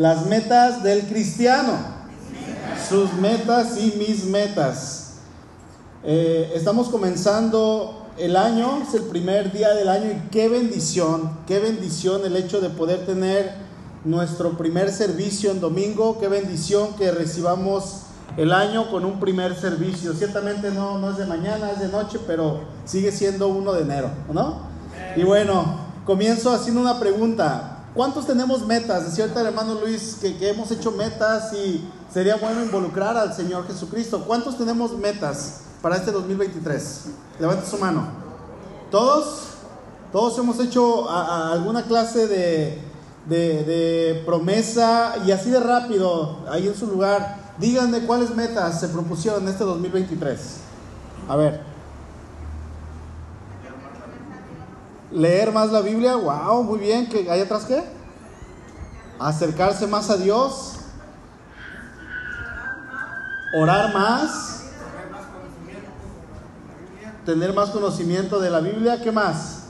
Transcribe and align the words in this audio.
Las 0.00 0.24
metas 0.24 0.82
del 0.82 1.02
cristiano. 1.02 1.72
Sus 2.88 3.12
metas 3.12 3.76
y 3.76 3.96
mis 3.98 4.24
metas. 4.24 5.16
Eh, 6.02 6.52
estamos 6.54 6.88
comenzando 6.88 8.06
el 8.16 8.34
año, 8.34 8.80
es 8.80 8.94
el 8.94 9.02
primer 9.02 9.52
día 9.52 9.74
del 9.74 9.90
año 9.90 10.10
y 10.10 10.30
qué 10.30 10.48
bendición, 10.48 11.40
qué 11.46 11.58
bendición 11.58 12.24
el 12.24 12.34
hecho 12.36 12.62
de 12.62 12.70
poder 12.70 13.04
tener 13.04 13.52
nuestro 14.02 14.56
primer 14.56 14.90
servicio 14.90 15.50
en 15.50 15.60
domingo, 15.60 16.16
qué 16.18 16.28
bendición 16.28 16.94
que 16.96 17.10
recibamos 17.10 18.04
el 18.38 18.52
año 18.54 18.90
con 18.90 19.04
un 19.04 19.20
primer 19.20 19.54
servicio. 19.54 20.14
Ciertamente 20.14 20.70
no, 20.70 20.98
no 20.98 21.10
es 21.10 21.18
de 21.18 21.26
mañana, 21.26 21.72
es 21.72 21.78
de 21.78 21.88
noche, 21.88 22.18
pero 22.26 22.60
sigue 22.86 23.12
siendo 23.12 23.48
uno 23.48 23.74
de 23.74 23.82
enero, 23.82 24.08
¿no? 24.32 24.60
Y 25.14 25.24
bueno, 25.24 25.90
comienzo 26.06 26.54
haciendo 26.54 26.80
una 26.80 26.98
pregunta. 26.98 27.69
¿Cuántos 27.94 28.26
tenemos 28.26 28.64
metas? 28.66 29.04
Decía 29.04 29.24
ahorita 29.24 29.40
hermano 29.48 29.74
Luis 29.74 30.18
que, 30.20 30.48
hemos 30.48 30.70
hecho 30.70 30.92
metas 30.92 31.52
y 31.52 31.84
sería 32.12 32.36
bueno 32.36 32.62
involucrar 32.62 33.16
al 33.16 33.34
Señor 33.34 33.66
Jesucristo. 33.66 34.24
¿Cuántos 34.26 34.56
tenemos 34.56 34.96
metas 34.96 35.62
para 35.82 35.96
este 35.96 36.12
2023? 36.12 37.06
Levante 37.40 37.66
su 37.66 37.78
mano. 37.78 38.06
¿Todos? 38.92 39.44
Todos 40.12 40.38
hemos 40.38 40.60
hecho 40.60 41.10
alguna 41.10 41.82
clase 41.82 42.28
de, 42.28 42.78
de, 43.26 43.64
de, 43.64 44.22
promesa 44.24 45.14
y 45.26 45.32
así 45.32 45.50
de 45.50 45.60
rápido, 45.60 46.38
ahí 46.48 46.68
en 46.68 46.76
su 46.76 46.86
lugar. 46.86 47.38
Díganme 47.58 48.06
cuáles 48.06 48.34
metas 48.34 48.80
se 48.80 48.88
propusieron 48.88 49.42
en 49.42 49.48
este 49.48 49.64
2023. 49.64 50.38
A 51.28 51.36
ver. 51.36 51.69
Leer 55.12 55.52
más 55.52 55.70
la 55.72 55.80
Biblia, 55.80 56.16
wow, 56.16 56.62
muy 56.62 56.78
bien. 56.78 57.08
¿Qué, 57.08 57.30
¿Hay 57.30 57.40
atrás 57.40 57.64
qué? 57.64 57.82
Acercarse 59.18 59.86
más 59.86 60.08
a 60.10 60.16
Dios. 60.16 60.76
Orar 63.54 63.92
más. 63.92 64.64
Tener 67.26 67.52
más 67.52 67.70
conocimiento 67.70 68.38
de 68.40 68.50
la 68.50 68.60
Biblia. 68.60 69.00
¿Qué 69.02 69.10
más? 69.10 69.64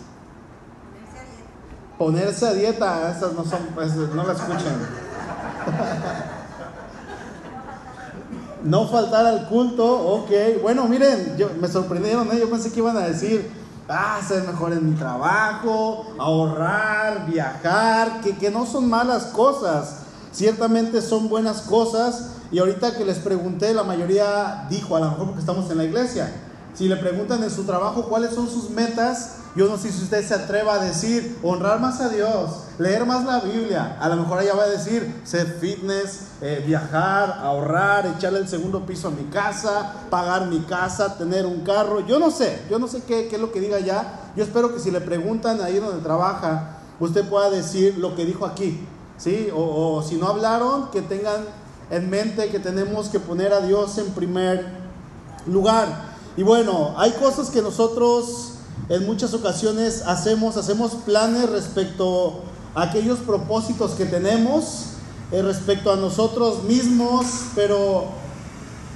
Ponerse 1.98 2.46
a 2.46 2.52
dieta. 2.52 3.11
Estas 3.11 3.33
no 3.33 3.44
son, 3.44 3.61
pues, 3.74 3.94
no 3.94 4.22
la 4.24 4.33
escuchan. 4.34 4.77
no 8.64 8.88
faltar 8.88 9.27
al 9.27 9.48
culto, 9.48 9.84
ok. 9.84 10.30
Bueno, 10.62 10.86
miren, 10.86 11.36
yo, 11.36 11.50
me 11.58 11.68
sorprendieron, 11.68 12.28
¿eh? 12.33 12.38
yo 12.38 12.50
pensé 12.50 12.70
que 12.70 12.80
iban 12.80 12.96
a 12.96 13.06
decir, 13.06 13.50
ah, 13.91 14.20
ser 14.27 14.44
mejor 14.44 14.72
en 14.72 14.88
mi 14.88 14.96
trabajo, 14.96 16.06
ahorrar, 16.19 17.27
viajar, 17.27 18.20
que, 18.20 18.36
que 18.36 18.50
no 18.50 18.66
son 18.66 18.88
malas 18.88 19.24
cosas, 19.24 19.96
ciertamente 20.33 21.02
son 21.02 21.28
buenas 21.28 21.62
cosas. 21.62 22.36
Y 22.52 22.58
ahorita 22.58 22.96
que 22.96 23.05
les 23.05 23.18
pregunté, 23.18 23.74
la 23.74 23.84
mayoría 23.84 24.66
dijo, 24.68 24.96
a 24.96 25.00
lo 25.00 25.11
mejor 25.11 25.27
porque 25.27 25.41
estamos 25.41 25.70
en 25.70 25.78
la 25.78 25.84
iglesia, 25.84 26.33
si 26.74 26.88
le 26.88 26.96
preguntan 26.96 27.42
en 27.42 27.50
su 27.50 27.64
trabajo 27.64 28.05
cuáles 28.08 28.34
son 28.34 28.48
sus 28.48 28.70
metas, 28.70 29.36
yo 29.56 29.68
no 29.68 29.77
sé 29.77 29.91
si 29.91 30.02
usted 30.02 30.27
se 30.27 30.34
atreva 30.34 30.74
a 30.74 30.84
decir 30.84 31.38
honrar 31.42 31.80
más 31.80 32.00
a 32.00 32.08
Dios, 32.08 32.50
leer 32.81 33.05
más 33.05 33.27
la 33.27 33.41
Biblia. 33.41 33.98
A 34.00 34.09
lo 34.09 34.17
mejor 34.17 34.42
ella 34.42 34.55
va 34.55 34.62
a 34.62 34.69
decir 34.69 35.20
ser 35.23 35.47
fitness, 35.61 36.28
eh, 36.41 36.64
viajar, 36.67 37.39
ahorrar, 37.42 38.06
echarle 38.06 38.39
el 38.39 38.48
segundo 38.48 38.86
piso 38.86 39.09
a 39.09 39.11
mi 39.11 39.25
casa, 39.25 39.92
pagar 40.09 40.47
mi 40.47 40.61
casa, 40.61 41.19
tener 41.19 41.45
un 41.45 41.61
carro. 41.61 42.01
Yo 42.06 42.19
no 42.19 42.31
sé, 42.31 42.62
yo 42.70 42.78
no 42.78 42.89
sé 42.89 43.03
qué, 43.03 43.28
es 43.31 43.39
lo 43.39 43.53
que 43.53 43.61
diga 43.61 43.81
ya. 43.81 44.33
Yo 44.34 44.42
espero 44.42 44.73
que 44.73 44.81
si 44.81 44.91
le 44.91 45.03
preguntan 45.03 45.61
ahí 45.61 45.78
donde 45.78 46.03
trabaja, 46.03 46.78
usted 46.98 47.28
pueda 47.28 47.51
decir 47.51 47.98
lo 47.98 48.17
que 48.17 48.25
dijo 48.25 48.47
aquí. 48.47 48.81
¿sí? 49.19 49.48
O, 49.55 49.97
o 49.97 50.03
si 50.03 50.17
no 50.17 50.28
hablaron, 50.28 50.91
que 50.91 51.03
tengan 51.03 51.45
en 51.90 52.08
mente 52.08 52.48
que 52.48 52.61
tenemos 52.61 53.11
que 53.11 53.20
poner 53.20 53.52
a 53.52 53.61
Dios 53.61 53.98
en 53.98 54.07
primer 54.13 54.67
lugar. 55.46 56.11
Y 56.35 56.42
bueno, 56.42 56.95
hay 56.96 57.11
cosas 57.13 57.51
que 57.51 57.61
nosotros 57.61 58.55
en 58.89 59.05
muchas 59.05 59.35
ocasiones 59.35 60.02
hacemos, 60.07 60.57
hacemos 60.57 60.92
planes 61.05 61.51
respecto 61.51 62.42
aquellos 62.75 63.19
propósitos 63.20 63.92
que 63.92 64.07
tenemos, 64.07 64.86
eh, 65.33 65.42
respecto 65.42 65.92
a 65.92 65.97
nosotros 65.97 66.64
mismos, 66.64 67.27
pero 67.55 68.07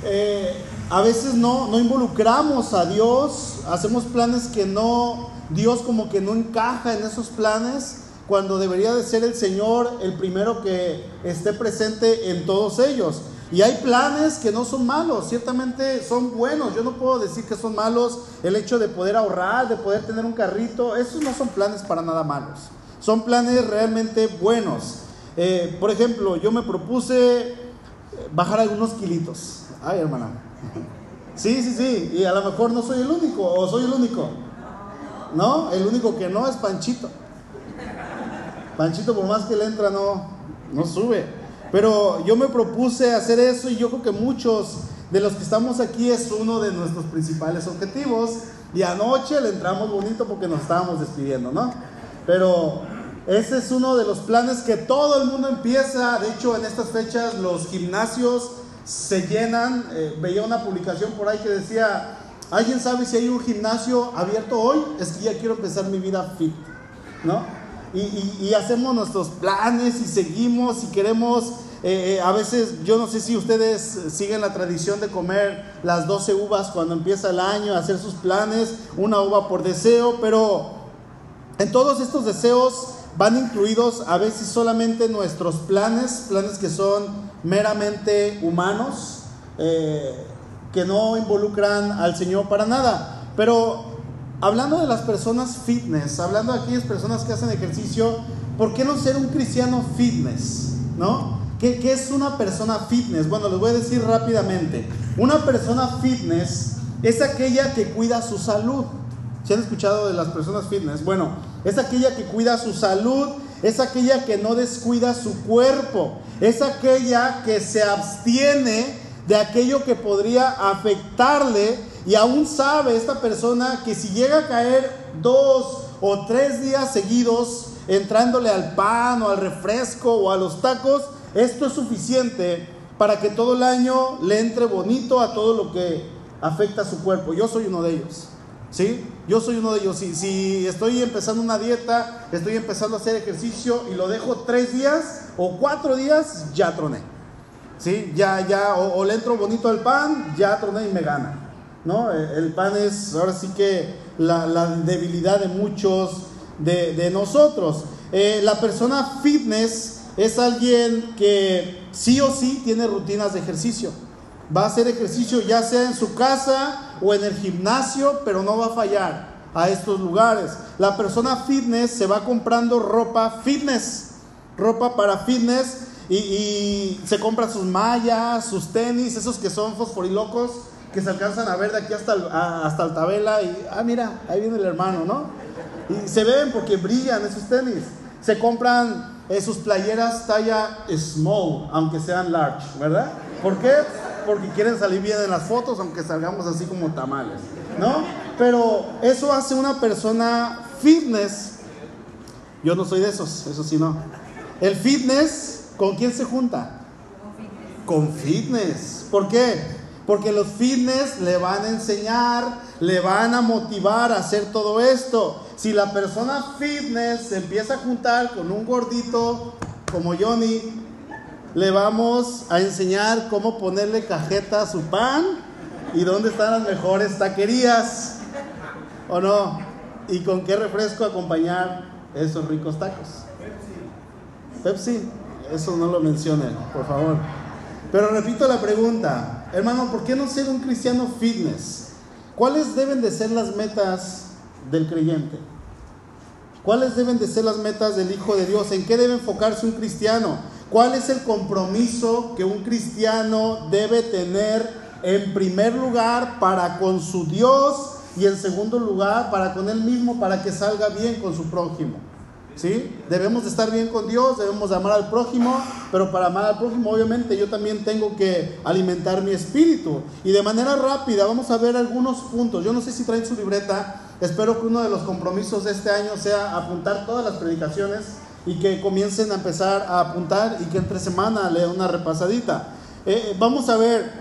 eh, 0.03 0.55
a 0.91 1.01
veces 1.01 1.35
no, 1.35 1.69
no 1.69 1.79
involucramos 1.79 2.75
a 2.75 2.87
Dios, 2.87 3.61
hacemos 3.69 4.05
planes 4.05 4.49
que 4.49 4.67
no, 4.67 5.31
Dios 5.51 5.81
como 5.81 6.09
que 6.09 6.21
no 6.21 6.33
encaja 6.33 6.95
en 6.95 7.05
esos 7.05 7.29
planes, 7.29 8.01
cuando 8.27 8.59
debería 8.59 8.95
de 8.95 9.03
ser 9.03 9.23
el 9.23 9.35
Señor 9.35 9.99
el 10.01 10.15
primero 10.15 10.63
que 10.63 11.05
esté 11.25 11.53
presente 11.53 12.31
en 12.31 12.47
todos 12.47 12.79
ellos. 12.79 13.21
Y 13.53 13.63
hay 13.63 13.77
planes 13.83 14.39
que 14.39 14.51
no 14.51 14.65
son 14.65 14.87
malos, 14.87 15.29
ciertamente 15.29 16.03
son 16.03 16.37
buenos. 16.37 16.75
Yo 16.75 16.83
no 16.83 16.93
puedo 16.93 17.19
decir 17.19 17.45
que 17.45 17.55
son 17.55 17.75
malos 17.75 18.21
el 18.43 18.57
hecho 18.57 18.79
de 18.79 18.89
poder 18.89 19.17
ahorrar, 19.17 19.69
de 19.69 19.77
poder 19.77 20.05
tener 20.07 20.25
un 20.25 20.33
carrito. 20.33 20.97
Esos 20.97 21.23
no 21.23 21.33
son 21.35 21.49
planes 21.49 21.83
para 21.83 22.03
nada 22.03 22.25
malos. 22.25 22.59
Son 23.05 23.23
planes 23.23 23.67
realmente 23.67 24.29
buenos. 24.41 25.01
Eh, 25.37 25.77
por 25.79 25.91
ejemplo, 25.91 26.37
yo 26.37 26.51
me 26.51 26.63
propuse 26.63 27.55
bajar 28.33 28.61
algunos 28.61 28.95
kilitos. 28.95 29.65
Ay, 29.83 30.01
hermana. 30.01 30.29
Sí, 31.37 31.65
sí, 31.65 31.75
sí. 31.75 32.17
Y 32.17 32.25
a 32.27 32.33
lo 32.33 32.45
mejor 32.49 32.71
no 32.71 32.81
soy 32.81 33.01
el 33.01 33.11
único, 33.11 33.43
o 33.43 33.69
soy 33.69 33.87
el 33.87 33.93
único. 33.93 34.29
No, 35.35 35.73
el 35.73 35.85
único 35.85 36.17
que 36.17 36.29
no 36.29 36.47
es 36.47 36.55
Panchito. 36.55 37.11
Panchito, 38.77 39.17
por 39.17 39.27
más 39.27 39.47
que 39.47 39.57
le 39.57 39.65
entra, 39.65 39.91
no, 39.91 40.29
no 40.73 40.87
sube. 40.87 41.27
Pero 41.73 42.25
yo 42.25 42.37
me 42.37 42.47
propuse 42.47 43.13
hacer 43.13 43.41
eso 43.41 43.69
y 43.69 43.75
yo 43.75 43.91
creo 43.91 44.03
que 44.03 44.13
muchos 44.13 44.77
de 45.11 45.19
los 45.19 45.33
que 45.33 45.43
estamos 45.43 45.81
aquí 45.81 46.09
es 46.09 46.31
uno 46.31 46.61
de 46.61 46.71
nuestros 46.71 47.05
principales 47.07 47.67
objetivos. 47.67 48.31
Y 48.73 48.83
anoche 48.83 49.41
le 49.41 49.49
entramos 49.49 49.91
bonito 49.91 50.27
porque 50.27 50.47
nos 50.47 50.61
estábamos 50.61 51.01
despidiendo, 51.01 51.51
¿no? 51.51 51.75
Pero 52.27 52.94
ese 53.27 53.57
es 53.57 53.71
uno 53.71 53.97
de 53.97 54.05
los 54.05 54.19
planes 54.19 54.59
que 54.59 54.77
todo 54.77 55.23
el 55.23 55.29
mundo 55.29 55.49
empieza. 55.49 56.19
De 56.19 56.29
hecho, 56.29 56.57
en 56.57 56.65
estas 56.65 56.91
fechas 56.91 57.35
los 57.35 57.69
gimnasios 57.69 58.51
se 58.85 59.27
llenan. 59.27 59.87
Eh, 59.93 60.19
veía 60.21 60.43
una 60.43 60.63
publicación 60.63 61.13
por 61.13 61.29
ahí 61.29 61.39
que 61.39 61.49
decía, 61.49 62.19
¿alguien 62.51 62.81
sabe 62.81 63.07
si 63.07 63.17
hay 63.17 63.29
un 63.29 63.41
gimnasio 63.41 64.13
abierto 64.15 64.61
hoy? 64.61 64.85
Es 65.01 65.13
que 65.13 65.25
ya 65.25 65.39
quiero 65.39 65.55
empezar 65.55 65.87
mi 65.87 65.99
vida 65.99 66.35
fit, 66.39 66.53
¿no? 67.25 67.43
Y, 67.95 68.53
hacemos 68.55 68.93
nuestros 68.93 69.29
planes 69.29 70.01
y 70.01 70.07
seguimos 70.07 70.83
y 70.83 70.89
queremos, 70.89 71.45
eh, 71.85 72.17
eh, 72.17 72.21
a 72.21 72.33
veces 72.33 72.83
yo 72.83 72.99
no 72.99 73.07
sé 73.07 73.21
si 73.21 73.37
ustedes 73.37 73.99
siguen 74.11 74.41
la 74.41 74.53
tradición 74.53 74.99
de 74.99 75.07
comer 75.07 75.65
las 75.85 76.09
12 76.09 76.35
uvas 76.35 76.73
cuando 76.73 76.95
empieza 76.95 77.31
el 77.31 77.39
año, 77.39 77.73
hacer 77.73 77.99
sus 77.99 78.15
planes, 78.15 78.75
una 78.97 79.21
uva 79.21 79.49
por 79.49 79.63
deseo, 79.63 80.19
pero 80.21 80.73
en 81.59 81.71
todos 81.71 82.01
estos 82.01 82.25
deseos 82.25 82.95
van 83.17 83.39
incluidos 83.39 84.03
a 84.07 84.19
veces 84.19 84.49
solamente 84.49 85.09
nuestros 85.09 85.57
planes, 85.57 86.27
planes 86.29 86.59
que 86.59 86.69
son 86.69 87.07
meramente 87.43 88.41
humanos, 88.43 89.25
eh, 89.59 90.27
que 90.73 90.85
no 90.85 91.17
involucran 91.17 91.93
al 91.93 92.17
Señor 92.17 92.49
para 92.49 92.67
nada. 92.67 93.23
Pero 93.37 93.85
hablando 94.41 94.81
de 94.81 94.87
las 94.87 95.03
personas 95.03 95.59
fitness, 95.65 96.19
hablando 96.19 96.53
de 96.53 96.61
aquellas 96.61 96.85
personas 96.85 97.25
que 97.25 97.33
hacen 97.33 97.51
ejercicio, 97.51 98.19
¿por 98.59 98.75
qué 98.75 98.85
no 98.85 98.97
ser 98.97 99.17
un 99.17 99.29
cristiano 99.29 99.85
fitness? 99.97 100.77
¿No? 100.97 101.39
¿Qué, 101.61 101.79
¿Qué, 101.79 101.93
es 101.93 102.11
una 102.11 102.37
persona 102.37 102.79
fitness? 102.91 103.29
Bueno, 103.29 103.49
les 103.49 103.59
voy 103.59 103.71
a 103.71 103.75
decir 103.75 104.03
rápidamente. 104.05 104.89
Una 105.17 105.45
persona 105.45 105.99
fitness 106.03 106.77
es 107.03 107.23
aquella 107.23 107.75
que 107.75 107.91
cuida 107.91 108.21
su 108.23 108.39
salud. 108.39 108.85
¿Se 109.45 109.55
han 109.55 109.61
escuchado 109.61 110.09
de 110.09 110.15
las 110.15 110.29
personas 110.29 110.67
fitness? 110.69 111.05
Bueno, 111.05 111.29
es 111.65 111.79
aquella 111.79 112.15
que 112.15 112.25
cuida 112.25 112.59
su 112.59 112.73
salud, 112.75 113.29
es 113.63 113.81
aquella 113.81 114.25
que 114.25 114.37
no 114.37 114.55
descuida 114.55 115.15
su 115.15 115.43
cuerpo, 115.45 116.19
es 116.41 116.61
aquella 116.61 117.43
que 117.45 117.61
se 117.61 117.83
abstiene 117.83 118.99
de 119.27 119.37
aquello 119.37 119.85
que 119.85 119.95
podría 119.95 120.51
afectarle 120.51 121.79
y 122.07 122.15
aún 122.15 122.47
sabe 122.47 122.97
esta 122.97 123.21
persona 123.21 123.83
que 123.85 123.95
si 123.95 124.09
llega 124.09 124.39
a 124.39 124.49
caer 124.49 124.91
dos 125.23 125.85
o 126.01 126.27
tres 126.27 126.61
días 126.61 126.93
seguidos 126.93 127.69
entrándole 127.89 128.51
al 128.51 128.75
pan 128.75 129.23
o 129.23 129.31
al 129.31 129.39
refresco 129.39 130.13
o 130.13 130.31
a 130.31 130.37
los 130.37 130.61
tacos, 130.61 131.03
esto 131.35 131.67
es 131.67 131.73
suficiente 131.73 132.69
para 132.99 133.21
que 133.21 133.31
todo 133.31 133.57
el 133.57 133.63
año 133.63 134.19
le 134.23 134.41
entre 134.41 134.67
bonito 134.67 135.21
a 135.21 135.33
todo 135.33 135.55
lo 135.55 135.73
que 135.73 136.05
afecta 136.41 136.83
a 136.83 136.85
su 136.85 137.03
cuerpo. 137.03 137.33
Yo 137.33 137.49
soy 137.49 137.67
uno 137.67 137.83
de 137.83 137.95
ellos. 137.95 138.29
¿Sí? 138.71 139.05
Yo 139.27 139.41
soy 139.41 139.57
uno 139.57 139.73
de 139.73 139.81
ellos. 139.81 139.97
Si, 139.97 140.67
estoy 140.67 141.03
empezando 141.03 141.43
una 141.43 141.59
dieta, 141.59 142.29
estoy 142.33 142.57
empezando 142.57 142.97
a 142.97 143.01
hacer 143.01 143.17
ejercicio 143.17 143.85
y 143.91 143.95
lo 143.95 144.09
dejo 144.09 144.45
tres 144.47 144.73
días 144.73 145.27
o 145.37 145.59
cuatro 145.59 145.97
días, 145.97 146.53
ya 146.55 146.75
troné. 146.75 146.99
¿Sí? 147.79 148.13
Ya, 148.15 148.47
ya, 148.47 148.75
o, 148.75 148.99
o 148.99 149.05
le 149.05 149.15
entro 149.15 149.37
bonito 149.37 149.69
al 149.69 149.81
pan, 149.81 150.35
ya 150.37 150.59
troné 150.61 150.89
y 150.89 150.93
me 150.93 151.01
gana. 151.01 151.45
¿no? 151.85 152.11
El 152.11 152.53
pan 152.55 152.77
es 152.77 153.15
ahora 153.15 153.33
sí 153.33 153.49
que 153.57 153.95
la, 154.19 154.67
debilidad 154.85 155.41
de 155.41 155.49
muchos 155.49 156.23
de, 156.59 156.95
de 156.95 157.11
nosotros. 157.11 157.85
Eh, 158.13 158.41
la 158.43 158.61
persona 158.61 159.21
fitness 159.23 160.01
es 160.17 160.39
alguien 160.39 161.15
que 161.17 161.83
sí 161.93 162.21
o 162.21 162.31
sí 162.31 162.63
tiene 162.65 162.87
rutinas 162.87 163.35
de 163.35 163.41
ejercicio. 163.41 163.91
Va 164.55 164.63
a 164.63 164.67
hacer 164.67 164.89
ejercicio 164.89 165.41
ya 165.41 165.63
sea 165.63 165.85
en 165.85 165.95
su 165.95 166.15
casa 166.15 166.97
o 167.01 167.15
en 167.15 167.25
el 167.25 167.35
gimnasio, 167.35 168.21
pero 168.25 168.43
no 168.43 168.59
va 168.59 168.67
a 168.67 168.71
fallar 168.71 169.35
a 169.55 169.69
estos 169.69 170.01
lugares. 170.01 170.51
La 170.79 170.97
persona 170.97 171.37
fitness 171.37 171.93
se 171.93 172.07
va 172.07 172.25
comprando 172.25 172.81
ropa 172.81 173.41
fitness, 173.43 174.11
ropa 174.59 174.97
para 174.97 175.19
fitness 175.19 175.89
y, 176.09 177.01
se 177.07 177.19
compra 177.19 177.49
sus 177.49 177.65
mallas, 177.65 178.45
sus 178.45 178.69
tenis, 178.69 179.17
esos 179.17 179.39
que 179.39 179.49
son 179.49 179.75
fosforilocos 179.77 180.51
que 180.93 181.01
se 181.01 181.11
alcanzan 181.11 181.49
a 181.49 181.57
ver 181.57 181.73
de 181.73 181.79
aquí 181.79 181.93
hasta, 181.93 182.13
hasta 182.65 182.85
Altabela 182.85 183.43
y, 183.43 183.67
ah, 183.71 183.83
mira, 183.83 184.21
ahí 184.29 184.41
viene 184.41 184.59
el 184.59 184.65
hermano, 184.65 185.05
¿no? 185.05 185.25
Y 185.89 186.09
se 186.09 186.23
ven 186.23 186.53
porque 186.53 186.77
brillan 186.77 187.25
esos 187.27 187.49
tenis. 187.49 187.83
Se 188.23 188.39
compran 188.39 189.13
eh, 189.29 189.41
sus 189.41 189.57
playeras 189.59 190.27
talla 190.27 190.85
small, 190.97 191.69
aunque 191.73 191.99
sean 191.99 192.31
large, 192.31 192.79
¿verdad? 192.79 193.11
¿Por 193.45 193.59
qué? 193.59 193.73
Porque 194.25 194.49
quieren 194.55 194.79
salir 194.79 195.03
bien 195.03 195.19
en 195.23 195.31
las 195.31 195.43
fotos, 195.43 195.79
aunque 195.79 196.03
salgamos 196.03 196.47
así 196.47 196.65
como 196.65 196.95
tamales, 196.95 197.41
¿no? 197.79 198.03
Pero 198.39 198.87
eso 199.03 199.31
hace 199.31 199.55
una 199.55 199.79
persona 199.79 200.61
fitness. 200.81 201.57
Yo 202.63 202.75
no 202.75 202.87
soy 202.87 203.01
de 203.01 203.11
esos, 203.11 203.47
eso 203.47 203.63
sí 203.63 203.77
no. 203.77 203.99
El 204.63 204.75
fitness, 204.75 205.73
¿con 205.77 205.95
quién 205.95 206.11
se 206.15 206.25
junta? 206.25 206.81
Con 207.85 208.15
fitness. 208.15 209.09
¿Por 209.11 209.29
qué? 209.29 209.63
Porque 210.07 210.33
los 210.33 210.47
fitness 210.47 211.21
le 211.21 211.37
van 211.37 211.67
a 211.67 211.69
enseñar, 211.69 212.45
le 212.81 213.01
van 213.01 213.35
a 213.35 213.43
motivar 213.43 214.11
a 214.11 214.21
hacer 214.21 214.53
todo 214.53 214.81
esto. 214.81 215.45
Si 215.57 215.75
la 215.75 215.93
persona 215.93 216.55
fitness 216.59 217.29
se 217.29 217.37
empieza 217.37 217.75
a 217.75 217.77
juntar 217.77 218.35
con 218.35 218.51
un 218.51 218.65
gordito 218.65 219.53
como 219.93 220.17
Johnny, 220.17 220.84
le 221.55 221.71
vamos 221.71 222.47
a 222.51 222.61
enseñar 222.61 223.29
cómo 223.31 223.59
ponerle 223.59 224.05
cajeta 224.05 224.63
a 224.63 224.67
su 224.67 224.83
pan 224.83 225.25
y 225.95 226.03
dónde 226.03 226.31
están 226.31 226.51
las 226.51 226.69
mejores 226.69 227.19
taquerías. 227.19 228.19
¿O 229.09 229.21
no? 229.21 229.61
¿Y 230.09 230.21
con 230.21 230.45
qué 230.45 230.57
refresco 230.57 231.05
acompañar 231.05 231.85
esos 232.15 232.49
ricos 232.49 232.79
tacos? 232.79 233.25
Pepsi. 234.63 235.09
Eso 235.53 235.77
no 235.77 235.87
lo 235.87 236.01
mencionen, 236.01 236.55
por 236.73 236.87
favor. 236.87 237.17
Pero 237.93 238.09
repito 238.09 238.49
la 238.49 238.61
pregunta, 238.61 239.47
hermano, 239.53 239.91
¿por 239.91 240.03
qué 240.05 240.17
no 240.17 240.27
ser 240.27 240.49
un 240.49 240.61
cristiano 240.61 241.07
fitness? 241.21 241.91
¿Cuáles 242.35 242.75
deben 242.75 243.03
de 243.03 243.11
ser 243.11 243.31
las 243.31 243.55
metas 243.55 244.31
del 244.71 244.89
creyente? 244.89 245.39
¿Cuáles 246.65 246.97
deben 246.97 247.19
de 247.19 247.29
ser 247.29 247.45
las 247.45 247.59
metas 247.59 247.95
del 247.95 248.11
Hijo 248.11 248.35
de 248.35 248.47
Dios? 248.47 248.73
¿En 248.73 248.87
qué 248.87 248.97
debe 248.97 249.15
enfocarse 249.15 249.67
un 249.67 249.73
cristiano? 249.73 250.39
¿Cuál 250.71 250.95
es 250.95 251.09
el 251.09 251.23
compromiso 251.23 252.35
que 252.37 252.45
un 252.45 252.63
cristiano 252.65 253.69
debe 253.71 254.03
tener 254.03 254.69
en 255.03 255.35
primer 255.35 255.75
lugar 255.75 256.39
para 256.41 256.79
con 256.79 257.01
su 257.01 257.27
Dios 257.27 257.97
y 258.17 258.27
en 258.27 258.37
segundo 258.37 258.79
lugar 258.79 259.31
para 259.31 259.53
con 259.53 259.69
él 259.69 259.83
mismo 259.83 260.19
para 260.19 260.43
que 260.43 260.51
salga 260.51 260.89
bien 260.89 261.17
con 261.17 261.35
su 261.35 261.45
prójimo? 261.45 261.99
¿Sí? 262.57 262.97
Debemos 263.11 263.43
de 263.43 263.51
estar 263.51 263.71
bien 263.73 263.89
con 263.89 264.07
Dios, 264.07 264.39
debemos 264.39 264.71
de 264.71 264.77
amar 264.77 264.93
al 264.93 265.11
prójimo, 265.11 265.61
pero 265.91 266.13
para 266.13 266.27
amar 266.27 266.45
al 266.45 266.59
prójimo 266.59 266.91
obviamente 266.91 267.37
yo 267.37 267.49
también 267.49 267.85
tengo 267.85 268.15
que 268.17 268.61
alimentar 268.65 269.23
mi 269.23 269.33
espíritu. 269.33 270.03
Y 270.23 270.31
de 270.31 270.43
manera 270.43 270.77
rápida 270.77 271.27
vamos 271.27 271.51
a 271.51 271.59
ver 271.59 271.77
algunos 271.77 272.19
puntos. 272.19 272.65
Yo 272.65 272.73
no 272.73 272.81
sé 272.81 272.93
si 272.93 273.05
traen 273.05 273.27
su 273.27 273.35
libreta, 273.35 274.01
espero 274.21 274.61
que 274.61 274.69
uno 274.69 274.83
de 274.83 274.89
los 274.89 275.03
compromisos 275.03 275.65
de 275.65 275.73
este 275.73 275.91
año 275.91 276.11
sea 276.17 276.57
apuntar 276.57 277.07
todas 277.07 277.25
las 277.25 277.35
predicaciones 277.35 278.24
y 278.47 278.55
que 278.59 278.81
comiencen 278.81 279.33
a 279.33 279.37
empezar 279.37 279.83
a 279.83 280.01
apuntar 280.01 280.59
y 280.61 280.65
que 280.67 280.79
entre 280.79 280.99
semana 280.99 281.51
lea 281.51 281.69
una 281.69 281.89
repasadita. 281.89 282.69
Eh, 283.07 283.37
vamos 283.39 283.69
a 283.69 283.77
ver 283.77 284.13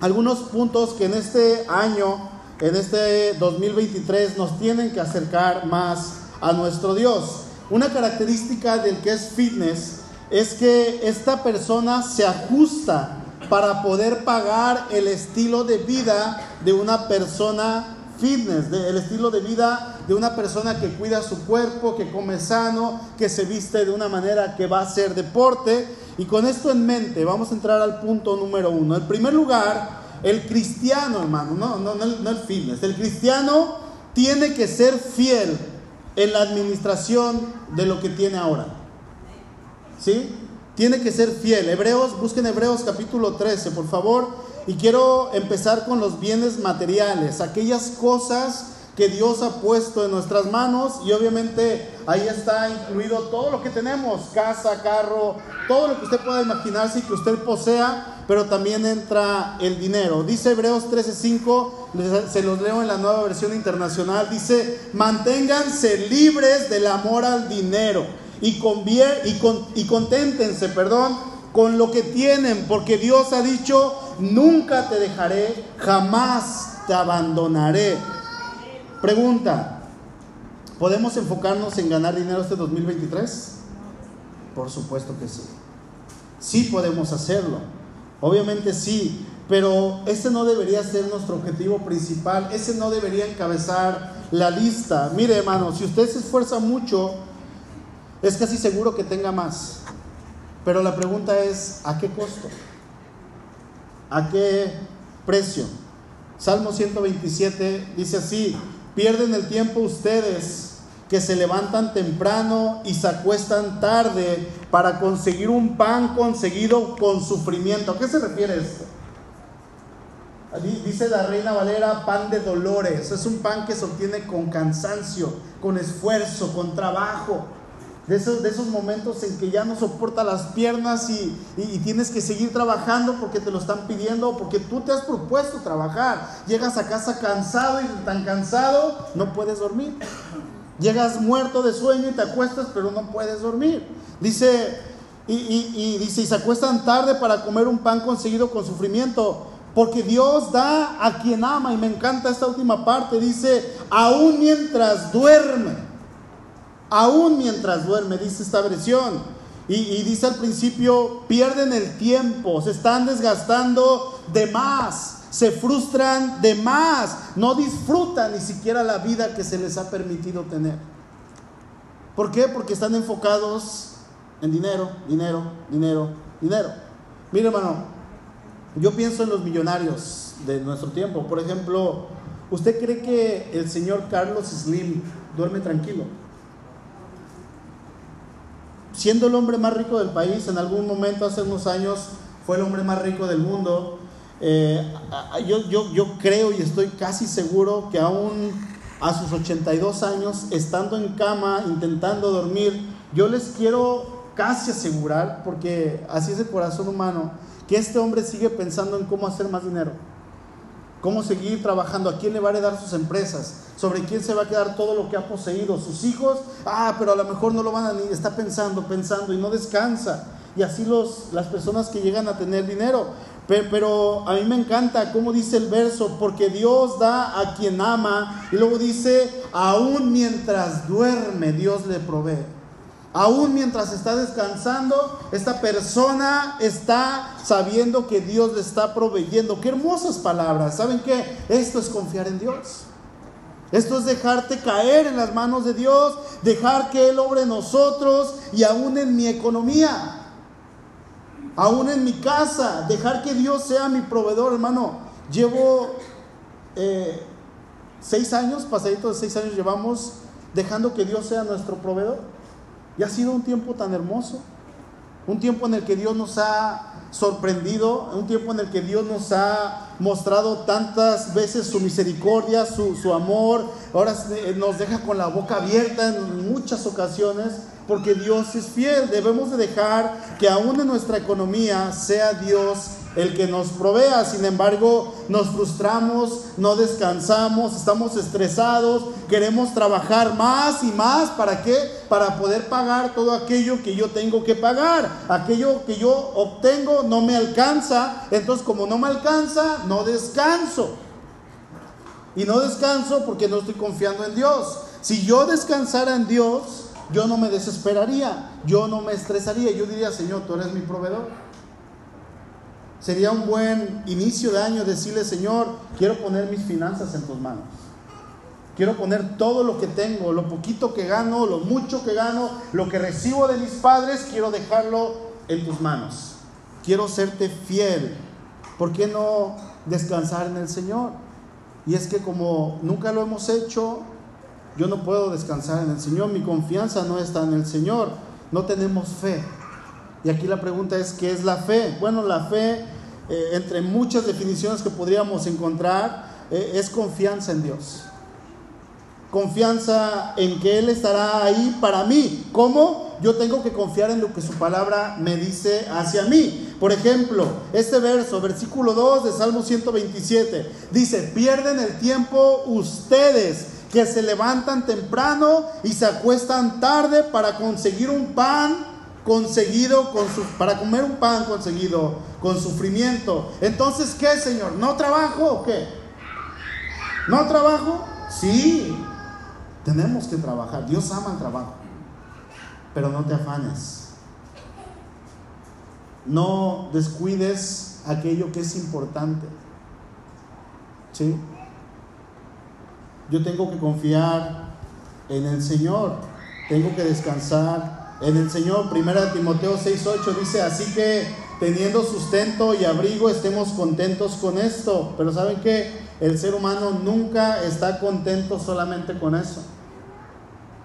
algunos 0.00 0.40
puntos 0.40 0.94
que 0.94 1.06
en 1.06 1.14
este 1.14 1.64
año, 1.68 2.28
en 2.60 2.76
este 2.76 3.34
2023, 3.34 4.36
nos 4.36 4.58
tienen 4.58 4.90
que 4.92 5.00
acercar 5.00 5.66
más 5.66 6.14
a 6.40 6.52
nuestro 6.52 6.94
Dios. 6.94 7.42
Una 7.70 7.92
característica 7.92 8.78
del 8.78 8.98
que 8.98 9.12
es 9.12 9.30
fitness 9.34 10.00
es 10.30 10.54
que 10.54 11.00
esta 11.02 11.42
persona 11.42 12.02
se 12.02 12.26
ajusta 12.26 13.18
para 13.48 13.82
poder 13.82 14.24
pagar 14.24 14.86
el 14.90 15.06
estilo 15.08 15.64
de 15.64 15.78
vida 15.78 16.42
de 16.64 16.72
una 16.72 17.08
persona 17.08 17.96
fitness, 18.18 18.72
el 18.72 18.96
estilo 18.96 19.30
de 19.30 19.40
vida 19.40 19.95
de 20.06 20.14
una 20.14 20.36
persona 20.36 20.80
que 20.80 20.88
cuida 20.90 21.22
su 21.22 21.44
cuerpo, 21.46 21.96
que 21.96 22.10
come 22.10 22.38
sano, 22.38 23.00
que 23.18 23.28
se 23.28 23.44
viste 23.44 23.84
de 23.84 23.90
una 23.90 24.08
manera 24.08 24.56
que 24.56 24.66
va 24.66 24.80
a 24.80 24.82
hacer 24.82 25.14
deporte. 25.14 25.86
Y 26.18 26.26
con 26.26 26.46
esto 26.46 26.70
en 26.70 26.86
mente 26.86 27.24
vamos 27.24 27.50
a 27.50 27.54
entrar 27.54 27.80
al 27.80 28.00
punto 28.00 28.36
número 28.36 28.70
uno. 28.70 28.96
En 28.96 29.08
primer 29.08 29.34
lugar, 29.34 30.00
el 30.22 30.46
cristiano, 30.46 31.22
hermano, 31.22 31.54
no, 31.54 31.78
no, 31.78 31.94
no, 31.94 32.06
no 32.06 32.30
el 32.30 32.38
fitness, 32.38 32.82
el 32.82 32.94
cristiano 32.94 33.76
tiene 34.14 34.54
que 34.54 34.66
ser 34.66 34.94
fiel 34.94 35.58
en 36.14 36.32
la 36.32 36.40
administración 36.40 37.52
de 37.74 37.84
lo 37.84 38.00
que 38.00 38.08
tiene 38.08 38.38
ahora. 38.38 38.66
¿Sí? 40.00 40.34
Tiene 40.74 41.00
que 41.00 41.10
ser 41.10 41.30
fiel. 41.30 41.68
Hebreos, 41.68 42.18
busquen 42.20 42.46
Hebreos 42.46 42.82
capítulo 42.84 43.34
13, 43.34 43.72
por 43.72 43.88
favor. 43.88 44.28
Y 44.66 44.74
quiero 44.74 45.32
empezar 45.32 45.86
con 45.86 46.00
los 46.00 46.18
bienes 46.20 46.58
materiales, 46.58 47.40
aquellas 47.40 47.92
cosas 48.00 48.75
que 48.96 49.08
Dios 49.08 49.42
ha 49.42 49.60
puesto 49.60 50.06
en 50.06 50.10
nuestras 50.10 50.46
manos 50.46 51.00
y 51.04 51.12
obviamente 51.12 51.86
ahí 52.06 52.26
está 52.26 52.70
incluido 52.70 53.18
todo 53.24 53.50
lo 53.50 53.62
que 53.62 53.68
tenemos, 53.68 54.30
casa, 54.32 54.82
carro, 54.82 55.36
todo 55.68 55.88
lo 55.88 55.98
que 55.98 56.06
usted 56.06 56.20
pueda 56.20 56.40
imaginarse 56.40 57.00
y 57.00 57.02
que 57.02 57.12
usted 57.12 57.34
posea, 57.44 58.24
pero 58.26 58.46
también 58.46 58.86
entra 58.86 59.58
el 59.60 59.78
dinero. 59.78 60.22
Dice 60.22 60.52
Hebreos 60.52 60.84
13:5, 60.90 62.30
se 62.32 62.42
los 62.42 62.62
leo 62.62 62.80
en 62.80 62.88
la 62.88 62.96
nueva 62.96 63.22
versión 63.22 63.54
internacional, 63.54 64.30
dice, 64.30 64.80
manténganse 64.94 66.08
libres 66.08 66.70
del 66.70 66.86
amor 66.86 67.26
al 67.26 67.50
dinero 67.50 68.06
y, 68.40 68.48
y, 68.48 69.40
y 69.74 69.84
conténtense, 69.84 70.70
perdón, 70.70 71.18
con 71.52 71.76
lo 71.76 71.90
que 71.90 72.02
tienen, 72.02 72.64
porque 72.66 72.96
Dios 72.96 73.32
ha 73.34 73.42
dicho, 73.42 73.94
nunca 74.18 74.88
te 74.88 74.98
dejaré, 74.98 75.64
jamás 75.78 76.86
te 76.86 76.94
abandonaré. 76.94 78.15
Pregunta, 79.00 79.82
¿podemos 80.78 81.16
enfocarnos 81.16 81.76
en 81.78 81.90
ganar 81.90 82.14
dinero 82.14 82.40
este 82.40 82.56
2023? 82.56 83.52
Por 84.54 84.70
supuesto 84.70 85.14
que 85.18 85.28
sí. 85.28 85.42
Sí 86.38 86.64
podemos 86.72 87.12
hacerlo. 87.12 87.58
Obviamente 88.20 88.72
sí, 88.72 89.26
pero 89.48 90.00
ese 90.06 90.30
no 90.30 90.44
debería 90.44 90.82
ser 90.82 91.08
nuestro 91.08 91.36
objetivo 91.36 91.78
principal, 91.78 92.48
ese 92.52 92.74
no 92.76 92.90
debería 92.90 93.26
encabezar 93.26 94.14
la 94.30 94.50
lista. 94.50 95.12
Mire 95.14 95.36
hermano, 95.36 95.72
si 95.72 95.84
usted 95.84 96.08
se 96.08 96.18
esfuerza 96.18 96.58
mucho, 96.58 97.14
es 98.22 98.36
casi 98.36 98.56
seguro 98.56 98.94
que 98.94 99.04
tenga 99.04 99.30
más. 99.30 99.80
Pero 100.64 100.82
la 100.82 100.96
pregunta 100.96 101.38
es, 101.38 101.82
¿a 101.84 101.98
qué 101.98 102.08
costo? 102.08 102.48
¿A 104.10 104.30
qué 104.30 104.72
precio? 105.24 105.64
Salmo 106.38 106.72
127 106.72 107.94
dice 107.96 108.16
así, 108.16 108.56
Pierden 108.96 109.34
el 109.34 109.46
tiempo 109.46 109.80
ustedes 109.80 110.78
que 111.10 111.20
se 111.20 111.36
levantan 111.36 111.92
temprano 111.92 112.80
y 112.84 112.94
se 112.94 113.06
acuestan 113.06 113.78
tarde 113.78 114.48
para 114.70 114.98
conseguir 114.98 115.50
un 115.50 115.76
pan 115.76 116.16
conseguido 116.16 116.96
con 116.96 117.22
sufrimiento. 117.22 117.92
¿A 117.92 117.98
qué 117.98 118.08
se 118.08 118.18
refiere 118.18 118.56
esto? 118.56 118.84
Dice 120.84 121.10
la 121.10 121.26
reina 121.26 121.52
Valera, 121.52 122.06
pan 122.06 122.30
de 122.30 122.40
dolores. 122.40 123.12
Es 123.12 123.26
un 123.26 123.38
pan 123.38 123.66
que 123.66 123.74
se 123.74 123.84
obtiene 123.84 124.26
con 124.26 124.46
cansancio, 124.46 125.30
con 125.60 125.76
esfuerzo, 125.76 126.54
con 126.54 126.74
trabajo 126.74 127.46
de 128.06 128.16
esos, 128.16 128.42
de 128.42 128.50
esos 128.50 128.66
momentos 128.68 129.22
en 129.24 129.36
que 129.36 129.50
ya 129.50 129.64
no 129.64 129.76
soporta 129.76 130.22
las 130.22 130.42
piernas 130.52 131.10
y, 131.10 131.36
tienes 131.84 132.10
que 132.10 132.20
seguir 132.20 132.52
trabajando 132.52 133.16
porque 133.20 133.40
te 133.40 133.50
lo 133.50 133.58
están 133.58 133.86
pidiendo, 133.86 134.36
porque 134.36 134.58
tú 134.58 134.80
te 134.80 134.92
has 134.92 135.02
propuesto 135.02 135.58
trabajar. 135.58 136.28
Llegas 136.46 136.76
a 136.76 136.86
casa 136.86 137.18
cansado 137.18 137.80
y 137.80 138.04
tan 138.04 138.24
cansado 138.24 139.08
no 139.14 139.32
puedes 139.32 139.58
dormir. 139.58 139.96
Llegas 140.78 141.20
muerto 141.20 141.62
de 141.62 141.72
sueño 141.72 142.08
y 142.08 142.12
te 142.12 142.22
acuestas, 142.22 142.68
pero 142.74 142.90
no 142.90 143.10
puedes 143.10 143.40
dormir. 143.40 143.86
Dice, 144.20 144.78
y, 145.26 145.34
y 145.74 145.98
dice, 145.98 146.22
y 146.22 146.26
se 146.26 146.34
acuestan 146.34 146.84
tarde 146.84 147.14
para 147.16 147.44
comer 147.44 147.66
un 147.66 147.78
pan 147.78 148.00
conseguido 148.00 148.50
con 148.50 148.64
sufrimiento. 148.64 149.46
Porque 149.74 150.02
Dios 150.02 150.52
da 150.52 151.04
a 151.04 151.18
quien 151.22 151.44
ama, 151.44 151.72
y 151.72 151.76
me 151.76 151.86
encanta 151.86 152.30
esta 152.30 152.46
última 152.46 152.84
parte, 152.84 153.20
dice, 153.20 153.76
aún 153.90 154.38
mientras 154.38 155.12
duerme 155.12 155.85
aún 156.90 157.38
mientras 157.38 157.86
duerme, 157.86 158.18
dice 158.18 158.42
esta 158.42 158.60
versión. 158.60 159.36
Y, 159.68 160.02
dice 160.04 160.26
al 160.26 160.36
principio, 160.36 161.22
pierden 161.26 161.72
el 161.72 161.98
tiempo, 161.98 162.62
se 162.62 162.70
están 162.70 163.04
desgastando 163.04 164.20
de 164.32 164.46
más, 164.46 165.24
se 165.30 165.50
frustran 165.50 166.40
de 166.40 166.54
más, 166.54 167.30
no 167.34 167.56
disfrutan 167.56 168.30
ni 168.30 168.38
siquiera 168.38 168.84
la 168.84 168.98
vida 168.98 169.34
que 169.34 169.42
se 169.42 169.58
les 169.58 169.76
ha 169.76 169.90
permitido 169.90 170.42
tener. 170.42 170.78
¿Por 172.14 172.30
qué? 172.30 172.46
Porque 172.46 172.74
están 172.74 172.94
enfocados 172.94 173.94
en 174.40 174.52
dinero, 174.52 174.88
dinero, 175.08 175.42
dinero, 175.68 176.10
dinero. 176.40 176.68
Mire 177.32 177.48
hermano, 177.48 177.86
yo 178.76 178.92
pienso 178.92 179.24
en 179.24 179.30
los 179.30 179.42
millonarios 179.42 180.34
de 180.46 180.60
nuestro 180.60 180.90
tiempo. 180.90 181.26
Por 181.26 181.40
ejemplo, 181.40 182.06
¿usted 182.52 182.78
cree 182.78 183.02
que 183.02 183.50
el 183.52 183.68
señor 183.68 184.04
Carlos 184.08 184.46
Slim 184.46 185.02
duerme 185.36 185.58
tranquilo? 185.58 186.04
Siendo 188.96 189.26
el 189.26 189.34
hombre 189.34 189.58
más 189.58 189.74
rico 189.74 189.98
del 189.98 190.08
país, 190.08 190.48
en 190.48 190.56
algún 190.56 190.86
momento 190.86 191.26
hace 191.26 191.42
unos 191.42 191.66
años 191.66 192.08
fue 192.46 192.56
el 192.56 192.62
hombre 192.62 192.82
más 192.82 193.02
rico 193.02 193.26
del 193.26 193.38
mundo. 193.38 193.98
Eh, 194.40 194.82
yo, 195.46 195.68
yo, 195.68 195.92
yo 195.92 196.16
creo 196.18 196.50
y 196.50 196.62
estoy 196.62 196.86
casi 196.98 197.26
seguro 197.26 197.90
que 197.92 197.98
aún 197.98 198.52
a 199.00 199.12
sus 199.12 199.32
82 199.32 200.02
años, 200.02 200.46
estando 200.50 200.96
en 200.96 201.08
cama, 201.10 201.62
intentando 201.66 202.30
dormir, 202.30 202.88
yo 203.14 203.28
les 203.28 203.54
quiero 203.56 204.16
casi 204.34 204.70
asegurar, 204.70 205.42
porque 205.44 206.04
así 206.08 206.32
es 206.32 206.38
el 206.38 206.48
corazón 206.48 206.88
humano, 206.88 207.32
que 207.68 207.76
este 207.76 207.98
hombre 207.98 208.22
sigue 208.22 208.48
pensando 208.48 208.98
en 208.98 209.04
cómo 209.04 209.26
hacer 209.26 209.48
más 209.48 209.64
dinero, 209.64 209.92
cómo 211.06 211.22
seguir 211.22 211.62
trabajando, 211.62 212.10
a 212.10 212.18
quién 212.18 212.32
le 212.32 212.40
va 212.40 212.48
a 212.48 212.50
heredar 212.50 212.80
sus 212.80 212.92
empresas, 212.92 213.58
sobre 213.76 214.04
quién 214.06 214.24
se 214.24 214.34
va 214.34 214.42
a 214.42 214.48
quedar 214.48 214.74
todo 214.74 214.96
lo 214.96 215.08
que 215.08 215.16
ha 215.16 215.28
poseído, 215.28 215.78
sus 215.78 216.02
hijos, 216.02 216.40
ah, 216.64 216.96
pero 216.98 217.12
a 217.12 217.14
lo 217.14 217.22
mejor 217.22 217.54
no 217.54 217.62
lo 217.62 217.70
van 217.70 217.84
a 217.84 217.92
ni, 217.92 218.02
está 218.10 218.34
pensando, 218.34 218.82
pensando 218.88 219.32
y 219.32 219.36
no 219.36 219.48
descansa. 219.48 220.24
Y 220.56 220.64
así 220.64 220.84
los, 220.84 221.28
las 221.32 221.46
personas 221.46 221.90
que 221.90 222.00
llegan 222.00 222.26
a 222.26 222.36
tener 222.36 222.66
dinero. 222.66 223.06
Pero, 223.46 224.28
a 224.28 224.34
mí 224.34 224.44
me 224.46 224.56
encanta 224.56 225.12
cómo 225.12 225.32
dice 225.32 225.58
el 225.58 225.68
verso, 225.68 226.16
porque 226.18 226.48
Dios 226.48 226.98
da 226.98 227.38
a 227.38 227.54
quien 227.54 227.80
ama. 227.80 228.48
Y 228.50 228.56
luego 228.56 228.76
dice, 228.76 229.30
aún 229.52 230.10
mientras 230.10 230.88
duerme, 230.88 231.52
Dios 231.52 231.86
le 231.86 232.00
provee. 232.00 232.44
Aún 233.18 233.54
mientras 233.54 233.94
está 233.94 234.14
descansando, 234.14 235.18
esta 235.32 235.62
persona 235.62 236.58
está 236.60 237.34
sabiendo 237.42 238.06
que 238.06 238.20
Dios 238.20 238.52
le 238.54 238.60
está 238.60 238.92
proveyendo. 238.92 239.58
Qué 239.60 239.70
hermosas 239.70 240.18
palabras. 240.18 240.76
¿Saben 240.76 241.00
qué? 241.00 241.38
Esto 241.48 241.78
es 241.78 241.88
confiar 241.88 242.28
en 242.28 242.38
Dios. 242.38 242.82
Esto 243.72 243.98
es 243.98 244.04
dejarte 244.04 244.60
caer 244.60 245.06
en 245.06 245.16
las 245.16 245.34
manos 245.34 245.64
de 245.64 245.72
Dios, 245.72 246.18
dejar 246.42 246.90
que 246.90 247.08
Él 247.08 247.18
obre 247.18 247.42
en 247.42 247.48
nosotros 247.48 248.34
y 248.52 248.64
aún 248.64 248.98
en 248.98 249.16
mi 249.16 249.26
economía 249.26 250.22
aún 251.56 251.88
en 251.88 252.04
mi 252.04 252.12
casa, 252.12 252.84
dejar 252.86 253.22
que 253.22 253.32
Dios 253.32 253.64
sea 253.64 253.88
mi 253.88 254.02
proveedor, 254.02 254.52
hermano. 254.52 254.98
Llevo 255.32 255.96
eh, 256.76 257.22
seis 258.00 258.32
años, 258.34 258.64
pasaditos 258.64 259.14
de 259.14 259.28
seis 259.28 259.42
años 259.42 259.56
llevamos 259.56 260.12
dejando 260.54 260.94
que 260.94 261.04
Dios 261.04 261.26
sea 261.26 261.44
nuestro 261.44 261.76
proveedor. 261.76 262.35
Y 262.98 263.02
ha 263.02 263.08
sido 263.08 263.32
un 263.32 263.42
tiempo 263.42 263.74
tan 263.74 263.92
hermoso, 263.92 264.40
un 265.26 265.40
tiempo 265.40 265.66
en 265.66 265.74
el 265.74 265.84
que 265.84 265.96
Dios 265.96 266.14
nos 266.16 266.38
ha 266.38 266.94
sorprendido, 267.10 268.10
un 268.14 268.26
tiempo 268.26 268.52
en 268.52 268.60
el 268.60 268.70
que 268.70 268.80
Dios 268.80 269.04
nos 269.04 269.32
ha 269.32 269.96
mostrado 269.98 270.58
tantas 270.58 271.34
veces 271.34 271.66
su 271.66 271.80
misericordia, 271.80 272.66
su, 272.66 273.12
amor, 273.12 273.64
ahora 273.92 274.14
nos 274.56 274.78
deja 274.78 275.00
con 275.00 275.18
la 275.18 275.26
boca 275.26 275.56
abierta 275.56 276.08
en 276.14 276.52
muchas 276.52 276.86
ocasiones 276.86 277.52
porque 277.88 278.14
Dios 278.14 278.54
es 278.54 278.66
fiel. 278.66 279.10
Debemos 279.10 279.50
de 279.50 279.56
dejar 279.56 280.36
que 280.38 280.48
aún 280.48 280.80
en 280.80 280.86
nuestra 280.86 281.18
economía 281.18 281.92
sea 281.92 282.34
Dios 282.34 282.90
el 283.16 283.34
que 283.34 283.46
nos 283.46 283.68
provea. 283.68 284.24
Sin 284.24 284.44
embargo, 284.44 285.14
nos 285.28 285.48
frustramos, 285.48 286.42
no 286.56 286.76
descansamos, 286.76 287.74
estamos 287.74 288.16
estresados, 288.16 289.04
queremos 289.28 289.74
trabajar 289.74 290.34
más 290.34 290.84
y 290.84 290.92
más. 290.92 291.30
¿Para 291.30 291.62
qué? 291.62 291.76
Para 292.08 292.38
poder 292.38 292.68
pagar 292.68 293.14
todo 293.14 293.32
aquello 293.32 293.82
que 293.82 293.96
yo 293.96 294.10
tengo 294.10 294.44
que 294.44 294.54
pagar. 294.54 295.10
Aquello 295.28 295.84
que 295.86 295.96
yo 295.96 296.12
obtengo 296.34 297.02
no 297.02 297.22
me 297.22 297.36
alcanza. 297.36 298.26
Entonces, 298.30 298.64
como 298.64 298.86
no 298.86 298.98
me 298.98 299.08
alcanza, 299.08 299.84
no 299.86 300.04
descanso. 300.04 300.90
Y 302.36 302.44
no 302.44 302.60
descanso 302.60 303.24
porque 303.24 303.48
no 303.48 303.58
estoy 303.58 303.74
confiando 303.74 304.24
en 304.24 304.34
Dios. 304.34 304.80
Si 305.00 305.24
yo 305.24 305.46
descansara 305.46 306.14
en 306.14 306.28
Dios, 306.28 306.86
yo 307.12 307.26
no 307.26 307.36
me 307.36 307.48
desesperaría, 307.48 308.50
yo 308.66 308.88
no 308.88 309.00
me 309.00 309.12
estresaría, 309.12 309.70
yo 309.70 309.86
diría, 309.86 310.10
Señor, 310.10 310.42
tú 310.46 310.54
eres 310.54 310.72
mi 310.72 310.80
proveedor. 310.80 311.28
Sería 313.00 313.30
un 313.30 313.46
buen 313.46 314.02
inicio 314.06 314.52
de 314.52 314.62
año 314.62 314.84
decirle, 314.84 315.24
Señor, 315.24 315.68
quiero 315.98 316.16
poner 316.18 316.50
mis 316.50 316.62
finanzas 316.62 317.14
en 317.14 317.22
tus 317.22 317.38
manos. 317.38 317.64
Quiero 318.76 318.96
poner 318.96 319.38
todo 319.38 319.64
lo 319.64 319.78
que 319.78 319.86
tengo, 319.86 320.32
lo 320.32 320.48
poquito 320.48 320.92
que 320.92 321.06
gano, 321.06 321.46
lo 321.46 321.60
mucho 321.60 322.04
que 322.04 322.14
gano, 322.14 322.50
lo 322.72 322.88
que 322.88 322.98
recibo 322.98 323.48
de 323.48 323.56
mis 323.56 323.70
padres, 323.70 324.26
quiero 324.30 324.50
dejarlo 324.50 325.14
en 325.48 325.64
tus 325.64 325.80
manos. 325.80 326.36
Quiero 326.84 327.08
serte 327.08 327.48
fiel. 327.48 328.14
¿Por 328.78 328.92
qué 328.92 329.06
no 329.06 329.56
descansar 329.86 330.46
en 330.46 330.58
el 330.58 330.68
Señor? 330.68 331.12
Y 331.86 331.94
es 331.94 332.06
que 332.06 332.18
como 332.18 332.78
nunca 332.82 333.12
lo 333.12 333.22
hemos 333.22 333.48
hecho, 333.48 334.00
yo 334.76 334.88
no 334.88 335.04
puedo 335.04 335.30
descansar 335.30 335.84
en 335.84 335.92
el 335.92 336.00
Señor, 336.00 336.28
mi 336.28 336.42
confianza 336.42 337.04
no 337.04 337.18
está 337.18 337.44
en 337.44 337.54
el 337.54 337.64
Señor, 337.64 338.10
no 338.52 338.66
tenemos 338.66 339.08
fe. 339.08 339.42
Y 340.24 340.30
aquí 340.30 340.46
la 340.46 340.60
pregunta 340.60 340.96
es, 340.96 341.12
¿qué 341.12 341.30
es 341.30 341.44
la 341.44 341.56
fe? 341.56 341.96
Bueno, 342.00 342.22
la 342.22 342.44
fe, 342.46 342.84
eh, 343.28 343.50
entre 343.52 343.80
muchas 343.80 344.26
definiciones 344.26 344.82
que 344.82 344.90
podríamos 344.90 345.46
encontrar, 345.46 346.26
eh, 346.50 346.72
es 346.74 346.90
confianza 346.90 347.52
en 347.52 347.62
Dios. 347.62 348.02
Confianza 349.30 350.34
en 350.36 350.60
que 350.60 350.78
Él 350.78 350.88
estará 350.88 351.44
ahí 351.44 351.76
para 351.80 352.04
mí. 352.04 352.46
¿Cómo? 352.52 353.16
Yo 353.22 353.36
tengo 353.36 353.62
que 353.62 353.72
confiar 353.72 354.10
en 354.10 354.20
lo 354.20 354.32
que 354.32 354.42
su 354.42 354.52
palabra 354.54 355.16
me 355.18 355.36
dice 355.36 355.86
hacia 355.90 356.24
mí. 356.24 356.74
Por 356.78 356.92
ejemplo, 356.92 357.46
este 357.72 357.98
verso, 357.98 358.40
versículo 358.40 358.92
2 358.92 359.24
de 359.24 359.32
Salmo 359.32 359.62
127, 359.62 360.70
dice, 360.90 361.32
pierden 361.34 361.80
el 361.80 361.98
tiempo 361.98 362.62
ustedes 362.66 363.66
que 363.92 364.04
se 364.04 364.22
levantan 364.22 364.84
temprano 364.84 365.66
y 365.82 365.92
se 365.92 366.04
acuestan 366.04 366.80
tarde 366.80 367.22
para 367.22 367.56
conseguir 367.56 368.10
un 368.10 368.34
pan 368.34 368.95
conseguido 369.26 370.12
con 370.12 370.28
su, 370.28 370.42
para 370.56 370.78
comer 370.78 371.02
un 371.02 371.16
pan 371.16 371.44
conseguido 371.44 372.20
con 372.40 372.58
sufrimiento. 372.58 373.52
Entonces, 373.60 374.14
¿qué, 374.14 374.28
Señor? 374.38 374.72
¿No 374.74 374.94
trabajo 374.94 375.44
o 375.44 375.62
qué? 375.64 375.88
¿No 377.28 377.44
trabajo? 377.46 378.04
Sí, 378.30 378.96
tenemos 379.84 380.28
que 380.28 380.36
trabajar. 380.36 380.86
Dios 380.86 381.10
ama 381.10 381.32
el 381.32 381.38
trabajo. 381.38 381.74
Pero 382.94 383.08
no 383.08 383.24
te 383.24 383.34
afanes. 383.34 384.10
No 386.24 386.88
descuides 386.92 388.02
aquello 388.06 388.52
que 388.52 388.60
es 388.60 388.76
importante. 388.76 389.48
¿Sí? 391.12 391.36
Yo 393.28 393.42
tengo 393.42 393.70
que 393.72 393.78
confiar 393.78 394.76
en 395.28 395.46
el 395.46 395.60
Señor, 395.60 396.14
tengo 396.68 396.94
que 396.94 397.02
descansar 397.02 397.95
en 398.20 398.36
el 398.36 398.50
Señor. 398.50 398.90
Primera 398.90 399.32
Timoteo 399.32 399.76
6:8 399.76 400.38
dice, 400.38 400.62
así 400.62 400.94
que 400.94 401.26
teniendo 401.60 402.02
sustento 402.02 402.74
y 402.74 402.84
abrigo 402.84 403.28
estemos 403.28 403.70
contentos 403.70 404.32
con 404.40 404.58
esto. 404.58 405.14
Pero 405.16 405.32
¿saben 405.32 405.60
que 405.60 406.06
El 406.18 406.38
ser 406.38 406.54
humano 406.54 406.92
nunca 406.92 407.62
está 407.62 408.00
contento 408.00 408.58
solamente 408.58 409.18
con 409.18 409.34
eso. 409.34 409.60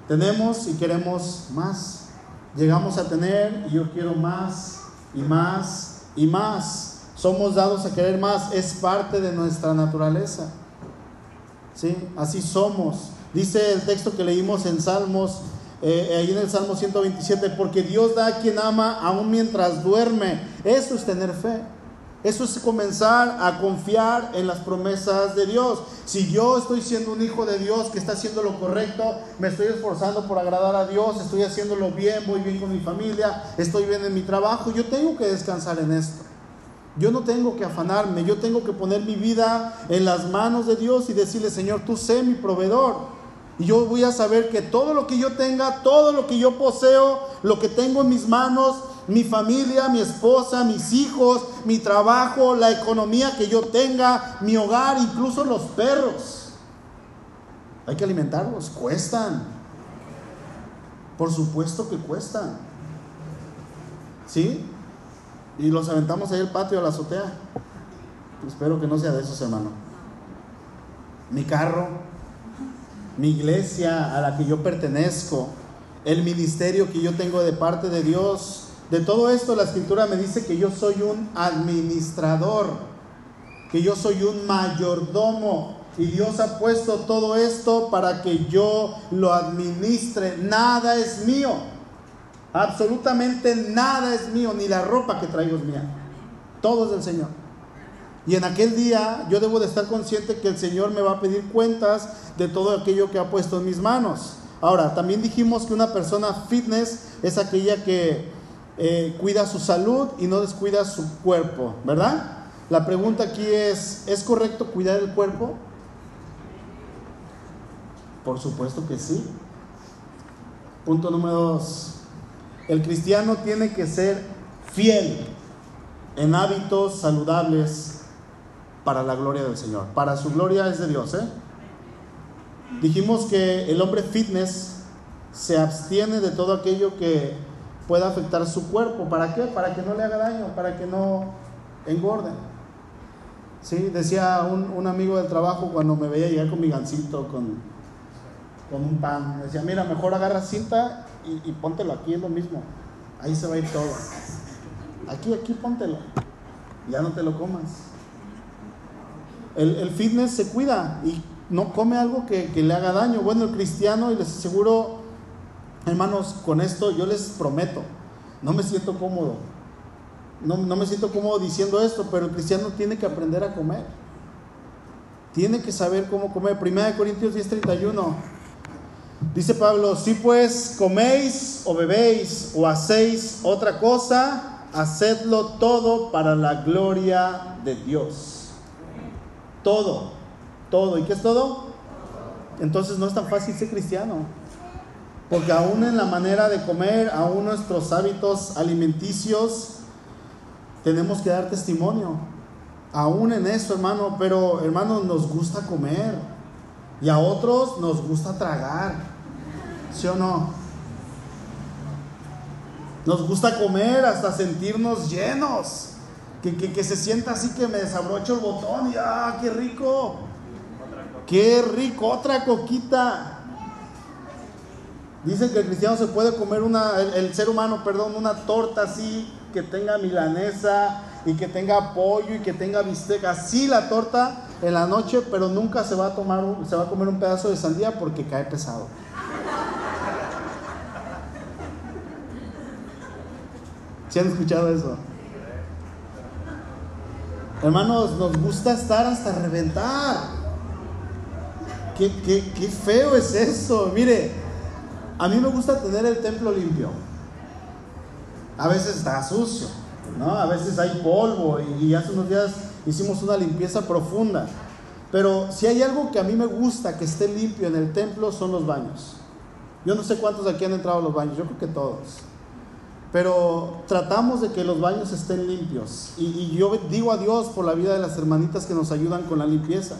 Tenemos 0.09 0.67
y 0.67 0.73
queremos 0.73 1.45
más. 1.53 2.09
Llegamos 2.57 2.97
a 2.97 3.07
tener 3.07 3.67
y 3.69 3.75
yo 3.75 3.93
quiero 3.93 4.13
más 4.13 4.81
y 5.13 5.21
más 5.21 6.01
y 6.17 6.27
más. 6.27 7.03
Somos 7.15 7.55
dados 7.55 7.85
a 7.85 7.95
querer 7.95 8.19
más. 8.19 8.51
Es 8.51 8.73
parte 8.73 9.21
de 9.21 9.31
nuestra 9.31 9.73
naturaleza. 9.73 10.51
¿sí? 11.73 11.95
Así 12.17 12.41
somos. 12.41 13.11
Dice 13.33 13.73
el 13.73 13.81
texto 13.81 14.15
que 14.15 14.23
leímos 14.23 14.65
en 14.65 14.81
Salmos, 14.81 15.41
eh, 15.81 16.15
ahí 16.17 16.31
en 16.31 16.37
el 16.37 16.49
Salmo 16.49 16.75
127, 16.75 17.51
porque 17.51 17.81
Dios 17.81 18.15
da 18.15 18.27
a 18.27 18.39
quien 18.39 18.59
ama 18.59 18.99
aún 19.01 19.31
mientras 19.31 19.83
duerme. 19.83 20.41
Eso 20.63 20.95
es 20.95 21.05
tener 21.05 21.33
fe. 21.33 21.61
Eso 22.23 22.43
es 22.43 22.59
comenzar 22.59 23.37
a 23.41 23.59
confiar 23.59 24.31
en 24.35 24.45
las 24.45 24.59
promesas 24.59 25.35
de 25.35 25.47
Dios. 25.47 25.79
Si 26.05 26.31
yo 26.31 26.59
estoy 26.59 26.81
siendo 26.81 27.13
un 27.13 27.21
hijo 27.21 27.47
de 27.47 27.57
Dios 27.57 27.89
que 27.89 27.97
está 27.97 28.11
haciendo 28.11 28.43
lo 28.43 28.59
correcto, 28.59 29.03
me 29.39 29.47
estoy 29.47 29.67
esforzando 29.67 30.27
por 30.27 30.37
agradar 30.37 30.75
a 30.75 30.85
Dios, 30.85 31.19
estoy 31.19 31.41
haciéndolo 31.41 31.89
bien, 31.89 32.23
voy 32.27 32.41
bien 32.41 32.59
con 32.59 32.71
mi 32.71 32.79
familia, 32.79 33.41
estoy 33.57 33.85
bien 33.85 34.05
en 34.05 34.13
mi 34.13 34.21
trabajo, 34.21 34.71
yo 34.71 34.85
tengo 34.85 35.17
que 35.17 35.25
descansar 35.25 35.79
en 35.79 35.93
esto. 35.93 36.23
Yo 36.97 37.09
no 37.09 37.21
tengo 37.21 37.55
que 37.55 37.65
afanarme, 37.65 38.23
yo 38.23 38.37
tengo 38.37 38.63
que 38.63 38.73
poner 38.73 39.01
mi 39.01 39.15
vida 39.15 39.85
en 39.89 40.05
las 40.05 40.29
manos 40.29 40.67
de 40.67 40.75
Dios 40.75 41.09
y 41.09 41.13
decirle, 41.13 41.49
Señor, 41.49 41.81
tú 41.85 41.97
sé 41.97 42.21
mi 42.21 42.35
proveedor. 42.35 43.20
Y 43.61 43.65
yo 43.65 43.85
voy 43.85 44.03
a 44.03 44.11
saber 44.11 44.49
que 44.49 44.63
todo 44.63 44.95
lo 44.95 45.05
que 45.05 45.19
yo 45.19 45.33
tenga, 45.33 45.83
todo 45.83 46.13
lo 46.13 46.25
que 46.25 46.39
yo 46.39 46.57
poseo, 46.57 47.19
lo 47.43 47.59
que 47.59 47.69
tengo 47.69 48.01
en 48.01 48.09
mis 48.09 48.27
manos, 48.27 48.77
mi 49.07 49.23
familia, 49.23 49.87
mi 49.87 49.99
esposa, 49.99 50.63
mis 50.63 50.91
hijos, 50.93 51.43
mi 51.63 51.77
trabajo, 51.77 52.55
la 52.55 52.71
economía 52.71 53.37
que 53.37 53.47
yo 53.47 53.61
tenga, 53.61 54.39
mi 54.41 54.57
hogar, 54.57 54.97
incluso 54.97 55.45
los 55.45 55.61
perros. 55.73 56.53
Hay 57.85 57.95
que 57.95 58.03
alimentarlos, 58.03 58.71
cuestan. 58.71 59.43
Por 61.15 61.31
supuesto 61.31 61.87
que 61.87 61.97
cuestan. 61.97 62.57
¿Sí? 64.25 64.65
Y 65.59 65.69
los 65.69 65.87
aventamos 65.87 66.31
ahí 66.31 66.39
al 66.39 66.51
patio, 66.51 66.79
a 66.79 66.81
la 66.81 66.89
azotea. 66.89 67.31
Espero 68.47 68.81
que 68.81 68.87
no 68.87 68.97
sea 68.97 69.11
de 69.11 69.21
esos, 69.21 69.39
hermano. 69.39 69.69
Mi 71.29 71.43
carro, 71.43 72.09
mi 73.21 73.29
iglesia 73.29 74.17
a 74.17 74.19
la 74.19 74.35
que 74.35 74.45
yo 74.45 74.63
pertenezco, 74.63 75.49
el 76.05 76.23
ministerio 76.23 76.91
que 76.91 77.03
yo 77.03 77.13
tengo 77.13 77.43
de 77.43 77.53
parte 77.53 77.87
de 77.89 78.01
Dios. 78.01 78.69
De 78.89 78.99
todo 78.99 79.29
esto 79.29 79.55
la 79.55 79.63
escritura 79.63 80.07
me 80.07 80.17
dice 80.17 80.43
que 80.43 80.57
yo 80.57 80.71
soy 80.71 81.03
un 81.03 81.29
administrador, 81.35 82.65
que 83.71 83.83
yo 83.83 83.95
soy 83.95 84.23
un 84.23 84.47
mayordomo. 84.47 85.77
Y 85.99 86.07
Dios 86.07 86.39
ha 86.39 86.57
puesto 86.57 86.95
todo 87.01 87.35
esto 87.35 87.89
para 87.91 88.23
que 88.23 88.45
yo 88.45 88.95
lo 89.11 89.31
administre. 89.31 90.37
Nada 90.37 90.95
es 90.95 91.23
mío. 91.23 91.51
Absolutamente 92.53 93.55
nada 93.55 94.15
es 94.15 94.29
mío, 94.29 94.51
ni 94.57 94.67
la 94.67 94.81
ropa 94.81 95.19
que 95.19 95.27
traigo 95.27 95.57
es 95.57 95.63
mía. 95.63 95.83
Todo 96.59 96.85
es 96.85 96.91
del 96.91 97.03
Señor. 97.03 97.40
Y 98.27 98.35
en 98.35 98.43
aquel 98.43 98.75
día 98.75 99.27
yo 99.29 99.39
debo 99.39 99.59
de 99.59 99.65
estar 99.65 99.87
consciente 99.87 100.37
que 100.37 100.47
el 100.47 100.57
Señor 100.57 100.91
me 100.91 101.01
va 101.01 101.13
a 101.13 101.19
pedir 101.19 101.43
cuentas 101.51 102.09
de 102.37 102.47
todo 102.47 102.77
aquello 102.77 103.09
que 103.09 103.19
ha 103.19 103.29
puesto 103.31 103.57
en 103.57 103.65
mis 103.65 103.77
manos. 103.77 104.35
Ahora, 104.61 104.93
también 104.93 105.23
dijimos 105.23 105.65
que 105.65 105.73
una 105.73 105.91
persona 105.91 106.33
fitness 106.47 106.99
es 107.23 107.39
aquella 107.39 107.83
que 107.83 108.29
eh, 108.77 109.17
cuida 109.19 109.47
su 109.47 109.57
salud 109.59 110.09
y 110.19 110.27
no 110.27 110.39
descuida 110.39 110.85
su 110.85 111.17
cuerpo, 111.19 111.73
¿verdad? 111.83 112.37
La 112.69 112.85
pregunta 112.85 113.23
aquí 113.23 113.45
es, 113.45 114.03
¿es 114.07 114.23
correcto 114.23 114.67
cuidar 114.67 114.99
el 114.99 115.13
cuerpo? 115.13 115.55
Por 118.23 118.39
supuesto 118.39 118.87
que 118.87 118.99
sí. 118.99 119.25
Punto 120.85 121.09
número 121.09 121.33
dos. 121.33 121.95
El 122.67 122.83
cristiano 122.83 123.37
tiene 123.43 123.73
que 123.73 123.87
ser 123.87 124.23
fiel 124.71 125.25
en 126.15 126.35
hábitos 126.35 127.01
saludables 127.01 127.90
para 128.83 129.03
la 129.03 129.15
gloria 129.15 129.43
del 129.43 129.57
Señor. 129.57 129.87
Para 129.93 130.17
su 130.17 130.31
gloria 130.31 130.67
es 130.67 130.79
de 130.79 130.87
Dios, 130.87 131.13
¿eh? 131.13 131.27
Dijimos 132.81 133.25
que 133.25 133.69
el 133.69 133.81
hombre 133.81 134.01
fitness 134.01 134.83
se 135.31 135.57
abstiene 135.59 136.19
de 136.19 136.31
todo 136.31 136.53
aquello 136.53 136.97
que 136.97 137.35
pueda 137.87 138.07
afectar 138.07 138.45
su 138.47 138.71
cuerpo. 138.71 139.09
¿Para 139.09 139.35
qué? 139.35 139.43
Para 139.43 139.75
que 139.75 139.81
no 139.81 139.93
le 139.93 140.03
haga 140.03 140.17
daño, 140.17 140.47
para 140.55 140.77
que 140.77 140.85
no 140.85 141.25
engorde. 141.85 142.31
Sí, 143.61 143.89
decía 143.93 144.47
un, 144.49 144.87
amigo 144.87 145.17
del 145.17 145.27
trabajo 145.27 145.69
cuando 145.71 145.95
me 145.95 146.07
veía 146.07 146.29
llegar 146.29 146.49
con 146.49 146.59
mi 146.59 146.69
gancito, 146.69 147.27
con, 147.27 147.59
con 148.71 148.83
un 148.83 148.97
pan, 148.97 149.41
decía, 149.43 149.61
mira, 149.61 149.83
mejor 149.83 150.13
agarra 150.15 150.41
cinta 150.41 151.05
y, 151.25 151.49
y 151.49 151.51
póntelo 151.51 151.93
aquí, 151.93 152.15
es 152.15 152.21
lo 152.21 152.29
mismo. 152.29 152.63
Ahí 153.19 153.35
se 153.35 153.45
va 153.45 153.55
a 153.55 153.57
ir 153.59 153.69
todo. 153.69 153.91
Aquí, 155.07 155.33
aquí 155.33 155.53
póntelo. 155.53 155.97
Ya 156.89 157.01
no 157.01 157.11
te 157.11 157.21
lo 157.21 157.37
comas. 157.37 157.90
El, 159.55 159.89
fitness 159.89 160.31
se 160.31 160.47
cuida 160.47 161.01
y 161.03 161.21
no 161.49 161.73
come 161.73 161.97
algo 161.97 162.25
que, 162.25 162.49
le 162.55 162.73
haga 162.73 162.91
daño. 162.91 163.21
Bueno, 163.21 163.45
el 163.45 163.51
cristiano, 163.51 164.11
y 164.11 164.15
les 164.15 164.27
aseguro, 164.27 165.01
hermanos, 165.85 166.35
con 166.45 166.61
esto 166.61 166.91
yo 166.91 167.05
les 167.05 167.33
prometo, 167.37 167.81
no 168.41 168.53
me 168.53 168.63
siento 168.63 168.97
cómodo. 168.97 169.35
No, 170.43 170.57
no 170.57 170.75
me 170.75 170.85
siento 170.85 171.11
cómodo 171.11 171.37
diciendo 171.39 171.81
esto, 171.81 172.07
pero 172.09 172.25
el 172.25 172.31
cristiano 172.31 172.69
tiene 172.69 172.97
que 172.97 173.05
aprender 173.05 173.43
a 173.43 173.53
comer. 173.53 173.85
Tiene 175.33 175.61
que 175.61 175.71
saber 175.71 176.09
cómo 176.09 176.33
comer. 176.33 176.59
Primera 176.59 176.87
de 176.87 176.97
Corintios 176.97 177.35
10:31. 177.35 178.15
Dice 179.35 179.53
Pablo, 179.53 179.95
si 179.95 180.15
pues 180.15 180.75
coméis 180.79 181.61
o 181.65 181.75
bebéis 181.75 182.53
o 182.55 182.67
hacéis 182.67 183.39
otra 183.43 183.79
cosa, 183.79 184.65
hacedlo 184.73 185.45
todo 185.59 186.11
para 186.11 186.35
la 186.35 186.63
gloria 186.63 187.57
de 187.63 187.75
Dios. 187.75 188.40
Todo 189.63 190.21
todo. 190.71 190.97
¿Y 190.97 191.03
qué 191.03 191.13
es 191.13 191.21
todo? 191.21 191.65
Entonces 192.59 192.97
no 192.97 193.05
es 193.05 193.13
tan 193.13 193.27
fácil 193.27 193.53
ser 193.53 193.69
cristiano. 193.69 194.25
Porque 195.29 195.51
aún 195.51 195.83
en 195.83 195.95
la 195.95 196.05
manera 196.05 196.49
de 196.49 196.65
comer, 196.65 197.11
aún 197.13 197.45
nuestros 197.45 197.91
hábitos 197.91 198.57
alimenticios, 198.57 199.75
tenemos 200.83 201.21
que 201.21 201.29
dar 201.29 201.49
testimonio. 201.49 202.17
Aún 202.91 203.31
en 203.31 203.45
eso, 203.45 203.73
hermano, 203.75 204.15
pero 204.17 204.61
hermano, 204.61 205.01
nos 205.03 205.27
gusta 205.27 205.61
comer. 205.61 206.17
Y 207.01 207.09
a 207.09 207.19
otros 207.19 207.79
nos 207.79 208.01
gusta 208.01 208.37
tragar. 208.37 208.95
¿Sí 209.93 210.07
o 210.07 210.15
no? 210.15 210.49
Nos 213.05 213.27
gusta 213.27 213.57
comer 213.57 214.05
hasta 214.05 214.31
sentirnos 214.31 215.09
llenos. 215.09 215.90
Que, 216.41 216.55
que 216.55 216.83
se 216.83 216.95
sienta 216.95 217.31
así 217.31 217.49
que 217.51 217.67
me 217.67 217.77
desabrocho 217.77 218.33
el 218.33 218.39
botón 218.39 218.91
y 218.91 218.95
¡ah, 218.97 219.37
qué 219.41 219.49
rico! 219.49 220.31
Qué 221.31 221.61
rico, 221.61 222.07
otra 222.07 222.43
coquita. 222.43 223.39
Dicen 225.23 225.49
que 225.51 225.59
el 225.59 225.65
cristiano 225.67 225.95
se 225.95 226.07
puede 226.07 226.35
comer 226.35 226.61
una, 226.61 226.99
el, 226.99 227.33
ser 227.33 227.47
humano, 227.47 227.83
perdón, 227.85 228.15
una 228.17 228.33
torta 228.45 228.81
así, 228.81 229.31
que 229.53 229.61
tenga 229.61 229.97
milanesa 229.97 231.03
y 231.25 231.35
que 231.35 231.47
tenga 231.47 231.93
pollo 231.93 232.35
y 232.35 232.39
que 232.39 232.51
tenga 232.53 232.81
bistec. 232.81 233.23
Así 233.23 233.67
la 233.67 233.87
torta 233.87 234.47
en 234.61 234.73
la 234.73 234.87
noche, 234.87 235.21
pero 235.31 235.47
nunca 235.47 235.83
se 235.83 235.95
va 235.95 236.07
a 236.07 236.15
tomar, 236.15 236.43
se 236.67 236.75
va 236.75 236.83
a 236.83 236.89
comer 236.89 237.07
un 237.07 237.19
pedazo 237.19 237.49
de 237.49 237.55
sandía 237.55 237.97
porque 237.97 238.25
cae 238.25 238.45
pesado. 238.45 238.87
¿Sí 244.09 244.19
han 244.19 244.27
escuchado 244.27 244.67
eso? 244.67 244.97
Hermanos, 247.63 248.13
nos 248.17 248.35
gusta 248.37 248.73
estar 248.73 249.05
hasta 249.05 249.33
reventar. 249.33 250.17
Qué, 251.95 252.09
feo 252.83 253.15
es 253.15 253.35
eso. 253.35 253.91
Mire, 253.93 254.31
a 255.19 255.27
mí 255.27 255.35
me 255.39 255.47
gusta 255.47 255.79
tener 255.79 256.03
el 256.07 256.17
templo 256.21 256.51
limpio. 256.51 256.89
A 258.57 258.67
veces 258.67 258.97
está 258.97 259.21
sucio, 259.23 259.67
¿no? 260.17 260.31
A 260.35 260.47
veces 260.47 260.79
hay 260.79 261.01
polvo 261.03 261.59
y, 261.79 261.93
hace 261.93 262.11
unos 262.13 262.29
días 262.29 262.51
hicimos 262.87 263.21
una 263.21 263.37
limpieza 263.37 263.81
profunda. 263.81 264.47
Pero 265.11 265.51
si 265.51 265.67
hay 265.67 265.83
algo 265.83 266.11
que 266.11 266.19
a 266.19 266.23
mí 266.23 266.33
me 266.33 266.47
gusta 266.47 266.97
que 266.97 267.05
esté 267.05 267.27
limpio 267.27 267.67
en 267.67 267.75
el 267.75 267.93
templo 267.93 268.31
son 268.31 268.51
los 268.51 268.65
baños. 268.65 269.17
Yo 269.85 269.93
no 269.93 270.03
sé 270.03 270.15
cuántos 270.15 270.47
aquí 270.47 270.65
han 270.65 270.73
entrado 270.73 270.97
a 270.97 271.01
los 271.01 271.13
baños, 271.13 271.37
yo 271.37 271.43
creo 271.45 271.59
que 271.59 271.67
todos. 271.67 272.30
Pero 273.11 273.83
tratamos 273.87 274.41
de 274.41 274.51
que 274.51 274.63
los 274.63 274.79
baños 274.79 275.11
estén 275.11 275.47
limpios. 275.47 276.13
Y, 276.17 276.55
yo 276.55 276.71
digo 276.89 277.11
a 277.11 277.17
Dios 277.17 277.47
por 277.47 277.65
la 277.65 277.73
vida 277.73 277.93
de 277.93 277.99
las 277.99 278.17
hermanitas 278.17 278.65
que 278.65 278.73
nos 278.73 278.91
ayudan 278.91 279.23
con 279.23 279.39
la 279.39 279.45
limpieza 279.45 279.97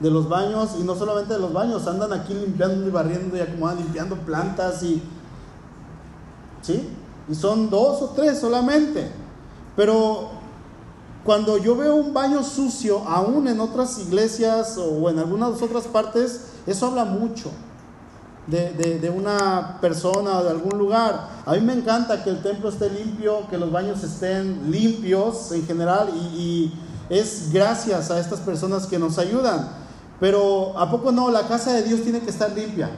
de 0.00 0.10
los 0.10 0.28
baños 0.28 0.70
y 0.78 0.82
no 0.82 0.96
solamente 0.96 1.34
de 1.34 1.38
los 1.38 1.52
baños, 1.52 1.86
andan 1.86 2.12
aquí 2.12 2.34
limpiando 2.34 2.86
y 2.86 2.90
barriendo 2.90 3.36
y 3.36 3.40
acomodando, 3.40 3.82
limpiando 3.82 4.16
plantas 4.16 4.82
y... 4.82 5.02
¿Sí? 6.62 6.88
Y 7.28 7.34
son 7.34 7.68
dos 7.68 8.00
o 8.00 8.08
tres 8.10 8.40
solamente. 8.40 9.10
Pero 9.76 10.30
cuando 11.24 11.58
yo 11.58 11.76
veo 11.76 11.94
un 11.94 12.14
baño 12.14 12.42
sucio, 12.42 13.06
aún 13.06 13.48
en 13.48 13.60
otras 13.60 13.98
iglesias 13.98 14.78
o 14.78 15.10
en 15.10 15.18
algunas 15.18 15.60
otras 15.60 15.84
partes, 15.84 16.46
eso 16.66 16.86
habla 16.86 17.04
mucho 17.04 17.50
de, 18.46 19.12
una 19.14 19.78
persona 19.80 20.38
o 20.38 20.44
de 20.44 20.50
algún 20.50 20.78
lugar. 20.78 21.28
A 21.46 21.54
mí 21.54 21.60
me 21.60 21.72
encanta 21.72 22.22
que 22.22 22.30
el 22.30 22.42
templo 22.42 22.68
esté 22.68 22.90
limpio, 22.90 23.46
que 23.48 23.58
los 23.58 23.70
baños 23.70 24.02
estén 24.02 24.70
limpios 24.70 25.52
en 25.52 25.66
general 25.66 26.08
y, 26.14 26.72
es 27.10 27.52
gracias 27.52 28.10
a 28.10 28.18
estas 28.18 28.40
personas 28.40 28.86
que 28.86 28.98
nos 28.98 29.18
ayudan. 29.18 29.68
Pero 30.18 30.72
¿a 30.78 30.90
poco 30.90 31.12
no? 31.12 31.30
La 31.30 31.46
casa 31.46 31.74
de 31.74 31.82
Dios 31.82 32.02
tiene 32.02 32.20
que 32.20 32.30
estar 32.30 32.50
limpia. 32.52 32.88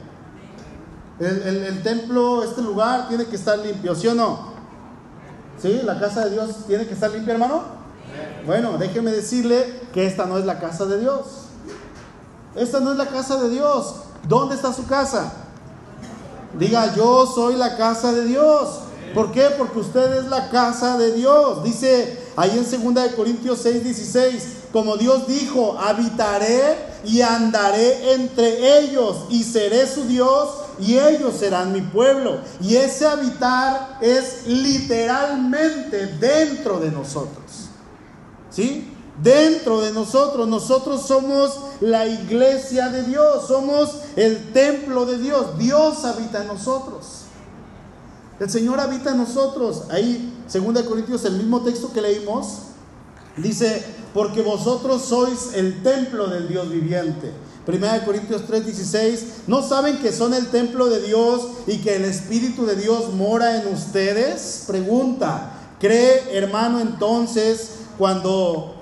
El, 1.19 1.83
templo, 1.83 2.41
este 2.41 2.61
lugar 2.61 3.09
tiene 3.09 3.25
que 3.25 3.35
estar 3.35 3.59
limpio, 3.59 3.93
¿sí 3.95 4.07
o 4.07 4.15
no? 4.15 4.53
¿Sí? 5.61 5.81
La 5.83 5.99
casa 5.99 6.23
de 6.23 6.31
Dios 6.31 6.67
tiene 6.67 6.87
que 6.87 6.93
estar 6.93 7.11
limpia, 7.11 7.33
hermano. 7.33 7.63
Bueno, 8.45 8.77
déjeme 8.77 9.11
decirle 9.11 9.81
que 9.93 10.05
esta 10.05 10.25
no 10.25 10.37
es 10.37 10.45
la 10.45 10.59
casa 10.59 10.85
de 10.85 11.01
Dios. 11.01 11.47
Esta 12.55 12.79
no 12.79 12.93
es 12.93 12.97
la 12.97 13.07
casa 13.07 13.43
de 13.43 13.49
Dios. 13.49 13.95
¿Dónde 14.27 14.55
está 14.55 14.73
su 14.73 14.85
casa? 14.85 15.31
Diga, 16.57 16.95
yo 16.95 17.25
soy 17.27 17.55
la 17.55 17.77
casa 17.77 18.11
de 18.11 18.25
Dios. 18.25 18.79
¿Por 19.13 19.31
qué? 19.31 19.47
Porque 19.57 19.79
usted 19.79 20.19
es 20.19 20.25
la 20.25 20.49
casa 20.49 20.97
de 20.97 21.13
Dios. 21.13 21.63
Dice 21.63 22.19
ahí 22.35 22.51
en 22.57 22.93
2 22.93 23.07
Corintios 23.15 23.59
6, 23.63 23.83
16, 23.83 24.47
como 24.71 24.97
Dios 24.97 25.27
dijo, 25.27 25.77
habitaré 25.79 26.77
y 27.05 27.21
andaré 27.21 28.13
entre 28.13 28.79
ellos 28.79 29.25
y 29.29 29.43
seré 29.43 29.87
su 29.87 30.03
Dios 30.03 30.49
y 30.79 30.97
ellos 30.97 31.35
serán 31.37 31.71
mi 31.71 31.81
pueblo. 31.81 32.39
Y 32.61 32.75
ese 32.75 33.07
habitar 33.07 33.97
es 34.01 34.45
literalmente 34.45 36.07
dentro 36.19 36.79
de 36.79 36.91
nosotros. 36.91 37.69
¿Sí? 38.49 38.96
Dentro 39.23 39.81
de 39.81 39.91
nosotros, 39.91 40.47
nosotros 40.47 41.07
somos 41.07 41.59
la 41.81 42.07
iglesia 42.07 42.89
de 42.89 43.03
Dios, 43.03 43.47
somos 43.47 43.95
el 44.15 44.51
templo 44.53 45.05
de 45.05 45.17
Dios, 45.17 45.57
Dios 45.57 46.05
habita 46.05 46.43
en 46.43 46.47
nosotros. 46.47 47.23
El 48.39 48.49
Señor 48.49 48.79
habita 48.79 49.11
en 49.11 49.17
nosotros. 49.17 49.85
Ahí, 49.89 50.33
2 50.51 50.83
Corintios, 50.83 51.25
el 51.25 51.37
mismo 51.37 51.61
texto 51.61 51.91
que 51.91 52.01
leímos, 52.01 52.59
dice, 53.35 53.83
porque 54.13 54.43
vosotros 54.43 55.03
sois 55.05 55.53
el 55.55 55.81
templo 55.81 56.27
del 56.27 56.47
Dios 56.47 56.69
viviente. 56.69 57.33
1 57.65 58.05
Corintios 58.05 58.43
3:16, 58.47 59.19
¿no 59.47 59.61
saben 59.61 59.97
que 59.97 60.13
son 60.13 60.33
el 60.33 60.47
templo 60.47 60.87
de 60.87 61.01
Dios 61.01 61.41
y 61.65 61.79
que 61.79 61.95
el 61.97 62.05
Espíritu 62.05 62.65
de 62.65 62.75
Dios 62.75 63.13
mora 63.13 63.61
en 63.61 63.73
ustedes? 63.73 64.63
Pregunta, 64.67 65.51
¿cree 65.79 66.37
hermano 66.37 66.79
entonces 66.79 67.71
cuando 67.97 68.76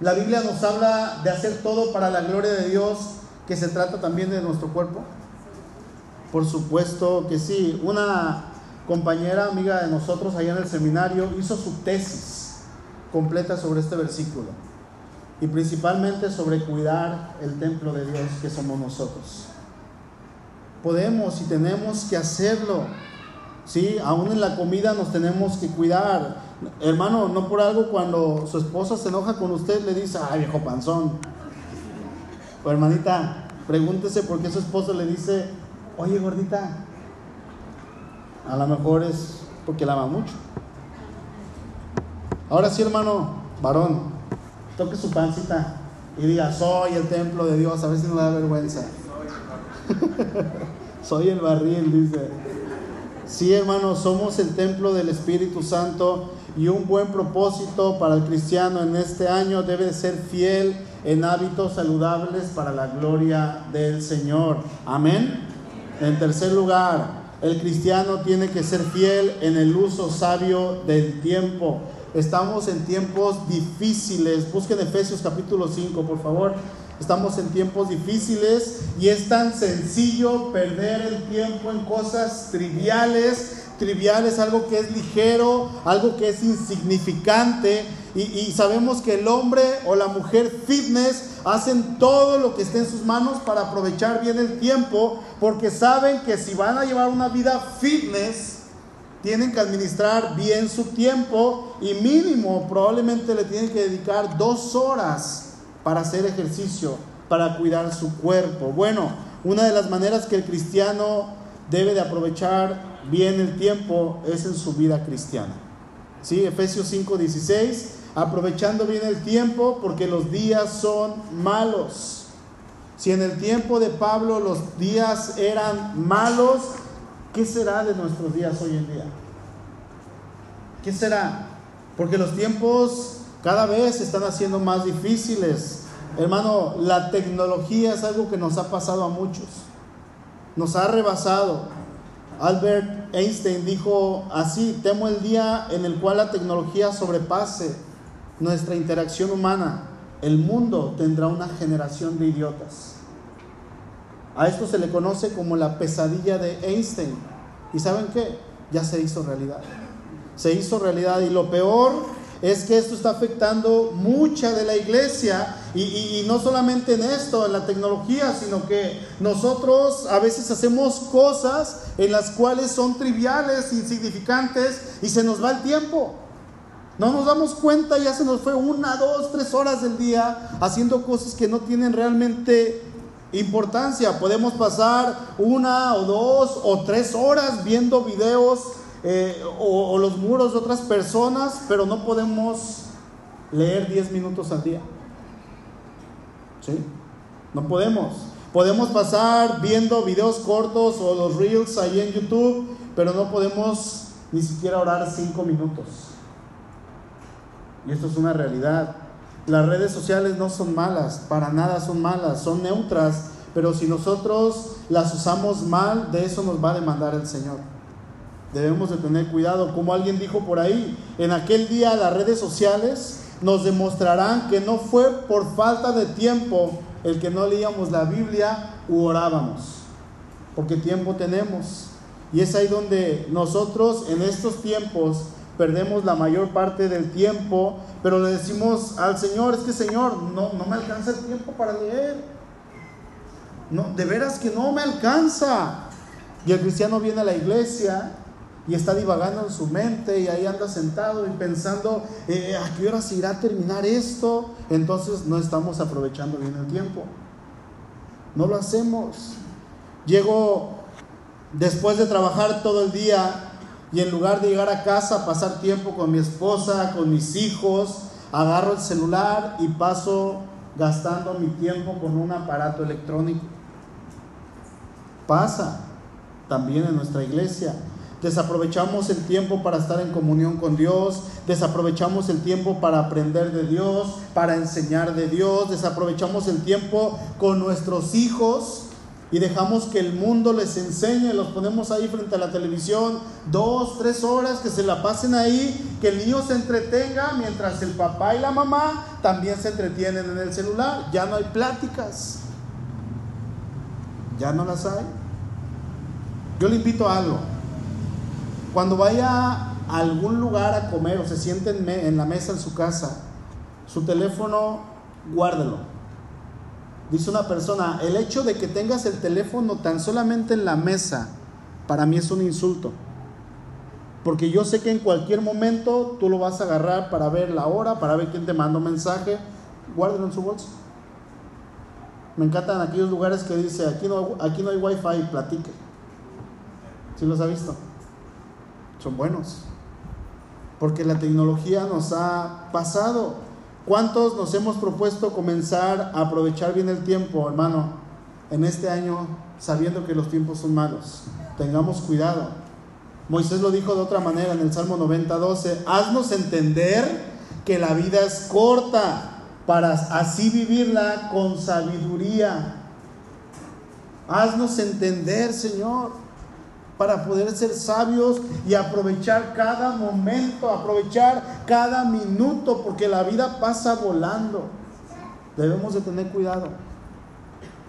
la 0.00 0.12
Biblia 0.12 0.42
nos 0.42 0.62
habla 0.62 1.20
de 1.22 1.30
hacer 1.30 1.62
todo 1.62 1.92
para 1.92 2.10
la 2.10 2.22
gloria 2.22 2.52
de 2.52 2.68
Dios, 2.68 2.98
que 3.46 3.56
se 3.56 3.68
trata 3.68 4.00
también 4.00 4.30
de 4.30 4.40
nuestro 4.40 4.68
cuerpo? 4.68 5.00
Por 6.32 6.46
supuesto 6.46 7.26
que 7.28 7.38
sí. 7.38 7.80
Una 7.84 8.46
compañera 8.86 9.46
amiga 9.46 9.82
de 9.82 9.90
nosotros 9.90 10.34
allá 10.34 10.52
en 10.52 10.58
el 10.58 10.68
seminario 10.68 11.30
hizo 11.38 11.56
su 11.56 11.72
tesis 11.84 12.64
completa 13.12 13.56
sobre 13.56 13.80
este 13.80 13.96
versículo 13.96 14.48
y 15.40 15.46
principalmente 15.46 16.30
sobre 16.30 16.64
cuidar 16.64 17.36
el 17.40 17.58
templo 17.58 17.92
de 17.92 18.06
Dios 18.06 18.28
que 18.40 18.50
somos 18.50 18.78
nosotros. 18.78 19.46
Podemos 20.82 21.40
y 21.40 21.44
tenemos 21.44 22.04
que 22.04 22.16
hacerlo. 22.16 22.86
Sí, 23.64 23.96
aún 24.04 24.32
en 24.32 24.40
la 24.40 24.56
comida 24.56 24.92
nos 24.92 25.12
tenemos 25.12 25.56
que 25.56 25.68
cuidar. 25.68 26.36
Hermano, 26.80 27.28
no 27.28 27.48
por 27.48 27.60
algo 27.60 27.90
cuando 27.90 28.46
su 28.46 28.58
esposa 28.58 28.96
se 28.96 29.08
enoja 29.08 29.36
con 29.36 29.50
usted 29.50 29.84
le 29.84 29.94
dice, 29.94 30.18
ay 30.30 30.40
viejo 30.40 30.58
panzón. 30.60 31.12
O 32.64 32.70
hermanita, 32.70 33.48
pregúntese 33.66 34.22
por 34.22 34.40
qué 34.40 34.50
su 34.50 34.58
esposo 34.58 34.94
le 34.94 35.06
dice, 35.06 35.50
oye 35.98 36.18
gordita. 36.18 36.84
A 38.48 38.56
lo 38.56 38.66
mejor 38.66 39.02
es 39.02 39.40
porque 39.66 39.86
la 39.86 39.94
ama 39.94 40.06
mucho. 40.06 40.34
Ahora 42.50 42.70
sí, 42.70 42.82
hermano, 42.82 43.34
varón, 43.62 44.12
toque 44.76 44.96
su 44.96 45.10
pancita 45.10 45.76
y 46.16 46.26
diga, 46.26 46.52
soy 46.52 46.94
el 46.94 47.08
templo 47.08 47.46
de 47.46 47.58
Dios, 47.58 47.82
a 47.82 47.88
ver 47.88 47.98
si 47.98 48.06
no 48.06 48.14
le 48.14 48.22
da 48.22 48.30
vergüenza. 48.30 48.84
soy 51.02 51.30
el 51.30 51.40
barril, 51.40 51.90
dice. 51.90 52.30
Sí, 53.26 53.52
hermano, 53.52 53.96
somos 53.96 54.38
el 54.38 54.54
templo 54.54 54.92
del 54.92 55.08
Espíritu 55.08 55.62
Santo 55.62 56.30
y 56.56 56.68
un 56.68 56.86
buen 56.86 57.08
propósito 57.08 57.98
para 57.98 58.14
el 58.14 58.24
cristiano 58.24 58.82
en 58.82 58.94
este 58.96 59.28
año 59.28 59.62
debe 59.62 59.92
ser 59.92 60.14
fiel 60.30 60.76
en 61.04 61.24
hábitos 61.24 61.74
saludables 61.74 62.44
para 62.54 62.72
la 62.72 62.86
gloria 62.86 63.64
del 63.72 64.02
Señor. 64.02 64.58
Amén. 64.86 65.40
En 66.00 66.18
tercer 66.18 66.52
lugar, 66.52 67.24
el 67.42 67.60
cristiano 67.60 68.20
tiene 68.20 68.48
que 68.50 68.62
ser 68.62 68.80
fiel 68.80 69.34
en 69.40 69.56
el 69.56 69.76
uso 69.76 70.10
sabio 70.10 70.82
del 70.86 71.20
tiempo. 71.20 71.80
Estamos 72.14 72.68
en 72.68 72.84
tiempos 72.84 73.48
difíciles. 73.48 74.50
Busquen 74.52 74.78
Efesios 74.80 75.20
capítulo 75.22 75.68
5, 75.68 76.02
por 76.02 76.22
favor. 76.22 76.54
Estamos 77.00 77.36
en 77.38 77.48
tiempos 77.48 77.88
difíciles 77.88 78.82
y 79.00 79.08
es 79.08 79.28
tan 79.28 79.52
sencillo 79.52 80.52
perder 80.52 81.00
el 81.02 81.24
tiempo 81.24 81.72
en 81.72 81.80
cosas 81.80 82.50
triviales. 82.52 83.63
Triviales, 83.84 84.38
algo 84.38 84.66
que 84.68 84.78
es 84.78 84.90
ligero, 84.92 85.70
algo 85.84 86.16
que 86.16 86.30
es 86.30 86.42
insignificante. 86.42 87.84
Y, 88.14 88.22
y 88.22 88.52
sabemos 88.52 89.02
que 89.02 89.20
el 89.20 89.28
hombre 89.28 89.62
o 89.84 89.94
la 89.94 90.06
mujer 90.06 90.50
fitness 90.66 91.40
hacen 91.44 91.98
todo 91.98 92.38
lo 92.38 92.54
que 92.54 92.62
esté 92.62 92.78
en 92.78 92.90
sus 92.90 93.04
manos 93.04 93.42
para 93.44 93.62
aprovechar 93.62 94.22
bien 94.22 94.38
el 94.38 94.58
tiempo, 94.58 95.20
porque 95.38 95.70
saben 95.70 96.20
que 96.20 96.38
si 96.38 96.54
van 96.54 96.78
a 96.78 96.84
llevar 96.84 97.10
una 97.10 97.28
vida 97.28 97.60
fitness, 97.78 98.60
tienen 99.22 99.52
que 99.52 99.60
administrar 99.60 100.34
bien 100.36 100.68
su 100.68 100.84
tiempo 100.84 101.76
y 101.80 101.94
mínimo 101.94 102.66
probablemente 102.68 103.34
le 103.34 103.44
tienen 103.44 103.70
que 103.70 103.88
dedicar 103.88 104.36
dos 104.38 104.74
horas 104.74 105.54
para 105.82 106.00
hacer 106.00 106.24
ejercicio, 106.24 106.96
para 107.28 107.56
cuidar 107.58 107.92
su 107.94 108.14
cuerpo. 108.16 108.66
Bueno, 108.66 109.10
una 109.42 109.64
de 109.64 109.72
las 109.72 109.90
maneras 109.90 110.26
que 110.26 110.36
el 110.36 110.44
cristiano 110.44 111.28
debe 111.70 111.94
de 111.94 112.00
aprovechar 112.00 112.93
bien 113.10 113.40
el 113.40 113.56
tiempo 113.58 114.22
es 114.26 114.44
en 114.44 114.54
su 114.54 114.74
vida 114.74 115.04
cristiana. 115.04 115.54
¿Sí? 116.22 116.44
Efesios 116.44 116.92
5:16 116.92 118.04
aprovechando 118.14 118.86
bien 118.86 119.02
el 119.04 119.22
tiempo 119.22 119.78
porque 119.82 120.06
los 120.06 120.30
días 120.30 120.72
son 120.72 121.14
malos. 121.32 122.26
Si 122.96 123.10
en 123.10 123.22
el 123.22 123.38
tiempo 123.38 123.80
de 123.80 123.90
Pablo 123.90 124.38
los 124.38 124.78
días 124.78 125.36
eran 125.36 126.06
malos, 126.06 126.60
¿qué 127.32 127.44
será 127.44 127.84
de 127.84 127.94
nuestros 127.94 128.32
días 128.34 128.60
hoy 128.62 128.76
en 128.76 128.86
día? 128.86 129.04
¿Qué 130.82 130.92
será? 130.92 131.48
Porque 131.96 132.18
los 132.18 132.36
tiempos 132.36 133.18
cada 133.42 133.66
vez 133.66 133.96
se 133.96 134.04
están 134.04 134.22
haciendo 134.22 134.58
más 134.58 134.84
difíciles. 134.84 135.80
Hermano, 136.16 136.76
la 136.78 137.10
tecnología 137.10 137.94
es 137.94 138.04
algo 138.04 138.30
que 138.30 138.36
nos 138.36 138.56
ha 138.58 138.70
pasado 138.70 139.02
a 139.04 139.08
muchos. 139.08 139.46
Nos 140.54 140.76
ha 140.76 140.86
rebasado. 140.86 141.68
Albert 142.40 143.14
Einstein 143.14 143.64
dijo 143.64 144.24
así, 144.32 144.80
temo 144.82 145.08
el 145.08 145.22
día 145.22 145.68
en 145.70 145.84
el 145.84 145.96
cual 145.96 146.18
la 146.18 146.30
tecnología 146.30 146.92
sobrepase 146.92 147.76
nuestra 148.40 148.74
interacción 148.74 149.30
humana, 149.30 149.84
el 150.20 150.38
mundo 150.38 150.94
tendrá 150.96 151.28
una 151.28 151.48
generación 151.48 152.18
de 152.18 152.28
idiotas. 152.28 152.96
A 154.36 154.48
esto 154.48 154.66
se 154.66 154.78
le 154.78 154.90
conoce 154.90 155.32
como 155.32 155.56
la 155.56 155.78
pesadilla 155.78 156.38
de 156.38 156.58
Einstein. 156.62 157.14
¿Y 157.72 157.78
saben 157.78 158.06
qué? 158.12 158.38
Ya 158.72 158.82
se 158.82 159.00
hizo 159.00 159.22
realidad. 159.22 159.60
Se 160.34 160.52
hizo 160.52 160.78
realidad 160.80 161.20
y 161.20 161.30
lo 161.30 161.50
peor 161.50 161.92
es 162.44 162.64
que 162.64 162.76
esto 162.76 162.94
está 162.94 163.08
afectando 163.08 163.92
mucha 163.94 164.52
de 164.52 164.64
la 164.64 164.76
iglesia 164.76 165.56
y, 165.74 165.80
y, 165.80 166.24
no 166.28 166.38
solamente 166.38 166.92
en 166.92 167.02
esto, 167.02 167.46
en 167.46 167.54
la 167.54 167.64
tecnología, 167.64 168.36
sino 168.38 168.66
que 168.68 169.00
nosotros 169.18 170.06
a 170.10 170.18
veces 170.18 170.50
hacemos 170.50 170.96
cosas 171.10 171.84
en 171.96 172.12
las 172.12 172.32
cuales 172.32 172.70
son 172.70 172.98
triviales, 172.98 173.72
insignificantes 173.72 174.78
y 175.00 175.08
se 175.08 175.24
nos 175.24 175.42
va 175.42 175.52
el 175.52 175.62
tiempo. 175.62 176.16
No 176.98 177.12
nos 177.12 177.24
damos 177.24 177.54
cuenta, 177.54 177.96
ya 177.96 178.12
se 178.12 178.26
nos 178.26 178.42
fue 178.42 178.52
una, 178.52 178.96
dos, 178.96 179.32
tres 179.32 179.54
horas 179.54 179.80
del 179.80 179.96
día 179.96 180.50
haciendo 180.60 181.02
cosas 181.06 181.32
que 181.34 181.48
no 181.48 181.60
tienen 181.60 181.94
realmente 181.94 182.82
importancia. 183.32 184.18
Podemos 184.18 184.52
pasar 184.52 185.16
una 185.38 185.94
o 185.94 186.02
dos 186.02 186.60
o 186.62 186.84
tres 186.84 187.14
horas 187.14 187.64
viendo 187.64 188.04
videos 188.04 188.60
eh, 189.06 189.44
o, 189.58 189.98
los 189.98 190.16
muros 190.16 190.52
de 190.52 190.58
otras 190.58 190.80
personas, 190.80 191.66
pero 191.68 191.84
no 191.84 192.06
podemos 192.06 192.86
leer 193.52 193.86
diez 193.86 194.10
minutos 194.10 194.50
al 194.50 194.62
día. 194.62 194.80
¿Sí? 196.62 196.82
No 197.52 197.68
podemos. 197.68 198.14
Podemos 198.50 198.88
pasar 198.88 199.60
viendo 199.60 200.02
videos 200.04 200.36
cortos 200.38 200.96
o 201.00 201.14
los 201.14 201.36
reels 201.36 201.76
ahí 201.76 202.00
en 202.00 202.12
YouTube, 202.12 202.76
pero 202.96 203.12
no 203.12 203.30
podemos 203.30 204.08
ni 204.32 204.40
siquiera 204.40 204.78
orar 204.78 205.10
cinco 205.10 205.42
minutos. 205.42 205.84
Y 207.86 207.92
esto 207.92 208.06
es 208.06 208.16
una 208.16 208.32
realidad. 208.32 208.96
Las 209.46 209.66
redes 209.66 209.92
sociales 209.92 210.38
no 210.38 210.48
son 210.48 210.74
malas, 210.74 211.26
para 211.28 211.50
nada 211.52 211.78
son 211.78 212.00
malas, 212.00 212.40
son 212.40 212.62
neutras, 212.62 213.26
pero 213.52 213.74
si 213.74 213.86
nosotros 213.86 214.76
las 214.88 215.12
usamos 215.14 215.62
mal, 215.64 216.10
de 216.10 216.24
eso 216.24 216.42
nos 216.42 216.64
va 216.64 216.70
a 216.70 216.74
demandar 216.74 217.14
el 217.14 217.26
Señor. 217.26 217.73
Debemos 218.54 218.88
de 218.88 218.98
tener 218.98 219.26
cuidado, 219.26 219.74
como 219.74 219.92
alguien 219.92 220.20
dijo 220.20 220.38
por 220.40 220.60
ahí, 220.60 220.96
en 221.18 221.32
aquel 221.32 221.68
día 221.68 221.96
las 221.96 222.12
redes 222.12 222.38
sociales 222.38 223.24
nos 223.40 223.64
demostrarán 223.64 224.48
que 224.48 224.60
no 224.60 224.78
fue 224.78 225.10
por 225.26 225.56
falta 225.56 225.90
de 225.90 226.06
tiempo 226.06 226.78
el 227.02 227.18
que 227.18 227.30
no 227.30 227.48
leíamos 227.48 227.90
la 227.90 228.04
Biblia 228.04 228.76
u 228.88 229.04
orábamos, 229.04 229.80
porque 230.54 230.76
tiempo 230.76 231.16
tenemos. 231.16 231.88
Y 232.32 232.40
es 232.42 232.54
ahí 232.54 232.68
donde 232.68 233.26
nosotros 233.30 234.06
en 234.08 234.22
estos 234.22 234.62
tiempos 234.62 235.24
perdemos 235.58 236.04
la 236.04 236.14
mayor 236.14 236.50
parte 236.50 236.88
del 236.88 237.10
tiempo, 237.10 237.78
pero 238.04 238.20
le 238.20 238.30
decimos 238.30 238.98
al 238.98 239.18
Señor, 239.18 239.54
es 239.54 239.60
que 239.60 239.72
Señor, 239.72 240.22
no, 240.22 240.52
no 240.52 240.64
me 240.64 240.76
alcanza 240.76 241.10
el 241.10 241.18
tiempo 241.26 241.50
para 241.52 241.72
leer. 241.72 242.22
No, 243.70 243.88
de 243.96 244.04
veras 244.04 244.38
que 244.38 244.50
no 244.50 244.70
me 244.70 244.82
alcanza. 244.82 245.88
Y 246.46 246.52
el 246.52 246.60
cristiano 246.60 247.00
viene 247.00 247.20
a 247.20 247.24
la 247.24 247.34
iglesia 247.34 248.12
y 248.66 248.74
está 248.74 248.94
divagando 248.94 249.42
en 249.42 249.50
su 249.50 249.66
mente 249.66 250.20
y 250.20 250.28
ahí 250.28 250.46
anda 250.46 250.68
sentado 250.68 251.26
y 251.26 251.30
pensando, 251.30 252.02
eh, 252.28 252.56
¿a 252.56 252.74
qué 252.76 252.88
hora 252.88 253.02
se 253.02 253.16
irá 253.16 253.30
a 253.30 253.40
terminar 253.40 253.84
esto? 253.84 254.54
Entonces 254.70 255.26
no 255.26 255.38
estamos 255.38 255.80
aprovechando 255.80 256.38
bien 256.38 256.54
el 256.56 256.66
tiempo. 256.66 257.04
No 258.34 258.46
lo 258.46 258.56
hacemos. 258.56 259.34
Llego 260.06 260.70
después 261.52 261.98
de 261.98 262.06
trabajar 262.06 262.62
todo 262.62 262.84
el 262.84 262.92
día 262.92 263.50
y 263.92 264.00
en 264.00 264.10
lugar 264.10 264.40
de 264.40 264.48
llegar 264.48 264.68
a 264.70 264.82
casa, 264.82 265.26
pasar 265.26 265.60
tiempo 265.60 265.94
con 265.94 266.10
mi 266.10 266.18
esposa, 266.18 266.92
con 266.96 267.10
mis 267.10 267.36
hijos, 267.36 268.04
agarro 268.32 268.72
el 268.72 268.80
celular 268.80 269.56
y 269.60 269.68
paso 269.68 270.40
gastando 270.76 271.34
mi 271.34 271.48
tiempo 271.48 271.98
con 272.00 272.16
un 272.16 272.32
aparato 272.32 272.82
electrónico. 272.82 273.44
Pasa 275.26 275.80
también 276.48 276.84
en 276.86 276.96
nuestra 276.96 277.22
iglesia. 277.22 277.74
Desaprovechamos 278.22 279.10
el 279.10 279.18
tiempo 279.24 279.62
para 279.62 279.78
estar 279.78 280.00
en 280.00 280.12
comunión 280.12 280.56
con 280.56 280.76
Dios, 280.76 281.20
desaprovechamos 281.46 282.28
el 282.28 282.40
tiempo 282.42 282.80
para 282.80 283.00
aprender 283.00 283.52
de 283.52 283.64
Dios, 283.64 284.16
para 284.32 284.56
enseñar 284.56 285.14
de 285.14 285.28
Dios, 285.28 285.70
desaprovechamos 285.70 286.48
el 286.48 286.62
tiempo 286.62 287.18
con 287.38 287.58
nuestros 287.58 288.14
hijos 288.14 288.84
y 289.34 289.40
dejamos 289.40 289.86
que 289.86 289.98
el 289.98 290.12
mundo 290.12 290.52
les 290.52 290.76
enseñe, 290.76 291.32
los 291.32 291.48
ponemos 291.48 291.90
ahí 291.90 292.06
frente 292.06 292.36
a 292.36 292.38
la 292.38 292.52
televisión, 292.52 293.18
dos, 293.50 293.98
tres 293.98 294.22
horas, 294.22 294.60
que 294.60 294.68
se 294.68 294.84
la 294.84 295.02
pasen 295.02 295.34
ahí, 295.34 295.98
que 296.00 296.10
el 296.10 296.18
niño 296.18 296.40
se 296.46 296.54
entretenga 296.54 297.32
mientras 297.36 297.82
el 297.82 297.90
papá 297.90 298.36
y 298.36 298.38
la 298.38 298.52
mamá 298.52 299.04
también 299.22 299.60
se 299.60 299.70
entretienen 299.70 300.30
en 300.30 300.38
el 300.38 300.52
celular. 300.52 301.06
Ya 301.12 301.26
no 301.26 301.34
hay 301.34 301.44
pláticas, 301.52 302.42
ya 304.38 304.52
no 304.52 304.64
las 304.64 304.86
hay. 304.86 305.04
Yo 306.60 306.68
le 306.68 306.76
invito 306.76 307.08
a 307.08 307.18
algo. 307.18 307.53
Cuando 308.74 308.96
vaya 308.96 309.28
a 309.28 309.74
algún 309.88 310.40
lugar 310.40 310.74
a 310.74 310.90
comer 310.90 311.18
o 311.18 311.26
se 311.26 311.36
siente 311.36 311.70
en 311.70 312.16
la 312.16 312.26
mesa 312.26 312.52
en 312.52 312.58
su 312.58 312.74
casa, 312.74 313.22
su 313.86 314.02
teléfono, 314.02 314.80
guárdelo 315.32 315.94
Dice 317.10 317.30
una 317.30 317.46
persona, 317.46 318.00
el 318.02 318.16
hecho 318.16 318.42
de 318.42 318.54
que 318.54 318.66
tengas 318.66 319.04
el 319.04 319.20
teléfono 319.20 319.76
tan 319.76 320.00
solamente 320.00 320.54
en 320.54 320.64
la 320.64 320.74
mesa, 320.74 321.28
para 321.86 322.06
mí 322.06 322.16
es 322.16 322.30
un 322.30 322.42
insulto. 322.42 322.92
Porque 324.24 324.50
yo 324.50 324.64
sé 324.64 324.80
que 324.80 324.90
en 324.90 325.00
cualquier 325.00 325.42
momento 325.42 326.16
tú 326.18 326.30
lo 326.30 326.38
vas 326.38 326.60
a 326.60 326.64
agarrar 326.64 327.10
para 327.10 327.28
ver 327.28 327.50
la 327.50 327.66
hora, 327.66 328.00
para 328.00 328.16
ver 328.16 328.30
quién 328.30 328.46
te 328.46 328.54
mandó 328.54 328.80
mensaje. 328.80 329.38
Guárdelo 329.94 330.26
en 330.26 330.32
su 330.32 330.40
bolsa. 330.40 330.66
Me 332.38 332.46
encantan 332.46 332.80
aquellos 332.80 333.10
lugares 333.10 333.44
que 333.44 333.54
dice, 333.54 333.86
aquí 333.86 334.08
no, 334.08 334.36
aquí 334.40 334.62
no 334.62 334.70
hay 334.70 334.78
wifi, 334.78 335.28
platique. 335.30 335.70
¿Sí 337.16 337.26
los 337.26 337.40
ha 337.40 337.46
visto? 337.46 337.76
Son 339.04 339.18
buenos. 339.18 339.58
Porque 340.80 341.04
la 341.04 341.18
tecnología 341.18 341.84
nos 341.84 342.14
ha 342.14 342.70
pasado. 342.72 343.34
¿Cuántos 343.84 344.34
nos 344.34 344.54
hemos 344.54 344.78
propuesto 344.78 345.34
comenzar 345.34 346.12
a 346.14 346.22
aprovechar 346.22 346.72
bien 346.72 346.88
el 346.88 347.04
tiempo, 347.04 347.46
hermano, 347.46 347.90
en 348.50 348.64
este 348.64 348.88
año, 348.88 349.26
sabiendo 349.58 350.06
que 350.06 350.14
los 350.14 350.30
tiempos 350.30 350.60
son 350.60 350.74
malos? 350.74 351.24
Tengamos 351.58 352.00
cuidado. 352.00 352.48
Moisés 353.28 353.60
lo 353.60 353.70
dijo 353.70 353.94
de 353.94 354.00
otra 354.00 354.20
manera 354.20 354.54
en 354.54 354.60
el 354.60 354.72
Salmo 354.72 354.96
90, 354.96 355.36
12. 355.36 355.82
Haznos 355.86 356.32
entender 356.32 357.26
que 357.66 357.78
la 357.78 357.92
vida 357.92 358.20
es 358.20 358.48
corta 358.50 359.42
para 359.66 359.92
así 359.92 360.48
vivirla 360.48 361.28
con 361.30 361.58
sabiduría. 361.58 362.76
Haznos 364.28 364.78
entender, 364.78 365.52
Señor 365.52 366.23
para 367.04 367.22
poder 367.26 367.50
ser 367.50 367.74
sabios 367.74 368.40
y 368.66 368.72
aprovechar 368.72 369.52
cada 369.52 369.94
momento, 369.94 370.70
aprovechar 370.70 371.64
cada 371.66 372.06
minuto, 372.06 372.82
porque 372.82 373.08
la 373.08 373.22
vida 373.24 373.60
pasa 373.60 373.96
volando. 373.96 374.70
Debemos 375.54 375.92
de 375.92 376.00
tener 376.00 376.28
cuidado. 376.30 376.68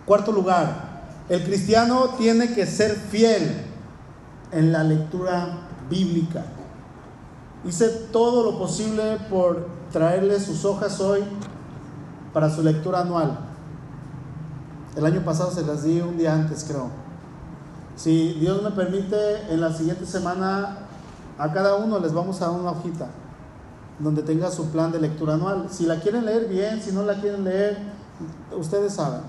Cuarto 0.06 0.34
lugar, 0.34 1.06
el 1.30 1.46
cristiano 1.46 2.10
tiene 2.18 2.54
que 2.54 2.66
ser 2.66 2.92
fiel 2.92 3.64
en 4.52 4.74
la 4.74 4.84
lectura 4.84 5.60
bíblica. 5.90 6.44
Hice 7.64 7.88
todo 8.12 8.52
lo 8.52 8.60
posible 8.60 9.18
por 9.30 9.70
traerle 9.94 10.42
sus 10.42 10.66
hojas 10.66 11.00
hoy 11.00 11.24
para 12.34 12.50
su 12.50 12.62
lectura 12.62 13.00
anual. 13.00 13.40
El 14.98 15.06
año 15.06 15.24
pasado 15.24 15.52
se 15.52 15.66
las 15.66 15.84
di 15.84 16.02
un 16.02 16.18
día 16.18 16.34
antes, 16.34 16.66
creo. 16.66 17.05
Si 17.96 18.34
Dios 18.34 18.62
me 18.62 18.72
permite, 18.72 19.54
en 19.54 19.62
la 19.62 19.72
siguiente 19.72 20.06
semana 20.06 20.80
a 21.38 21.54
cada 21.54 21.76
uno 21.76 22.00
les 22.00 22.14
vamos 22.14 22.42
a 22.42 22.48
dar 22.48 22.60
una 22.60 22.72
hojita 22.72 23.08
donde 24.00 24.22
tenga 24.22 24.52
su 24.52 24.66
plan 24.68 24.92
de 24.92 25.00
lectura 25.00 25.36
anual. 25.36 25.68
Si 25.70 25.86
la 25.86 26.02
quieren 26.02 26.26
leer 26.26 26.48
bien, 26.48 26.82
si 26.82 26.92
no 26.92 27.04
la 27.04 27.16
quieren 27.16 27.46
leer, 27.46 27.78
ustedes 28.58 28.94
saben. 28.94 29.22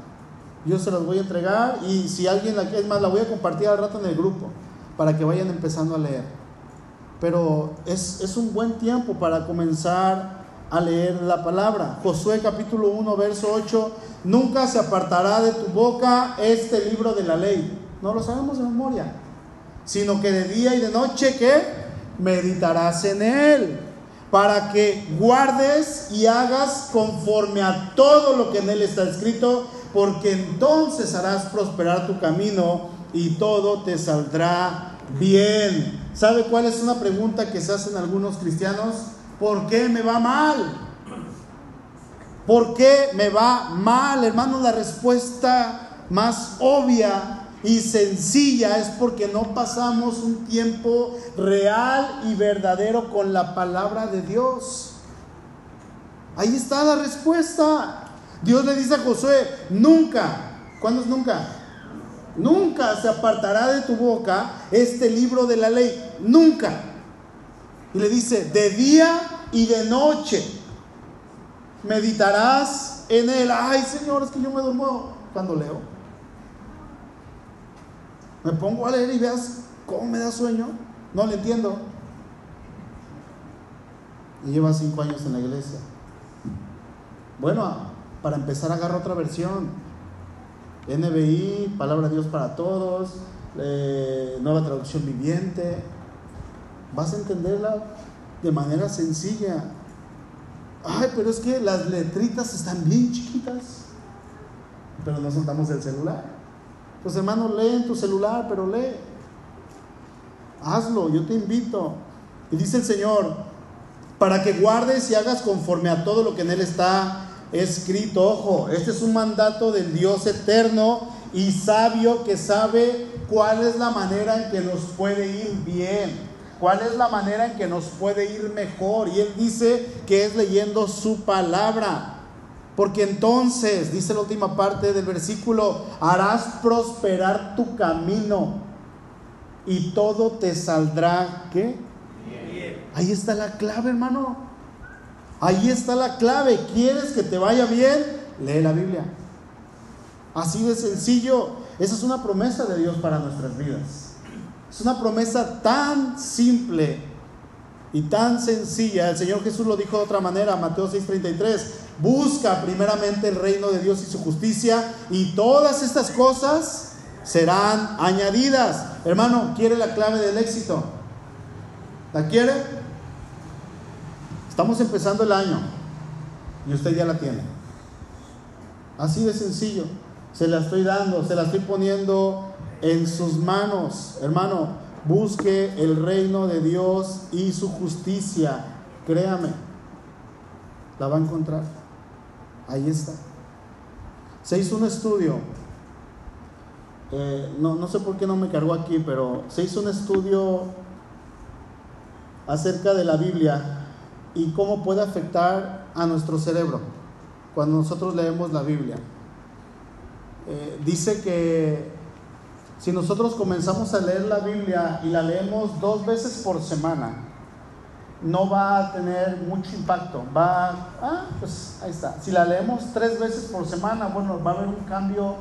Yo 0.65 0.81
se 0.81 0.91
las 0.91 1.05
voy 1.07 1.19
a 1.19 1.21
entregar 1.21 1.79
y 1.87 2.09
si 2.09 2.27
alguien 2.27 2.57
la 2.57 2.63
es 2.63 2.87
más, 2.89 3.01
la 3.01 3.07
voy 3.07 3.21
a 3.21 3.29
compartir 3.29 3.69
al 3.69 3.79
rato 3.79 4.01
en 4.01 4.07
el 4.07 4.17
grupo 4.17 4.49
para 4.97 5.17
que 5.17 5.25
vayan 5.25 5.49
empezando 5.49 5.95
a 5.95 5.99
leer. 5.99 6.25
Pero 7.21 7.75
es, 7.87 8.21
es 8.21 8.37
un 8.37 8.53
buen 8.53 8.73
tiempo 8.79 9.15
para 9.15 9.47
comenzar 9.47 10.45
a 10.69 10.81
leer 10.81 11.23
la 11.23 11.45
palabra. 11.45 12.01
Josué 12.03 12.41
capítulo 12.41 12.89
1, 12.89 13.17
verso 13.17 13.49
8, 13.55 13.93
nunca 14.25 14.67
se 14.67 14.81
apartará 14.81 15.41
de 15.41 15.53
tu 15.53 15.71
boca 15.71 16.35
este 16.41 16.91
libro 16.91 17.13
de 17.13 17.23
la 17.23 17.37
ley 17.37 17.86
no 18.07 18.15
lo 18.15 18.23
sabemos 18.23 18.59
de 18.59 18.63
memoria, 18.63 19.13
sino 19.85 20.21
que 20.21 20.31
de 20.31 20.45
día 20.45 20.77
y 20.77 20.81
de 20.81 20.91
noche 20.91 21.37
que 21.37 21.61
meditarás 22.21 23.05
en 23.05 23.21
él, 23.21 23.81
para 24.31 24.73
que 24.73 25.05
guardes 25.19 26.13
y 26.13 26.27
hagas 26.27 26.91
conforme 26.93 27.63
a 27.63 27.95
todo 27.97 28.37
lo 28.37 28.53
que 28.53 28.59
en 28.59 28.71
él 28.71 28.83
está 28.83 29.03
escrito, 29.03 29.67
porque 29.93 30.31
entonces 30.31 31.17
harás 31.17 31.47
prosperar 31.47 32.07
tu 32.07 32.21
camino 32.21 32.91
y 33.13 33.31
todo 33.31 33.83
te 33.83 33.99
saldrá 33.99 34.99
bien. 35.19 36.01
¿Sabe 36.15 36.45
cuál 36.45 36.67
es 36.67 36.81
una 36.85 37.01
pregunta 37.01 37.51
que 37.51 37.61
se 37.61 37.73
hacen 37.73 37.97
algunos 37.97 38.37
cristianos? 38.37 38.95
¿Por 39.41 39.67
qué 39.67 39.89
me 39.89 40.03
va 40.03 40.21
mal? 40.21 40.75
¿Por 42.47 42.75
qué 42.75 43.09
me 43.15 43.31
va 43.31 43.71
mal, 43.71 44.23
hermano? 44.23 44.61
La 44.61 44.71
respuesta 44.71 46.05
más 46.09 46.59
obvia 46.61 47.46
y 47.67 47.81
sencilla 47.81 48.79
es 48.79 48.91
porque 48.91 49.27
no 49.27 49.53
pasamos 49.53 50.19
un 50.19 50.47
tiempo 50.47 51.19
real 51.37 52.23
y 52.27 52.37
verdadero 52.37 53.11
con 53.13 53.33
la 53.33 53.57
palabra 53.57 54.07
de 54.07 54.23
Dios. 54.23 54.93
Ahí 56.37 56.55
está 56.55 56.85
la 56.85 56.95
respuesta. 56.95 58.05
Dios 58.43 58.65
le 58.65 58.77
dice 58.77 58.95
a 58.95 58.99
Josué, 58.99 59.49
nunca, 59.71 60.61
¿cuándo 60.81 61.03
es 61.03 61.09
nunca? 61.09 61.45
Nunca 62.37 63.01
se 63.01 63.09
apartará 63.09 63.73
de 63.73 63.81
tu 63.81 63.97
boca 63.97 64.53
este 64.71 65.11
libro 65.11 65.47
de 65.47 65.57
la 65.57 65.69
ley, 65.69 66.15
nunca. 66.21 66.71
Y 67.93 67.99
le 67.99 68.09
dice, 68.09 68.45
de 68.45 68.71
día 68.71 69.19
y 69.51 69.67
de 69.67 69.87
noche 69.87 70.41
meditarás 71.83 73.07
en 73.09 73.29
él. 73.29 73.51
Ay, 73.51 73.83
Señor, 73.83 74.23
es 74.23 74.31
que 74.31 74.41
yo 74.41 74.53
me 74.53 74.63
duermo 74.63 75.17
cuando 75.33 75.57
leo. 75.57 75.96
Me 78.47 78.53
pongo 78.53 78.87
a 78.87 78.93
leer 78.93 79.13
y 79.13 79.19
veas 79.19 79.63
cómo 79.87 80.05
me 80.05 80.21
da 80.21 80.31
sueño. 80.31 80.69
No 81.13 81.27
le 81.27 81.35
entiendo. 81.35 81.79
Y 84.47 84.53
lleva 84.53 84.73
cinco 84.73 85.03
años 85.03 85.27
en 85.27 85.33
la 85.33 85.41
iglesia. 85.41 85.81
Bueno, 87.41 87.75
para 88.23 88.37
empezar 88.37 88.71
agarro 88.71 88.99
otra 88.99 89.15
versión. 89.15 89.71
NBI, 90.87 91.75
Palabra 91.77 92.09
de 92.09 92.15
Dios 92.15 92.27
para 92.27 92.55
Todos, 92.55 93.15
eh, 93.59 94.39
Nueva 94.41 94.65
Traducción 94.65 95.05
Viviente. 95.05 95.83
Vas 96.95 97.15
a 97.15 97.17
entenderla 97.17 97.83
de 98.45 98.53
manera 98.53 98.89
sencilla. 98.89 99.65
Ay, 100.85 101.11
pero 101.17 101.31
es 101.31 101.41
que 101.41 101.61
las 101.61 101.91
letritas 101.91 102.55
están 102.55 102.85
bien 102.85 103.11
chiquitas. 103.11 103.87
Pero 105.05 105.19
no 105.19 105.33
soltamos 105.33 105.69
el 105.71 105.83
celular. 105.83 106.36
Pues 107.03 107.17
hermano, 107.17 107.55
lee 107.57 107.77
en 107.77 107.87
tu 107.87 107.95
celular, 107.95 108.47
pero 108.49 108.67
lee. 108.67 108.97
Hazlo, 110.63 111.09
yo 111.09 111.25
te 111.25 111.35
invito. 111.35 111.95
Y 112.51 112.57
dice 112.57 112.79
el 112.79 112.85
Señor, 112.85 113.37
para 114.19 114.43
que 114.43 114.55
guardes 114.55 115.11
y 115.11 115.15
hagas 115.15 115.43
conforme 115.43 115.89
a 115.89 116.05
todo 116.05 116.23
lo 116.23 116.35
que 116.35 116.43
en 116.43 116.51
Él 116.51 116.61
está 116.61 117.29
escrito. 117.53 118.23
Ojo, 118.23 118.69
este 118.69 118.91
es 118.91 119.03
un 119.03 119.13
mandato 119.13 119.73
del 119.73 119.95
Dios 119.95 120.27
eterno 120.27 121.09
y 121.33 121.53
sabio 121.53 122.25
que 122.25 122.37
sabe 122.37 123.07
cuál 123.29 123.67
es 123.67 123.77
la 123.77 123.91
manera 123.91 124.45
en 124.45 124.51
que 124.51 124.61
nos 124.61 124.81
puede 124.97 125.29
ir 125.29 125.53
bien, 125.65 126.11
cuál 126.59 126.81
es 126.81 126.97
la 126.97 127.09
manera 127.09 127.47
en 127.47 127.57
que 127.57 127.67
nos 127.67 127.85
puede 127.85 128.33
ir 128.33 128.53
mejor. 128.55 129.09
Y 129.09 129.21
Él 129.21 129.35
dice 129.37 129.87
que 130.07 130.25
es 130.25 130.35
leyendo 130.35 130.89
su 130.89 131.21
palabra. 131.23 132.16
Porque 132.77 133.05
entonces, 133.05 133.91
dice 133.91 134.13
la 134.13 134.21
última 134.21 134.55
parte 134.55 134.93
del 134.93 135.07
versículo, 135.07 135.87
harás 135.99 136.59
prosperar 136.63 137.57
tu 137.57 137.75
camino 137.75 138.61
y 139.65 139.93
todo 139.93 140.33
te 140.33 140.55
saldrá, 140.55 141.49
¿qué? 141.53 141.75
Bien. 142.29 142.85
Ahí 142.95 143.11
está 143.11 143.35
la 143.35 143.57
clave, 143.57 143.91
hermano. 143.91 144.37
Ahí 145.41 145.71
está 145.71 145.95
la 145.95 146.19
clave. 146.19 146.59
¿Quieres 146.75 147.13
que 147.13 147.23
te 147.23 147.39
vaya 147.39 147.65
bien? 147.65 148.05
Lee 148.45 148.61
la 148.61 148.73
Biblia. 148.73 149.05
Así 150.35 150.63
de 150.63 150.75
sencillo. 150.75 151.57
Esa 151.79 151.95
es 151.95 152.03
una 152.03 152.23
promesa 152.23 152.67
de 152.67 152.79
Dios 152.79 152.97
para 152.97 153.19
nuestras 153.19 153.57
vidas. 153.57 154.17
Es 154.71 154.81
una 154.83 155.01
promesa 155.01 155.63
tan 155.63 156.19
simple 156.19 156.99
y 157.93 158.03
tan 158.03 158.41
sencilla. 158.43 159.11
El 159.11 159.17
Señor 159.17 159.43
Jesús 159.43 159.67
lo 159.67 159.77
dijo 159.77 159.97
de 159.97 160.05
otra 160.05 160.21
manera, 160.21 160.57
Mateo 160.57 160.91
6:33. 160.91 161.86
Busca 161.99 162.63
primeramente 162.63 163.29
el 163.29 163.37
reino 163.37 163.69
de 163.69 163.79
Dios 163.79 164.03
y 164.03 164.11
su 164.11 164.19
justicia 164.19 164.95
y 165.11 165.35
todas 165.35 165.83
estas 165.83 166.11
cosas 166.11 166.93
serán 167.23 167.97
añadidas. 167.99 168.85
Hermano, 169.05 169.55
¿quiere 169.57 169.77
la 169.77 169.95
clave 169.95 170.21
del 170.21 170.37
éxito? 170.39 170.85
¿La 172.13 172.29
quiere? 172.29 172.53
Estamos 174.49 174.81
empezando 174.81 175.23
el 175.23 175.33
año 175.33 175.61
y 176.69 176.75
usted 176.75 176.95
ya 176.95 177.05
la 177.05 177.19
tiene. 177.19 177.41
Así 178.99 179.25
de 179.25 179.33
sencillo. 179.33 179.85
Se 180.33 180.49
la 180.49 180.61
estoy 180.61 180.83
dando, 180.83 181.25
se 181.25 181.35
la 181.35 181.45
estoy 181.45 181.61
poniendo 181.61 182.55
en 182.83 183.07
sus 183.07 183.39
manos. 183.39 184.19
Hermano, 184.21 184.69
busque 185.07 185.73
el 185.79 185.97
reino 186.05 186.47
de 186.47 186.61
Dios 186.61 187.23
y 187.33 187.53
su 187.53 187.69
justicia. 187.69 188.65
Créame, 189.07 189.49
la 190.99 191.09
va 191.09 191.17
a 191.17 191.21
encontrar. 191.21 191.76
Ahí 192.69 192.89
está. 192.89 193.13
Se 194.43 194.59
hizo 194.59 194.77
un 194.77 194.85
estudio 194.85 195.41
eh, 197.13 197.55
no, 197.61 197.77
no 197.77 197.87
sé 197.87 198.01
por 198.01 198.17
qué 198.17 198.27
no 198.27 198.37
me 198.37 198.49
cargó 198.49 198.75
aquí, 198.75 198.99
pero 198.99 199.45
se 199.49 199.63
hizo 199.63 199.81
un 199.81 199.89
estudio 199.89 200.65
acerca 202.49 202.95
de 202.95 203.05
la 203.05 203.17
Biblia 203.17 203.87
y 204.35 204.51
cómo 204.53 204.83
puede 204.83 205.03
afectar 205.03 205.87
a 205.95 206.07
nuestro 206.07 206.39
cerebro 206.39 206.81
cuando 207.55 207.77
nosotros 207.77 208.15
leemos 208.15 208.53
la 208.53 208.63
Biblia. 208.63 208.97
Eh, 210.49 210.81
dice 210.85 211.23
que 211.23 211.93
si 212.79 212.93
nosotros 212.93 213.37
comenzamos 213.37 213.95
a 213.95 214.01
leer 214.01 214.23
la 214.23 214.41
Biblia 214.41 215.01
y 215.05 215.09
la 215.09 215.23
leemos 215.23 215.81
dos 215.81 216.05
veces 216.05 216.43
por 216.45 216.61
semana, 216.61 217.36
no 218.23 218.49
va 218.49 218.79
a 218.79 218.93
tener 218.93 219.37
mucho 219.49 219.75
impacto. 219.75 220.25
Va, 220.37 220.71
ah, 221.03 221.27
pues 221.39 221.79
ahí 221.83 221.91
está. 221.91 222.17
Si 222.21 222.31
la 222.31 222.45
leemos 222.45 222.93
tres 222.93 223.19
veces 223.19 223.51
por 223.53 223.67
semana, 223.67 224.07
bueno, 224.09 224.43
va 224.43 224.53
a 224.53 224.55
haber 224.55 224.69
un 224.69 224.85
cambio 224.89 225.37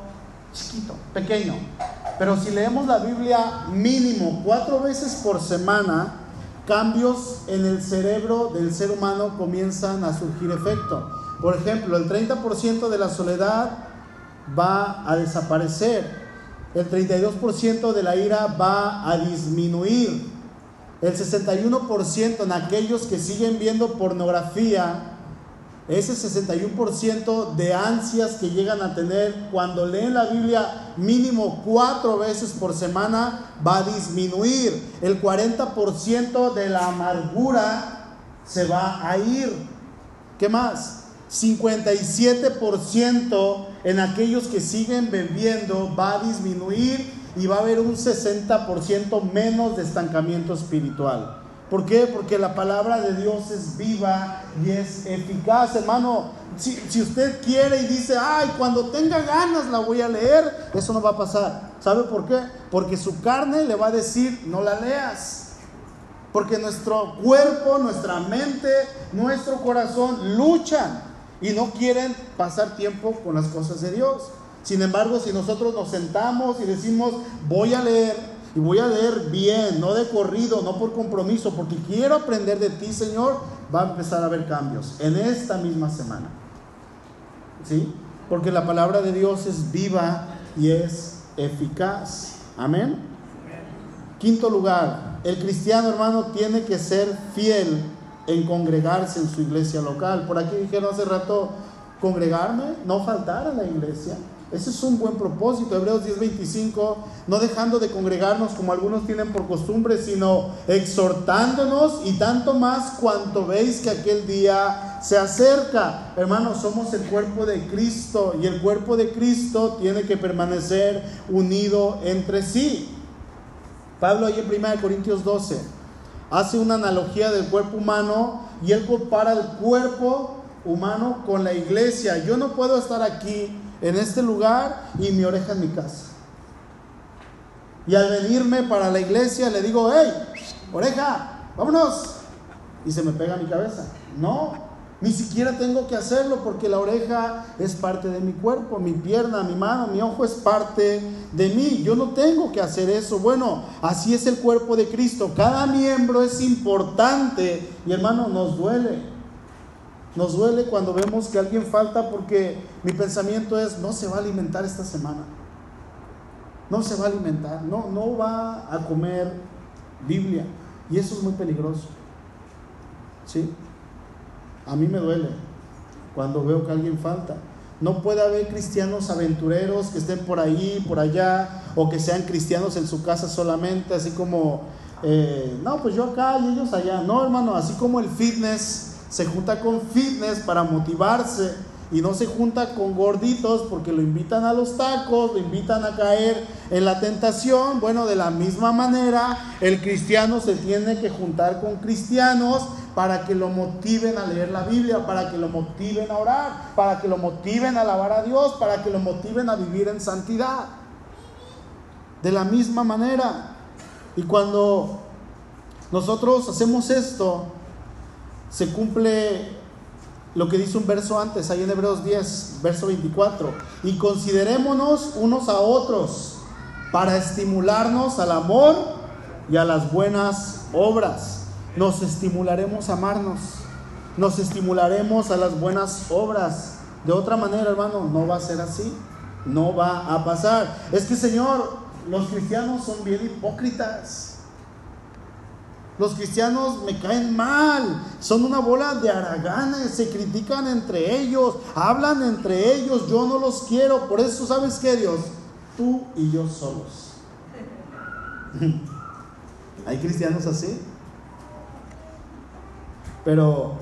chiquito, 0.52 0.94
pequeño. 1.12 1.54
Pero 2.18 2.36
si 2.36 2.50
leemos 2.50 2.86
la 2.86 2.98
Biblia 2.98 3.66
mínimo 3.70 4.42
cuatro 4.44 4.80
veces 4.80 5.20
por 5.22 5.40
semana, 5.40 6.14
cambios 6.66 7.42
en 7.46 7.64
el 7.64 7.82
cerebro 7.82 8.50
del 8.54 8.74
ser 8.74 8.90
humano 8.90 9.36
comienzan 9.36 10.02
a 10.04 10.12
surgir 10.12 10.50
efecto. 10.50 11.10
Por 11.40 11.56
ejemplo, 11.56 11.96
el 11.96 12.08
30% 12.08 12.88
de 12.88 12.98
la 12.98 13.08
soledad 13.08 13.70
va 14.58 15.08
a 15.10 15.16
desaparecer. 15.16 16.26
El 16.74 16.90
32% 16.90 17.92
de 17.92 18.02
la 18.02 18.16
ira 18.16 18.46
va 18.46 19.08
a 19.08 19.18
disminuir. 19.18 20.35
El 21.02 21.14
61% 21.14 22.42
en 22.42 22.52
aquellos 22.52 23.02
que 23.02 23.18
siguen 23.18 23.58
viendo 23.58 23.94
pornografía 23.94 25.12
ese 25.88 26.14
61% 26.14 27.54
de 27.54 27.72
ansias 27.72 28.32
que 28.40 28.50
llegan 28.50 28.82
a 28.82 28.96
tener 28.96 29.50
cuando 29.52 29.86
leen 29.86 30.14
la 30.14 30.26
Biblia 30.26 30.94
mínimo 30.96 31.62
cuatro 31.64 32.18
veces 32.18 32.54
por 32.58 32.74
semana 32.74 33.52
va 33.64 33.76
a 33.78 33.84
disminuir. 33.84 34.82
El 35.00 35.22
40% 35.22 36.54
de 36.54 36.68
la 36.68 36.88
amargura 36.88 38.16
se 38.44 38.64
va 38.64 39.08
a 39.08 39.16
ir. 39.16 39.52
¿Qué 40.40 40.48
más? 40.48 41.04
57% 41.30 43.66
en 43.84 44.00
aquellos 44.00 44.48
que 44.48 44.60
siguen 44.60 45.12
bebiendo 45.12 45.94
va 45.94 46.14
a 46.14 46.24
disminuir 46.24 47.14
y 47.36 47.46
va 47.46 47.56
a 47.56 47.60
haber 47.60 47.80
un 47.80 47.96
60% 47.96 49.32
menos 49.32 49.76
de 49.76 49.82
estancamiento 49.82 50.54
espiritual. 50.54 51.42
¿Por 51.70 51.84
qué? 51.84 52.06
Porque 52.06 52.38
la 52.38 52.54
palabra 52.54 53.00
de 53.00 53.14
Dios 53.20 53.50
es 53.50 53.76
viva 53.76 54.44
y 54.64 54.70
es 54.70 55.04
eficaz, 55.04 55.74
hermano. 55.74 56.30
Si, 56.56 57.02
usted 57.02 57.42
quiere 57.42 57.82
y 57.82 57.86
dice, 57.86 58.16
ay, 58.18 58.52
cuando 58.56 58.86
tenga 58.90 59.20
ganas 59.20 59.66
la 59.66 59.80
voy 59.80 60.00
a 60.00 60.08
leer, 60.08 60.70
eso 60.72 60.92
no 60.92 61.02
va 61.02 61.10
a 61.10 61.16
pasar. 61.16 61.72
¿Sabe 61.80 62.04
por 62.04 62.26
qué? 62.26 62.38
Porque 62.70 62.96
su 62.96 63.20
carne 63.20 63.64
le 63.64 63.74
va 63.74 63.88
a 63.88 63.90
decir, 63.90 64.44
no 64.46 64.62
la 64.62 64.80
leas. 64.80 65.56
Porque 66.32 66.56
nuestro 66.58 67.16
cuerpo, 67.22 67.78
nuestra 67.78 68.20
mente, 68.20 68.70
nuestro 69.12 69.56
corazón 69.56 70.36
luchan 70.36 71.02
y 71.40 71.50
no 71.50 71.70
quieren 71.72 72.14
pasar 72.36 72.76
tiempo 72.76 73.12
con 73.24 73.34
las 73.34 73.46
cosas 73.46 73.80
de 73.80 73.90
Dios. 73.90 74.30
Sin 74.66 74.82
embargo, 74.82 75.20
si 75.20 75.32
nosotros 75.32 75.72
nos 75.72 75.90
sentamos 75.90 76.60
y 76.60 76.64
decimos, 76.64 77.12
voy 77.48 77.72
a 77.72 77.84
leer, 77.84 78.16
y 78.52 78.58
voy 78.58 78.80
a 78.80 78.88
leer 78.88 79.30
bien, 79.30 79.80
no 79.80 79.94
de 79.94 80.08
corrido, 80.08 80.60
no 80.62 80.76
por 80.76 80.92
compromiso, 80.92 81.52
porque 81.54 81.76
quiero 81.86 82.16
aprender 82.16 82.58
de 82.58 82.70
ti, 82.70 82.92
Señor, 82.92 83.42
va 83.72 83.82
a 83.82 83.90
empezar 83.90 84.24
a 84.24 84.26
haber 84.26 84.48
cambios 84.48 84.96
en 84.98 85.14
esta 85.14 85.56
misma 85.58 85.88
semana. 85.88 86.26
¿Sí? 87.62 87.94
Porque 88.28 88.50
la 88.50 88.66
palabra 88.66 89.02
de 89.02 89.12
Dios 89.12 89.46
es 89.46 89.70
viva 89.70 90.26
y 90.56 90.72
es 90.72 91.20
eficaz. 91.36 92.38
Amén. 92.56 92.98
Quinto 94.18 94.50
lugar, 94.50 95.20
el 95.22 95.38
cristiano 95.38 95.90
hermano 95.90 96.24
tiene 96.32 96.64
que 96.64 96.80
ser 96.80 97.16
fiel 97.36 97.84
en 98.26 98.46
congregarse 98.48 99.20
en 99.20 99.28
su 99.28 99.42
iglesia 99.42 99.80
local. 99.80 100.26
Por 100.26 100.38
aquí 100.38 100.56
dijeron 100.56 100.92
hace 100.92 101.04
rato, 101.04 101.50
congregarme, 102.00 102.64
no 102.84 103.04
faltar 103.04 103.46
a 103.46 103.54
la 103.54 103.62
iglesia. 103.62 104.16
Ese 104.52 104.70
es 104.70 104.80
un 104.84 104.98
buen 104.98 105.14
propósito. 105.16 105.74
Hebreos 105.74 106.04
10:25, 106.04 106.96
no 107.26 107.38
dejando 107.40 107.80
de 107.80 107.90
congregarnos 107.90 108.52
como 108.52 108.72
algunos 108.72 109.04
tienen 109.04 109.32
por 109.32 109.48
costumbre, 109.48 110.00
sino 110.00 110.50
exhortándonos 110.68 112.02
y 112.04 112.12
tanto 112.12 112.54
más 112.54 112.98
cuanto 113.00 113.44
veis 113.46 113.80
que 113.80 113.90
aquel 113.90 114.24
día 114.26 115.00
se 115.02 115.18
acerca. 115.18 116.12
Hermanos, 116.16 116.62
somos 116.62 116.94
el 116.94 117.02
cuerpo 117.02 117.44
de 117.44 117.66
Cristo 117.66 118.36
y 118.40 118.46
el 118.46 118.62
cuerpo 118.62 118.96
de 118.96 119.10
Cristo 119.10 119.78
tiene 119.80 120.02
que 120.02 120.16
permanecer 120.16 121.02
unido 121.28 121.98
entre 122.04 122.42
sí. 122.42 122.88
Pablo 123.98 124.26
ahí 124.26 124.38
en 124.38 124.46
1 124.46 124.80
Corintios 124.80 125.24
12 125.24 125.58
hace 126.30 126.58
una 126.58 126.74
analogía 126.74 127.32
del 127.32 127.46
cuerpo 127.46 127.78
humano 127.78 128.42
y 128.64 128.72
él 128.72 128.86
compara 128.86 129.32
el 129.32 129.46
cuerpo 129.58 130.36
humano 130.64 131.24
con 131.26 131.42
la 131.42 131.52
iglesia. 131.52 132.24
Yo 132.24 132.36
no 132.36 132.52
puedo 132.52 132.78
estar 132.78 133.02
aquí 133.02 133.50
en 133.80 133.96
este 133.96 134.22
lugar 134.22 134.90
y 134.98 135.10
mi 135.12 135.24
oreja 135.24 135.52
en 135.52 135.60
mi 135.60 135.68
casa. 135.68 136.12
Y 137.86 137.94
al 137.94 138.10
venirme 138.10 138.64
para 138.64 138.90
la 138.90 138.98
iglesia 138.98 139.48
le 139.48 139.62
digo, 139.62 139.90
hey, 139.92 140.12
oreja, 140.72 141.50
vámonos. 141.56 142.16
Y 142.84 142.92
se 142.92 143.02
me 143.02 143.12
pega 143.12 143.36
mi 143.36 143.46
cabeza. 143.46 143.86
No, 144.18 144.54
ni 145.00 145.12
siquiera 145.12 145.58
tengo 145.58 145.86
que 145.86 145.94
hacerlo 145.94 146.40
porque 146.42 146.68
la 146.68 146.78
oreja 146.78 147.44
es 147.58 147.74
parte 147.74 148.08
de 148.08 148.18
mi 148.18 148.32
cuerpo, 148.32 148.78
mi 148.78 148.92
pierna, 148.92 149.42
mi 149.42 149.54
mano, 149.54 149.88
mi 149.88 150.00
ojo 150.00 150.24
es 150.24 150.32
parte 150.32 151.02
de 151.32 151.48
mí. 151.50 151.82
Yo 151.84 151.94
no 151.94 152.10
tengo 152.10 152.50
que 152.50 152.62
hacer 152.62 152.88
eso. 152.88 153.18
Bueno, 153.18 153.64
así 153.82 154.14
es 154.14 154.26
el 154.26 154.38
cuerpo 154.38 154.74
de 154.74 154.88
Cristo. 154.88 155.32
Cada 155.36 155.66
miembro 155.66 156.22
es 156.22 156.40
importante 156.40 157.68
y 157.86 157.92
hermano, 157.92 158.28
nos 158.28 158.56
duele. 158.56 159.15
Nos 160.16 160.34
duele 160.34 160.64
cuando 160.64 160.94
vemos 160.94 161.28
que 161.28 161.38
alguien 161.38 161.66
falta 161.66 162.10
porque 162.10 162.56
mi 162.82 162.92
pensamiento 162.92 163.58
es, 163.58 163.78
no 163.78 163.92
se 163.92 164.08
va 164.08 164.16
a 164.16 164.20
alimentar 164.20 164.64
esta 164.64 164.82
semana. 164.82 165.24
No 166.70 166.82
se 166.82 166.96
va 166.96 167.04
a 167.04 167.08
alimentar, 167.08 167.62
no, 167.62 167.90
no 167.92 168.16
va 168.16 168.74
a 168.74 168.86
comer 168.86 169.34
Biblia. 170.08 170.44
Y 170.90 170.98
eso 170.98 171.16
es 171.16 171.22
muy 171.22 171.34
peligroso. 171.34 171.88
¿Sí? 173.26 173.52
A 174.64 174.74
mí 174.74 174.86
me 174.86 174.98
duele 174.98 175.28
cuando 176.14 176.44
veo 176.44 176.64
que 176.64 176.72
alguien 176.72 176.98
falta. 176.98 177.36
No 177.80 178.00
puede 178.00 178.22
haber 178.22 178.48
cristianos 178.48 179.10
aventureros 179.10 179.88
que 179.88 179.98
estén 179.98 180.20
por 180.20 180.40
ahí, 180.40 180.82
por 180.88 180.98
allá, 180.98 181.62
o 181.74 181.90
que 181.90 182.00
sean 182.00 182.22
cristianos 182.22 182.76
en 182.76 182.86
su 182.86 183.02
casa 183.04 183.28
solamente, 183.28 183.94
así 183.94 184.12
como, 184.12 184.62
eh, 185.02 185.60
no, 185.62 185.82
pues 185.82 185.94
yo 185.94 186.04
acá 186.04 186.38
y 186.38 186.54
ellos 186.54 186.72
allá. 186.72 187.02
No, 187.02 187.22
hermano, 187.22 187.54
así 187.54 187.74
como 187.74 188.00
el 188.00 188.08
fitness 188.08 188.95
se 189.08 189.26
junta 189.26 189.60
con 189.60 189.80
fitness 189.80 190.40
para 190.40 190.62
motivarse 190.62 191.54
y 191.92 192.02
no 192.02 192.14
se 192.14 192.26
junta 192.26 192.74
con 192.74 192.94
gorditos 192.94 193.62
porque 193.70 193.92
lo 193.92 194.02
invitan 194.02 194.44
a 194.44 194.52
los 194.52 194.76
tacos, 194.76 195.32
lo 195.32 195.38
invitan 195.38 195.84
a 195.84 195.94
caer 195.94 196.44
en 196.70 196.84
la 196.84 196.98
tentación. 196.98 197.80
Bueno, 197.80 198.06
de 198.06 198.16
la 198.16 198.30
misma 198.30 198.72
manera, 198.72 199.38
el 199.60 199.80
cristiano 199.80 200.40
se 200.40 200.56
tiene 200.56 201.00
que 201.00 201.10
juntar 201.10 201.60
con 201.60 201.76
cristianos 201.76 202.66
para 202.96 203.24
que 203.24 203.34
lo 203.34 203.50
motiven 203.50 204.18
a 204.18 204.26
leer 204.26 204.50
la 204.50 204.64
Biblia, 204.64 205.06
para 205.06 205.30
que 205.30 205.38
lo 205.38 205.48
motiven 205.48 206.10
a 206.10 206.16
orar, 206.16 206.72
para 206.74 207.00
que 207.00 207.06
lo 207.06 207.18
motiven 207.18 207.76
a 207.76 207.82
alabar 207.82 208.10
a 208.10 208.22
Dios, 208.22 208.54
para 208.54 208.82
que 208.82 208.90
lo 208.90 208.98
motiven 208.98 209.48
a 209.48 209.54
vivir 209.54 209.86
en 209.88 210.00
santidad. 210.00 210.64
De 212.22 212.32
la 212.32 212.44
misma 212.44 212.82
manera. 212.82 213.52
Y 214.16 214.22
cuando 214.22 214.98
nosotros 215.92 216.48
hacemos 216.48 216.90
esto, 216.90 217.44
se 218.50 218.72
cumle 218.72 219.56
lo 220.34 220.48
que 220.48 220.58
dice 220.58 220.76
un 220.76 220.86
verso 220.86 221.18
antes, 221.18 221.50
ahí 221.50 221.62
en 221.62 221.70
Hebreos 221.70 222.04
10, 222.04 222.58
verso 222.62 222.88
24. 222.88 223.54
Y 223.82 223.96
considerémonos 223.96 225.12
unos 225.16 225.48
a 225.48 225.58
otros 225.60 226.36
para 226.92 227.16
estimularnos 227.16 228.18
al 228.18 228.32
amor 228.32 228.76
y 229.50 229.56
a 229.56 229.64
las 229.64 229.90
buenas 229.90 230.66
obras. 230.74 231.44
Nos 231.74 232.02
estimularemos 232.02 232.90
a 232.90 232.94
amarnos, 232.94 233.40
nos 234.18 234.38
estimularemos 234.38 235.30
a 235.30 235.38
las 235.38 235.58
buenas 235.58 236.06
obras. 236.10 236.80
De 237.04 237.12
otra 237.12 237.36
manera, 237.36 237.70
hermano, 237.70 238.04
no 238.04 238.26
va 238.26 238.36
a 238.36 238.40
ser 238.40 238.60
así, 238.60 238.92
no 239.46 239.74
va 239.74 240.14
a 240.14 240.22
pasar. 240.24 240.76
Es 240.92 241.06
que, 241.06 241.16
Señor, 241.16 241.78
los 242.10 242.28
cristianos 242.28 242.84
son 242.84 243.02
bien 243.04 243.24
hipócritas. 243.24 244.35
Los 245.98 246.14
cristianos 246.14 246.82
me 246.82 246.98
caen 246.98 247.34
mal, 247.34 248.02
son 248.20 248.44
una 248.44 248.58
bola 248.58 248.96
de 248.96 249.08
araganes, 249.08 249.92
se 249.92 250.10
critican 250.10 250.66
entre 250.66 251.20
ellos, 251.20 251.56
hablan 251.74 252.22
entre 252.22 252.74
ellos, 252.74 253.08
yo 253.08 253.26
no 253.26 253.38
los 253.38 253.62
quiero. 253.62 254.06
Por 254.06 254.20
eso, 254.20 254.46
¿sabes 254.46 254.78
qué, 254.78 254.96
Dios? 254.96 255.20
Tú 255.76 256.02
y 256.14 256.30
yo 256.30 256.46
solos. 256.48 257.12
¿Hay 259.86 259.98
cristianos 259.98 260.46
así? 260.46 260.80
Pero 263.24 263.72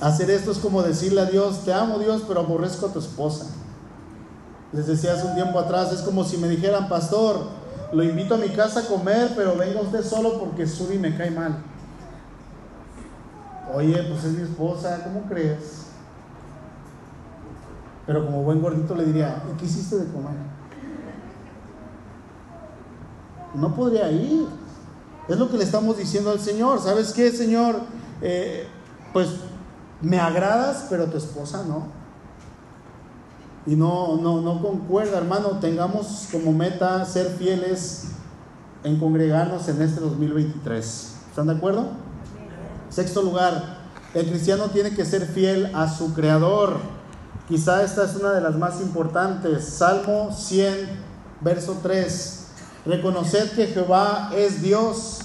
hacer 0.00 0.30
esto 0.30 0.50
es 0.50 0.58
como 0.58 0.82
decirle 0.82 1.20
a 1.20 1.26
Dios, 1.26 1.64
te 1.64 1.72
amo 1.72 1.98
Dios, 1.98 2.22
pero 2.26 2.40
aborrezco 2.40 2.86
a 2.86 2.92
tu 2.92 3.00
esposa. 3.00 3.46
Les 4.72 4.86
decía 4.86 5.12
hace 5.12 5.26
un 5.26 5.34
tiempo 5.34 5.58
atrás, 5.58 5.92
es 5.92 6.00
como 6.00 6.24
si 6.24 6.38
me 6.38 6.48
dijeran, 6.48 6.88
pastor, 6.88 7.38
lo 7.94 8.02
invito 8.02 8.34
a 8.34 8.38
mi 8.38 8.48
casa 8.48 8.80
a 8.80 8.86
comer, 8.86 9.32
pero 9.36 9.56
venga 9.56 9.80
usted 9.80 10.02
solo 10.02 10.38
porque 10.40 10.66
Suri 10.66 10.98
me 10.98 11.16
cae 11.16 11.30
mal. 11.30 11.62
Oye, 13.72 14.02
pues 14.02 14.24
es 14.24 14.32
mi 14.32 14.42
esposa, 14.42 15.02
¿cómo 15.04 15.22
crees? 15.28 15.86
Pero 18.06 18.26
como 18.26 18.42
buen 18.42 18.60
gordito 18.60 18.94
le 18.94 19.06
diría, 19.06 19.42
¿y 19.50 19.56
qué 19.56 19.64
hiciste 19.64 19.96
de 19.96 20.12
comer? 20.12 20.34
No 23.54 23.74
podría 23.74 24.10
ir. 24.10 24.46
Es 25.28 25.38
lo 25.38 25.48
que 25.48 25.56
le 25.56 25.64
estamos 25.64 25.96
diciendo 25.96 26.30
al 26.30 26.40
Señor. 26.40 26.80
¿Sabes 26.80 27.12
qué, 27.12 27.30
Señor? 27.30 27.76
Eh, 28.20 28.66
pues 29.12 29.28
me 30.02 30.18
agradas, 30.18 30.86
pero 30.90 31.06
tu 31.06 31.16
esposa 31.16 31.64
no. 31.66 32.03
Y 33.66 33.76
no, 33.76 34.16
no, 34.16 34.40
no 34.42 34.60
concuerda, 34.60 35.18
hermano. 35.18 35.58
Tengamos 35.60 36.28
como 36.30 36.52
meta 36.52 37.04
ser 37.04 37.30
fieles 37.38 38.04
en 38.82 38.98
congregarnos 38.98 39.68
en 39.68 39.80
este 39.80 40.00
2023. 40.00 41.14
¿Están 41.30 41.46
de 41.46 41.54
acuerdo? 41.54 41.88
Sexto 42.90 43.22
lugar, 43.22 43.78
el 44.12 44.26
cristiano 44.26 44.66
tiene 44.66 44.90
que 44.94 45.04
ser 45.04 45.26
fiel 45.26 45.70
a 45.74 45.90
su 45.90 46.12
creador. 46.12 46.76
Quizá 47.48 47.82
esta 47.82 48.04
es 48.04 48.14
una 48.16 48.32
de 48.32 48.40
las 48.40 48.56
más 48.56 48.80
importantes. 48.80 49.64
Salmo 49.64 50.30
100, 50.32 50.88
verso 51.40 51.78
3. 51.82 52.46
Reconoced 52.86 53.52
que 53.52 53.66
Jehová 53.68 54.30
es 54.36 54.60
Dios. 54.60 55.20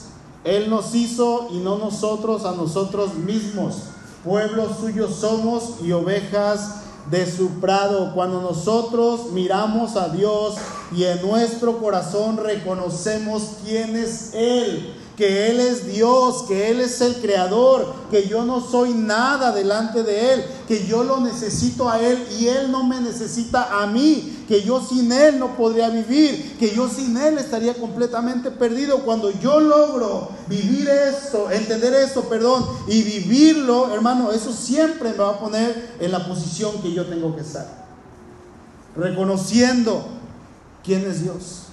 Él 0.45 0.69
nos 0.69 0.95
hizo 0.95 1.49
y 1.51 1.57
no 1.57 1.77
nosotros 1.77 2.45
a 2.45 2.53
nosotros 2.53 3.15
mismos. 3.15 3.83
Pueblo 4.23 4.73
suyo 4.73 5.09
somos 5.09 5.75
y 5.83 5.91
ovejas 5.91 6.83
de 7.09 7.29
su 7.29 7.59
prado. 7.59 8.13
Cuando 8.13 8.41
nosotros 8.41 9.31
miramos 9.31 9.95
a 9.95 10.09
Dios 10.09 10.55
y 10.95 11.03
en 11.03 11.21
nuestro 11.21 11.79
corazón 11.79 12.37
reconocemos 12.37 13.57
quién 13.63 13.95
es 13.95 14.33
Él, 14.33 14.93
que 15.19 15.51
Él 15.51 15.59
es 15.59 15.85
Dios, 15.85 16.45
que 16.47 16.71
Él 16.71 16.79
es 16.79 17.01
el 17.01 17.15
creador, 17.15 17.93
que 18.09 18.29
yo 18.29 18.45
no 18.45 18.61
soy 18.61 18.93
nada 18.93 19.51
delante 19.51 20.01
de 20.01 20.33
Él, 20.33 20.45
que 20.65 20.87
yo 20.87 21.03
lo 21.03 21.19
necesito 21.19 21.89
a 21.89 21.99
Él 21.99 22.25
y 22.39 22.47
Él 22.47 22.71
no 22.71 22.85
me 22.85 23.01
necesita 23.01 23.81
a 23.81 23.85
mí, 23.85 24.45
que 24.47 24.63
yo 24.63 24.81
sin 24.81 25.11
Él 25.11 25.37
no 25.37 25.57
podría 25.57 25.89
vivir, 25.89 26.55
que 26.57 26.73
yo 26.73 26.87
sin 26.87 27.17
Él 27.17 27.37
estaría 27.37 27.73
completamente 27.73 28.49
perdido. 28.49 28.99
Cuando 28.99 29.29
yo 29.41 29.59
logro 29.59 30.29
vivir 30.47 30.87
esto, 30.87 31.51
entender 31.51 31.93
esto, 31.95 32.21
perdón, 32.29 32.65
y 32.87 33.03
vivirlo, 33.03 33.93
hermano, 33.93 34.31
eso 34.31 34.53
siempre 34.53 35.11
me 35.11 35.17
va 35.17 35.31
a 35.31 35.39
poner 35.39 35.97
en 35.99 36.13
la 36.13 36.25
posición 36.25 36.81
que 36.81 36.93
yo 36.93 37.05
tengo 37.07 37.35
que 37.35 37.41
estar. 37.41 37.67
Reconociendo 38.95 40.01
quién 40.81 41.05
es 41.05 41.23
Dios, 41.23 41.63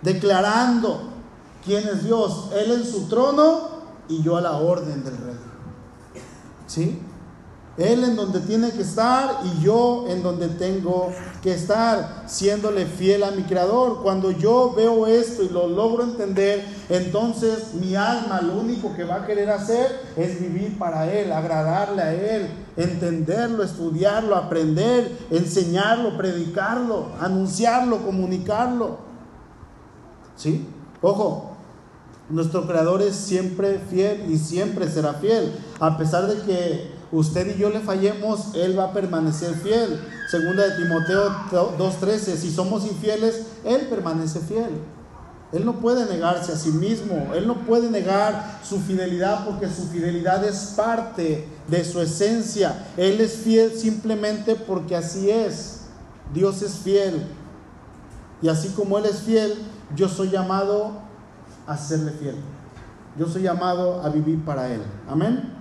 declarando 0.00 1.17
quién 1.64 1.86
es 1.88 2.04
Dios, 2.04 2.50
Él 2.54 2.72
en 2.72 2.84
su 2.84 3.08
trono 3.08 3.78
y 4.08 4.22
yo 4.22 4.36
a 4.36 4.40
la 4.40 4.52
orden 4.52 5.04
del 5.04 5.16
rey. 5.16 5.36
¿Sí? 6.66 7.02
Él 7.78 8.02
en 8.02 8.16
donde 8.16 8.40
tiene 8.40 8.72
que 8.72 8.82
estar 8.82 9.38
y 9.44 9.62
yo 9.62 10.06
en 10.08 10.20
donde 10.24 10.48
tengo 10.48 11.12
que 11.42 11.54
estar, 11.54 12.24
siéndole 12.26 12.86
fiel 12.86 13.22
a 13.22 13.30
mi 13.30 13.44
creador. 13.44 14.02
Cuando 14.02 14.32
yo 14.32 14.74
veo 14.76 15.06
esto 15.06 15.44
y 15.44 15.48
lo 15.48 15.68
logro 15.68 16.02
entender, 16.02 16.66
entonces 16.88 17.74
mi 17.74 17.94
alma 17.94 18.40
lo 18.42 18.54
único 18.54 18.96
que 18.96 19.04
va 19.04 19.16
a 19.16 19.26
querer 19.26 19.48
hacer 19.50 20.12
es 20.16 20.40
vivir 20.40 20.76
para 20.76 21.12
Él, 21.12 21.30
agradarle 21.30 22.02
a 22.02 22.12
Él, 22.12 22.50
entenderlo, 22.76 23.62
estudiarlo, 23.62 24.34
aprender, 24.34 25.16
enseñarlo, 25.30 26.16
predicarlo, 26.16 27.12
anunciarlo, 27.20 27.98
comunicarlo. 27.98 28.98
¿Sí? 30.34 30.66
Ojo, 31.00 31.47
nuestro 32.30 32.66
creador 32.66 33.02
es 33.02 33.16
siempre 33.16 33.80
fiel 33.90 34.30
y 34.30 34.38
siempre 34.38 34.90
será 34.90 35.14
fiel, 35.14 35.52
a 35.80 35.96
pesar 35.96 36.26
de 36.26 36.42
que 36.42 36.90
usted 37.10 37.56
y 37.56 37.58
yo 37.58 37.70
le 37.70 37.80
fallemos, 37.80 38.54
Él 38.54 38.78
va 38.78 38.84
a 38.84 38.92
permanecer 38.92 39.54
fiel. 39.54 39.98
Segunda 40.30 40.68
de 40.68 40.76
Timoteo 40.76 41.30
2.13, 41.78 42.36
si 42.36 42.50
somos 42.50 42.84
infieles, 42.84 43.46
Él 43.64 43.86
permanece 43.88 44.40
fiel. 44.40 44.70
Él 45.50 45.64
no 45.64 45.80
puede 45.80 46.04
negarse 46.04 46.52
a 46.52 46.56
sí 46.56 46.70
mismo, 46.70 47.32
Él 47.34 47.46
no 47.46 47.64
puede 47.64 47.90
negar 47.90 48.60
su 48.62 48.78
fidelidad 48.80 49.46
porque 49.46 49.66
su 49.66 49.88
fidelidad 49.88 50.44
es 50.44 50.74
parte 50.76 51.48
de 51.66 51.84
su 51.86 52.02
esencia. 52.02 52.86
Él 52.98 53.22
es 53.22 53.32
fiel 53.32 53.72
simplemente 53.72 54.54
porque 54.54 54.94
así 54.94 55.30
es. 55.30 55.86
Dios 56.34 56.60
es 56.60 56.74
fiel. 56.74 57.26
Y 58.42 58.48
así 58.48 58.68
como 58.76 58.98
Él 58.98 59.06
es 59.06 59.20
fiel, 59.20 59.54
yo 59.96 60.10
soy 60.10 60.28
llamado 60.28 61.07
a 61.68 61.76
serle 61.76 62.10
fiel. 62.12 62.34
Yo 63.16 63.28
soy 63.28 63.42
llamado 63.42 64.02
a 64.02 64.08
vivir 64.08 64.44
para 64.44 64.68
Él. 64.72 64.80
Amén. 65.08 65.52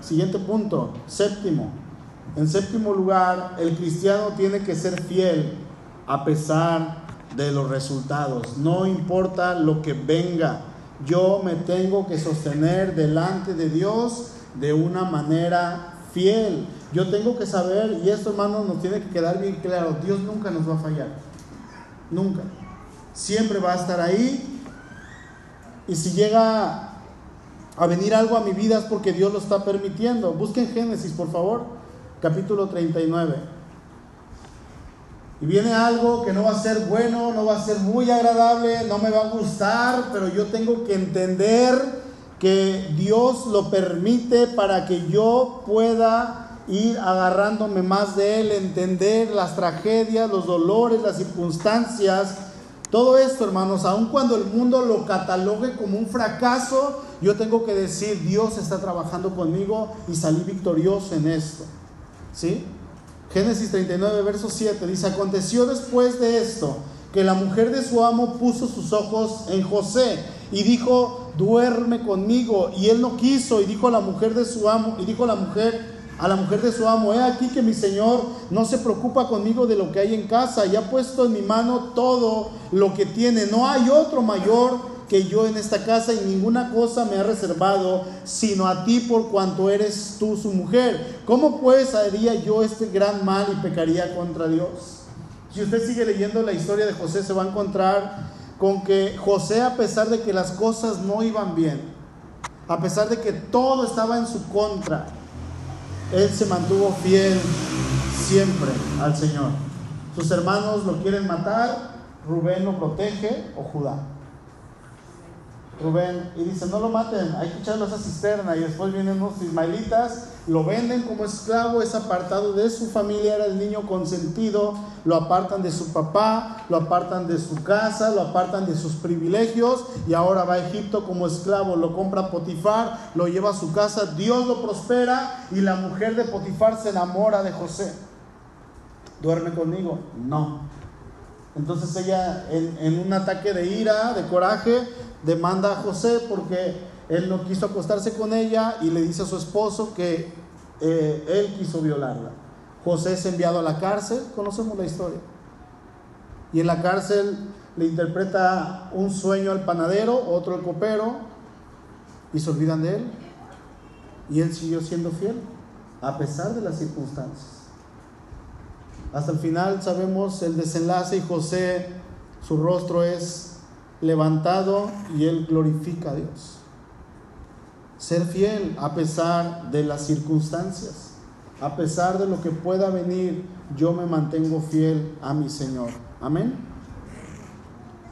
Siguiente 0.00 0.38
punto, 0.38 0.92
séptimo. 1.06 1.70
En 2.36 2.48
séptimo 2.48 2.92
lugar, 2.92 3.56
el 3.58 3.76
cristiano 3.76 4.28
tiene 4.36 4.60
que 4.60 4.74
ser 4.74 5.02
fiel 5.02 5.54
a 6.06 6.24
pesar 6.24 6.98
de 7.36 7.52
los 7.52 7.68
resultados. 7.68 8.58
No 8.58 8.86
importa 8.86 9.54
lo 9.54 9.82
que 9.82 9.92
venga, 9.92 10.60
yo 11.06 11.40
me 11.44 11.54
tengo 11.54 12.06
que 12.06 12.18
sostener 12.18 12.94
delante 12.94 13.54
de 13.54 13.68
Dios 13.68 14.32
de 14.54 14.72
una 14.72 15.04
manera 15.04 15.94
fiel. 16.12 16.66
Yo 16.92 17.10
tengo 17.10 17.38
que 17.38 17.46
saber, 17.46 18.00
y 18.04 18.08
esto 18.08 18.30
hermanos 18.30 18.66
nos 18.66 18.80
tiene 18.80 19.00
que 19.02 19.10
quedar 19.10 19.40
bien 19.40 19.56
claro, 19.56 19.96
Dios 20.02 20.20
nunca 20.20 20.50
nos 20.50 20.68
va 20.68 20.74
a 20.74 20.78
fallar. 20.78 21.08
Nunca. 22.10 22.42
Siempre 23.12 23.58
va 23.58 23.74
a 23.74 23.76
estar 23.76 24.00
ahí. 24.00 24.57
Y 25.88 25.96
si 25.96 26.12
llega 26.12 26.90
a 27.76 27.86
venir 27.86 28.14
algo 28.14 28.36
a 28.36 28.40
mi 28.40 28.52
vida 28.52 28.78
es 28.78 28.84
porque 28.84 29.12
Dios 29.12 29.32
lo 29.32 29.38
está 29.38 29.64
permitiendo. 29.64 30.32
Busquen 30.32 30.68
Génesis, 30.68 31.12
por 31.12 31.32
favor, 31.32 31.64
capítulo 32.20 32.68
39. 32.68 33.36
Y 35.40 35.46
viene 35.46 35.72
algo 35.72 36.24
que 36.24 36.32
no 36.32 36.42
va 36.42 36.50
a 36.50 36.62
ser 36.62 36.80
bueno, 36.86 37.32
no 37.32 37.46
va 37.46 37.56
a 37.56 37.64
ser 37.64 37.78
muy 37.78 38.10
agradable, 38.10 38.84
no 38.84 38.98
me 38.98 39.08
va 39.08 39.22
a 39.22 39.28
gustar, 39.30 40.10
pero 40.12 40.28
yo 40.28 40.46
tengo 40.46 40.84
que 40.84 40.94
entender 40.94 42.02
que 42.38 42.92
Dios 42.96 43.46
lo 43.46 43.70
permite 43.70 44.48
para 44.48 44.84
que 44.84 45.08
yo 45.08 45.62
pueda 45.64 46.58
ir 46.68 46.98
agarrándome 46.98 47.82
más 47.82 48.14
de 48.16 48.40
Él, 48.40 48.52
entender 48.52 49.30
las 49.30 49.56
tragedias, 49.56 50.28
los 50.28 50.44
dolores, 50.44 51.00
las 51.00 51.16
circunstancias. 51.16 52.47
Todo 52.90 53.18
esto, 53.18 53.44
hermanos, 53.44 53.84
aun 53.84 54.06
cuando 54.06 54.36
el 54.36 54.46
mundo 54.46 54.82
lo 54.82 55.04
catalogue 55.04 55.76
como 55.76 55.98
un 55.98 56.06
fracaso, 56.06 57.02
yo 57.20 57.36
tengo 57.36 57.66
que 57.66 57.74
decir, 57.74 58.22
Dios 58.22 58.56
está 58.56 58.80
trabajando 58.80 59.34
conmigo 59.36 59.92
y 60.08 60.14
salí 60.14 60.40
victorioso 60.40 61.14
en 61.14 61.28
esto. 61.28 61.64
¿Sí? 62.32 62.64
Génesis 63.32 63.70
39, 63.70 64.22
verso 64.22 64.48
7 64.48 64.86
dice, 64.86 65.06
aconteció 65.06 65.66
después 65.66 66.18
de 66.18 66.38
esto 66.38 66.78
que 67.12 67.24
la 67.24 67.34
mujer 67.34 67.72
de 67.72 67.84
su 67.84 68.04
amo 68.04 68.34
puso 68.38 68.66
sus 68.68 68.92
ojos 68.92 69.46
en 69.48 69.62
José 69.62 70.18
y 70.50 70.62
dijo, 70.62 71.30
duerme 71.36 72.02
conmigo. 72.04 72.70
Y 72.76 72.88
él 72.88 73.00
no 73.00 73.16
quiso 73.16 73.60
y 73.60 73.66
dijo 73.66 73.88
a 73.88 73.90
la 73.90 74.00
mujer 74.00 74.34
de 74.34 74.44
su 74.44 74.68
amo, 74.68 74.96
y 74.98 75.04
dijo 75.04 75.24
a 75.24 75.28
la 75.28 75.34
mujer, 75.34 75.97
a 76.18 76.26
la 76.26 76.34
mujer 76.34 76.60
de 76.60 76.72
su 76.72 76.86
amo, 76.88 77.14
he 77.14 77.22
aquí 77.22 77.48
que 77.48 77.62
mi 77.62 77.72
señor 77.72 78.22
no 78.50 78.64
se 78.64 78.78
preocupa 78.78 79.28
conmigo 79.28 79.66
de 79.66 79.76
lo 79.76 79.92
que 79.92 80.00
hay 80.00 80.14
en 80.14 80.26
casa 80.26 80.66
y 80.66 80.74
ha 80.74 80.90
puesto 80.90 81.26
en 81.26 81.32
mi 81.32 81.42
mano 81.42 81.92
todo 81.94 82.50
lo 82.72 82.92
que 82.94 83.06
tiene. 83.06 83.46
No 83.46 83.68
hay 83.68 83.88
otro 83.88 84.20
mayor 84.20 84.98
que 85.08 85.24
yo 85.24 85.46
en 85.46 85.56
esta 85.56 85.84
casa 85.84 86.12
y 86.12 86.20
ninguna 86.26 86.72
cosa 86.72 87.04
me 87.04 87.16
ha 87.16 87.22
reservado, 87.22 88.04
sino 88.24 88.66
a 88.66 88.84
ti 88.84 89.00
por 89.00 89.28
cuanto 89.28 89.70
eres 89.70 90.16
tú 90.18 90.36
su 90.36 90.52
mujer. 90.52 91.20
¿Cómo 91.24 91.60
pues 91.60 91.94
haría 91.94 92.34
yo 92.34 92.62
este 92.62 92.90
gran 92.90 93.24
mal 93.24 93.46
y 93.52 93.62
pecaría 93.62 94.14
contra 94.16 94.48
Dios? 94.48 95.04
Si 95.54 95.62
usted 95.62 95.86
sigue 95.86 96.04
leyendo 96.04 96.42
la 96.42 96.52
historia 96.52 96.84
de 96.84 96.92
José, 96.92 97.22
se 97.22 97.32
va 97.32 97.44
a 97.44 97.48
encontrar 97.48 98.28
con 98.58 98.82
que 98.82 99.16
José, 99.16 99.62
a 99.62 99.76
pesar 99.76 100.08
de 100.08 100.20
que 100.20 100.32
las 100.32 100.50
cosas 100.50 100.98
no 100.98 101.22
iban 101.22 101.54
bien, 101.54 101.80
a 102.66 102.80
pesar 102.80 103.08
de 103.08 103.18
que 103.20 103.32
todo 103.32 103.86
estaba 103.86 104.18
en 104.18 104.26
su 104.26 104.46
contra, 104.48 105.06
él 106.12 106.28
se 106.30 106.46
mantuvo 106.46 106.96
fiel 107.02 107.38
siempre 108.26 108.70
al 109.00 109.16
Señor. 109.16 109.50
Sus 110.14 110.30
hermanos 110.30 110.84
lo 110.84 111.02
quieren 111.02 111.26
matar, 111.26 111.98
Rubén 112.26 112.64
lo 112.64 112.78
protege 112.78 113.44
o 113.56 113.62
Judá. 113.62 113.98
Rubén 115.80 116.30
y 116.36 116.42
dice, 116.42 116.66
no 116.66 116.80
lo 116.80 116.88
maten, 116.88 117.36
hay 117.36 117.50
que 117.50 117.58
echarlo 117.58 117.84
a 117.84 117.88
esa 117.88 117.98
cisterna. 117.98 118.56
Y 118.56 118.60
después 118.60 118.92
vienen 118.92 119.22
unos 119.22 119.40
ismaelitas, 119.40 120.24
lo 120.48 120.64
venden 120.64 121.02
como 121.02 121.24
esclavo, 121.24 121.82
es 121.82 121.94
apartado 121.94 122.52
de 122.52 122.68
su 122.68 122.90
familia, 122.90 123.36
era 123.36 123.46
el 123.46 123.58
niño 123.58 123.86
consentido, 123.86 124.74
lo 125.04 125.14
apartan 125.14 125.62
de 125.62 125.70
su 125.70 125.92
papá, 125.92 126.64
lo 126.68 126.78
apartan 126.78 127.28
de 127.28 127.38
su 127.38 127.62
casa, 127.62 128.10
lo 128.10 128.22
apartan 128.22 128.66
de 128.66 128.76
sus 128.76 128.94
privilegios 128.94 129.84
y 130.08 130.14
ahora 130.14 130.44
va 130.44 130.54
a 130.54 130.66
Egipto 130.66 131.04
como 131.04 131.26
esclavo, 131.26 131.76
lo 131.76 131.94
compra 131.94 132.30
Potifar, 132.30 133.10
lo 133.14 133.28
lleva 133.28 133.50
a 133.50 133.54
su 133.54 133.72
casa, 133.72 134.14
Dios 134.16 134.46
lo 134.46 134.62
prospera 134.62 135.46
y 135.52 135.60
la 135.60 135.76
mujer 135.76 136.16
de 136.16 136.24
Potifar 136.24 136.76
se 136.80 136.90
enamora 136.90 137.42
de 137.44 137.52
José. 137.52 137.92
¿Duerme 139.22 139.52
conmigo? 139.52 140.00
No. 140.16 140.60
Entonces 141.56 141.94
ella 141.96 142.46
en, 142.50 142.78
en 142.80 142.98
un 143.00 143.12
ataque 143.12 143.52
de 143.52 143.66
ira, 143.66 144.12
de 144.12 144.26
coraje, 144.28 144.88
demanda 145.22 145.72
a 145.72 145.82
José 145.82 146.20
porque 146.28 146.76
él 147.08 147.28
no 147.28 147.44
quiso 147.44 147.66
acostarse 147.66 148.12
con 148.12 148.32
ella 148.32 148.76
y 148.82 148.90
le 148.90 149.02
dice 149.02 149.22
a 149.22 149.26
su 149.26 149.36
esposo 149.36 149.94
que 149.94 150.32
eh, 150.80 151.24
él 151.28 151.54
quiso 151.58 151.80
violarla. 151.80 152.30
José 152.84 153.14
es 153.14 153.26
enviado 153.26 153.58
a 153.58 153.62
la 153.62 153.78
cárcel, 153.78 154.22
conocemos 154.34 154.76
la 154.76 154.84
historia. 154.84 155.18
Y 156.52 156.60
en 156.60 156.66
la 156.66 156.80
cárcel 156.80 157.36
le 157.76 157.86
interpreta 157.86 158.90
un 158.92 159.10
sueño 159.10 159.52
al 159.52 159.64
panadero, 159.64 160.28
otro 160.28 160.54
al 160.54 160.62
copero, 160.62 161.16
y 162.32 162.40
se 162.40 162.50
olvidan 162.50 162.82
de 162.82 162.96
él. 162.96 163.10
Y 164.30 164.40
él 164.40 164.54
siguió 164.54 164.80
siendo 164.80 165.10
fiel, 165.10 165.40
a 166.00 166.18
pesar 166.18 166.54
de 166.54 166.60
las 166.60 166.78
circunstancias. 166.78 167.58
Hasta 169.12 169.32
el 169.32 169.38
final 169.38 169.82
sabemos 169.82 170.42
el 170.42 170.56
desenlace 170.56 171.16
y 171.16 171.22
José, 171.22 171.88
su 172.46 172.58
rostro 172.58 173.02
es 173.02 173.57
levantado 174.00 174.90
y 175.16 175.24
él 175.24 175.46
glorifica 175.46 176.10
a 176.10 176.14
Dios. 176.14 176.58
Ser 177.96 178.24
fiel 178.24 178.76
a 178.78 178.94
pesar 178.94 179.70
de 179.70 179.82
las 179.82 180.06
circunstancias, 180.06 181.14
a 181.60 181.74
pesar 181.76 182.18
de 182.18 182.26
lo 182.26 182.40
que 182.40 182.50
pueda 182.50 182.90
venir, 182.90 183.44
yo 183.76 183.92
me 183.92 184.06
mantengo 184.06 184.60
fiel 184.60 185.16
a 185.20 185.34
mi 185.34 185.48
Señor. 185.48 185.90
Amén. 186.20 186.54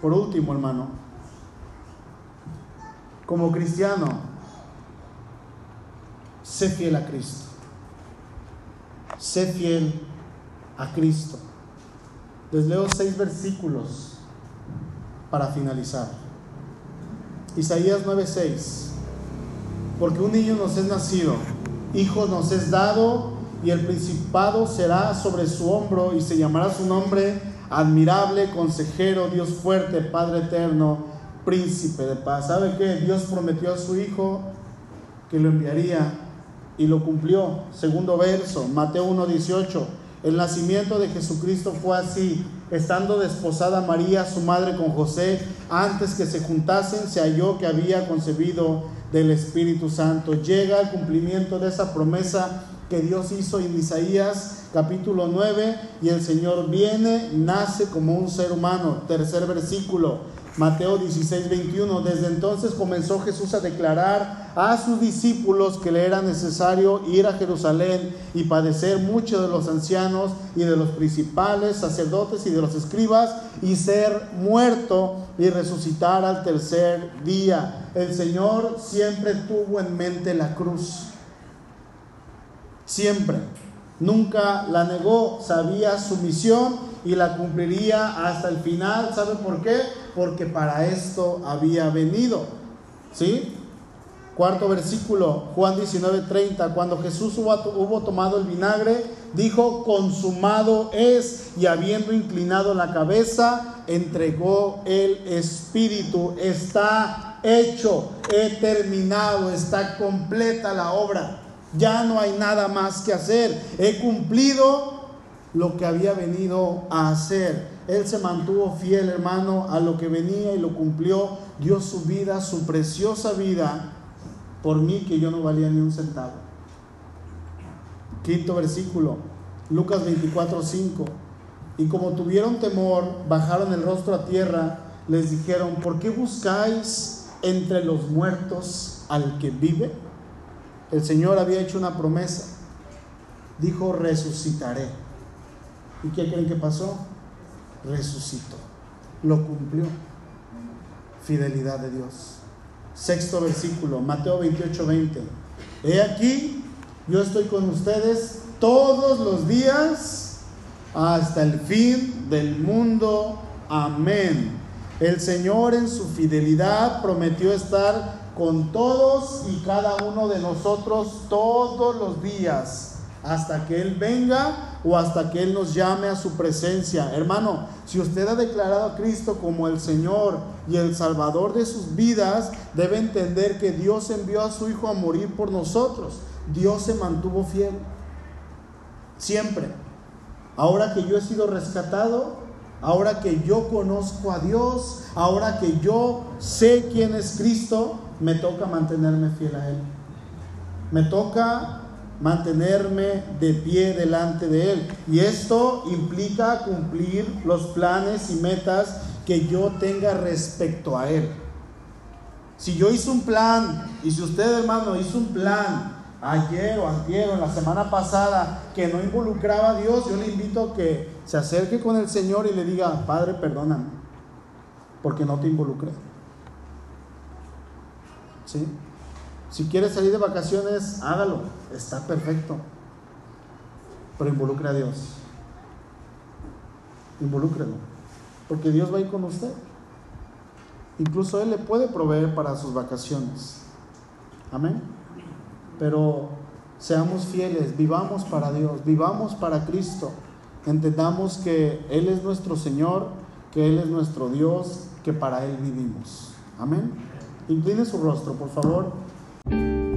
Por 0.03 0.13
último, 0.13 0.53
hermano, 0.53 0.89
como 3.25 3.51
cristiano, 3.53 4.07
sé 6.43 6.69
fiel 6.69 6.97
a 6.97 7.07
Cristo. 7.07 7.45
Sé 9.19 9.47
fiel 9.53 10.01
a 10.77 10.93
Cristo. 10.93 11.39
Les 12.53 12.67
leo 12.67 12.87
seis 12.95 13.17
versículos 13.17 14.16
para 15.31 15.49
finalizar. 15.49 16.09
Isaías 17.57 18.01
9:6. 18.05 18.91
Porque 19.99 20.21
un 20.21 20.33
niño 20.33 20.57
nos 20.57 20.77
es 20.77 20.85
nacido, 20.85 21.35
hijo 21.95 22.27
nos 22.27 22.53
es 22.53 22.71
dado, 22.71 23.35
y 23.65 23.71
el 23.71 23.87
principado 23.87 24.67
será 24.67 25.15
sobre 25.15 25.47
su 25.47 25.71
hombro, 25.71 26.15
y 26.15 26.21
se 26.21 26.37
llamará 26.37 26.73
su 26.73 26.87
nombre 26.87 27.41
admirable, 27.71 28.51
consejero, 28.51 29.29
Dios 29.29 29.49
fuerte, 29.49 30.01
Padre 30.01 30.41
eterno, 30.41 30.99
príncipe 31.45 32.05
de 32.05 32.17
paz. 32.17 32.49
¿Sabe 32.49 32.77
qué? 32.77 32.97
Dios 32.97 33.23
prometió 33.23 33.73
a 33.73 33.79
su 33.79 33.99
hijo 33.99 34.41
que 35.31 35.41
lo 35.41 35.49
enviaría 35.49 36.13
y 36.79 36.87
lo 36.87 37.03
cumplió. 37.05 37.61
Segundo 37.73 38.19
verso, 38.19 38.69
Mateo 38.69 39.05
1:18. 39.07 39.87
El 40.23 40.37
nacimiento 40.37 40.99
de 40.99 41.09
Jesucristo 41.09 41.73
fue 41.73 41.97
así 41.97 42.45
estando 42.71 43.19
desposada 43.19 43.81
María, 43.83 44.25
su 44.25 44.41
madre, 44.41 44.77
con 44.77 44.91
José, 44.91 45.41
antes 45.71 46.15
que 46.15 46.27
se 46.27 46.41
juntasen, 46.41 47.09
se 47.09 47.21
halló 47.21 47.59
que 47.59 47.67
había 47.67 48.09
concebido 48.09 48.85
del 49.13 49.31
Espíritu 49.31 49.89
Santo. 49.89 50.35
Llega 50.35 50.81
el 50.81 50.91
cumplimiento 50.91 51.59
de 51.59 51.69
esa 51.69 51.95
promesa 51.95 52.65
que 52.91 53.01
Dios 53.01 53.33
hizo 53.33 53.59
en 53.59 53.77
Isaías 53.77 54.57
capítulo 54.73 55.29
9 55.29 55.77
y 56.03 56.11
el 56.11 56.21
Señor 56.23 56.69
viene, 56.69 57.31
nace 57.33 57.87
como 57.87 58.15
un 58.15 58.29
ser 58.29 58.53
humano. 58.53 59.03
Tercer 59.09 59.47
versículo. 59.47 60.19
Mateo 60.57 60.97
16, 60.97 61.51
21. 61.51 62.01
Desde 62.01 62.29
entonces 62.29 62.73
comenzó 62.73 63.21
Jesús 63.21 63.53
a 63.53 63.61
declarar 63.61 64.53
a 64.55 64.83
sus 64.83 65.01
discípulos 65.01 65.77
que 65.79 65.93
le 65.93 66.07
era 66.07 66.23
necesario 66.23 67.03
ir 67.07 67.27
a 67.27 67.35
Jerusalén 67.35 68.17
y 68.33 68.45
padecer 68.45 68.99
mucho 68.99 69.43
de 69.43 69.49
los 69.49 69.69
ancianos 69.69 70.33
y 70.55 70.61
de 70.61 70.77
los 70.77 70.91
principales 70.91 71.77
sacerdotes 71.77 72.47
y 72.47 72.51
de 72.51 72.63
los 72.63 72.75
escribas 72.75 73.35
y 73.61 73.77
ser 73.77 74.31
muerto 74.39 75.17
y 75.37 75.51
resucitar 75.51 76.25
al 76.25 76.43
tercer 76.43 77.23
día. 77.23 77.91
El 77.95 78.15
Señor 78.15 78.77
siempre 78.81 79.35
tuvo 79.35 79.79
en 79.81 79.95
mente 79.95 80.33
la 80.33 80.55
cruz. 80.55 81.09
Siempre. 82.87 83.41
Nunca 83.99 84.67
la 84.71 84.85
negó, 84.85 85.41
sabía 85.43 85.99
su 85.99 86.17
misión 86.19 86.77
y 87.05 87.15
la 87.15 87.37
cumpliría 87.37 88.27
hasta 88.27 88.49
el 88.49 88.59
final. 88.59 89.13
¿Sabe 89.15 89.37
por 89.37 89.63
qué? 89.63 89.81
Porque 90.17 90.47
para 90.47 90.87
esto 90.87 91.43
había 91.45 91.91
venido. 91.91 92.47
¿Sí? 93.13 93.53
Cuarto 94.37 94.69
versículo, 94.69 95.45
Juan 95.55 95.77
19:30, 95.77 96.75
cuando 96.75 97.01
Jesús 97.01 97.39
hubo, 97.39 97.55
hubo, 97.75 98.03
tomado 98.03 98.37
el 98.37 98.45
vinagre, 98.45 99.03
dijo, 99.33 99.83
consumado 99.85 100.91
es, 100.93 101.53
y 101.57 101.65
habiendo 101.65 102.13
inclinado 102.13 102.75
la 102.75 102.93
cabeza, 102.93 103.77
entregó 103.87 104.83
el 104.85 105.27
Espíritu. 105.27 106.35
Está 106.39 107.41
hecho, 107.43 108.11
he 108.31 108.57
terminado, 108.57 109.51
está 109.51 109.97
completa 109.97 110.75
la 110.75 110.93
obra. 110.93 111.41
Ya 111.79 112.05
no 112.05 112.21
hay 112.21 112.33
nada 112.39 112.69
más 112.69 113.03
que 113.03 113.15
hacer. 113.15 113.59
He 113.79 114.01
cumplido 114.01 114.97
lo 115.55 115.79
que 115.79 115.87
había 115.87 116.13
venido 116.13 116.83
a 116.91 117.09
hacer. 117.09 117.76
Él 117.89 118.07
se 118.07 118.19
mantuvo 118.19 118.77
fiel, 118.77 119.09
hermano, 119.09 119.67
a 119.71 119.79
lo 119.79 119.97
que 119.97 120.09
venía 120.09 120.55
y 120.55 120.59
lo 120.59 120.75
cumplió. 120.75 121.39
Dio 121.61 121.81
su 121.81 122.03
vida, 122.03 122.41
su 122.41 122.67
preciosa 122.67 123.33
vida, 123.33 123.93
por 124.63 124.79
mí 124.79 125.05
que 125.07 125.21
yo 125.21 125.31
no 125.31 125.43
valía 125.43 125.71
ni 125.71 125.81
un 125.81 125.93
centavo. 125.93 126.33
Quinto 128.25 128.57
versículo, 128.57 129.19
Lucas 129.71 130.05
24, 130.05 130.63
5. 130.63 131.05
Y 131.79 131.87
como 131.87 132.11
tuvieron 132.11 132.59
temor, 132.59 133.05
bajaron 133.29 133.73
el 133.73 133.83
rostro 133.83 134.15
a 134.15 134.25
tierra, 134.25 134.81
les 135.07 135.31
dijeron, 135.31 135.77
¿por 135.77 136.01
qué 136.01 136.11
buscáis 136.11 137.29
entre 137.43 137.85
los 137.85 138.09
muertos 138.09 139.05
al 139.09 139.39
que 139.39 139.51
vive? 139.51 139.93
El 140.91 141.05
Señor 141.05 141.39
había 141.39 141.61
hecho 141.61 141.79
una 141.79 141.97
promesa. 141.97 142.57
Dijo, 143.59 143.93
resucitaré. 143.93 144.89
¿Y 146.03 146.09
qué 146.09 146.29
creen 146.31 146.47
que 146.47 146.57
pasó? 146.57 146.99
Resucitó. 147.87 148.57
Lo 149.23 149.47
cumplió. 149.47 149.85
Fidelidad 151.23 151.81
de 151.81 151.91
Dios. 151.91 152.39
Sexto 152.95 153.41
versículo, 153.41 154.01
Mateo 154.01 154.39
28, 154.39 154.87
20. 154.87 155.23
He 155.85 156.01
aquí, 156.01 156.65
yo 157.09 157.23
estoy 157.23 157.45
con 157.45 157.69
ustedes 157.69 158.41
todos 158.59 159.21
los 159.21 159.47
días 159.47 160.39
hasta 160.95 161.43
el 161.43 161.61
fin 161.61 162.29
del 162.31 162.59
mundo. 162.59 163.39
Amén. 163.69 164.53
El 164.99 165.21
Señor 165.21 165.75
en 165.75 165.89
su 165.89 166.09
fidelidad 166.09 167.03
prometió 167.03 167.53
estar 167.53 168.33
con 168.37 168.73
todos 168.73 169.45
y 169.49 169.63
cada 169.65 169.97
uno 170.05 170.29
de 170.29 170.39
nosotros 170.39 171.23
todos 171.29 171.97
los 171.97 172.23
días 172.23 172.86
hasta 173.27 173.67
que 173.67 173.81
Él 173.81 173.97
venga 173.99 174.79
o 174.85 174.97
hasta 174.97 175.31
que 175.31 175.43
Él 175.43 175.53
nos 175.53 175.75
llame 175.75 176.07
a 176.07 176.17
su 176.17 176.37
presencia. 176.37 177.13
Hermano, 177.15 177.67
si 177.85 178.01
usted 178.01 178.27
ha 178.29 178.37
declarado 178.37 178.85
a 178.85 178.97
Cristo 178.97 179.39
como 179.39 179.67
el 179.67 179.81
Señor 179.81 180.39
y 180.69 180.77
el 180.77 180.95
Salvador 180.95 181.53
de 181.53 181.67
sus 181.67 181.97
vidas, 181.97 182.53
debe 182.75 182.99
entender 182.99 183.59
que 183.59 183.73
Dios 183.73 184.11
envió 184.11 184.43
a 184.43 184.53
su 184.53 184.69
Hijo 184.69 184.89
a 184.89 184.95
morir 184.95 185.35
por 185.35 185.51
nosotros. 185.51 186.21
Dios 186.55 186.83
se 186.83 186.95
mantuvo 186.95 187.45
fiel. 187.45 187.75
Siempre. 189.19 189.73
Ahora 190.57 190.95
que 190.95 191.05
yo 191.05 191.19
he 191.19 191.21
sido 191.21 191.49
rescatado, 191.49 192.37
ahora 192.81 193.21
que 193.21 193.43
yo 193.45 193.69
conozco 193.69 194.31
a 194.31 194.39
Dios, 194.39 195.05
ahora 195.15 195.59
que 195.59 195.81
yo 195.81 196.23
sé 196.39 196.89
quién 196.93 197.15
es 197.15 197.37
Cristo, 197.39 197.99
me 198.21 198.35
toca 198.35 198.67
mantenerme 198.67 199.31
fiel 199.31 199.57
a 199.57 199.69
Él. 199.69 199.77
Me 200.93 201.03
toca 201.03 201.83
mantenerme 202.21 203.23
de 203.41 203.55
pie 203.55 203.93
delante 203.95 204.49
de 204.49 204.73
Él. 204.73 204.89
Y 205.11 205.21
esto 205.21 205.85
implica 205.91 206.61
cumplir 206.61 207.27
los 207.45 207.69
planes 207.69 208.31
y 208.31 208.37
metas 208.37 209.03
que 209.25 209.47
yo 209.47 209.73
tenga 209.79 210.15
respecto 210.15 210.97
a 210.97 211.09
Él. 211.11 211.29
Si 212.57 212.77
yo 212.77 212.91
hice 212.91 213.11
un 213.11 213.23
plan, 213.23 213.87
y 214.03 214.11
si 214.11 214.23
usted 214.23 214.61
hermano 214.61 214.97
hizo 214.97 215.19
un 215.19 215.29
plan 215.29 215.93
ayer 216.23 216.79
o 216.79 216.89
antier 216.89 217.29
o 217.29 217.35
en 217.35 217.41
la 217.41 217.53
semana 217.53 217.91
pasada 217.91 218.63
que 218.75 218.89
no 218.89 219.01
involucraba 219.01 219.71
a 219.71 219.81
Dios, 219.81 220.09
yo 220.09 220.17
le 220.17 220.29
invito 220.29 220.71
a 220.71 220.75
que 220.75 221.11
se 221.25 221.37
acerque 221.37 221.81
con 221.81 221.97
el 221.97 222.09
Señor 222.09 222.47
y 222.51 222.55
le 222.55 222.65
diga, 222.65 223.05
Padre, 223.07 223.35
perdóname 223.35 223.97
porque 225.07 225.25
no 225.25 225.39
te 225.39 225.47
involucré. 225.47 225.91
¿Sí? 228.45 228.67
Si 229.57 229.65
quieres 229.65 229.95
salir 229.95 230.13
de 230.13 230.19
vacaciones, 230.19 231.03
hágalo, 231.03 231.39
está 231.75 232.07
perfecto. 232.07 232.57
Pero 234.19 234.29
involucre 234.29 234.69
a 234.69 234.75
Dios. 234.75 235.15
Involúcrelo, 237.23 237.73
porque 238.51 238.71
Dios 238.71 238.93
va 238.93 238.99
a 238.99 239.01
ir 239.01 239.09
con 239.09 239.25
usted. 239.25 239.51
Incluso 240.99 241.41
Él 241.41 241.49
le 241.49 241.57
puede 241.57 241.89
proveer 241.89 242.35
para 242.35 242.55
sus 242.55 242.75
vacaciones. 242.75 243.63
Amén. 244.53 244.83
Pero 245.79 246.29
seamos 246.79 247.25
fieles, 247.25 247.79
vivamos 247.79 248.25
para 248.25 248.53
Dios, 248.53 248.85
vivamos 248.85 249.35
para 249.37 249.65
Cristo. 249.65 250.11
Entendamos 250.67 251.39
que 251.39 251.83
Él 251.89 252.09
es 252.09 252.23
nuestro 252.23 252.57
Señor, 252.57 253.09
que 253.53 253.67
Él 253.67 253.79
es 253.79 253.87
nuestro 253.87 254.29
Dios, 254.29 254.89
que 255.03 255.15
para 255.15 255.47
Él 255.47 255.57
vivimos. 255.57 256.35
Amén. 256.59 256.93
Incline 257.49 257.87
su 257.87 258.03
rostro, 258.03 258.35
por 258.35 258.51
favor. 258.51 259.16
thank 259.49 259.61
you 259.61 259.96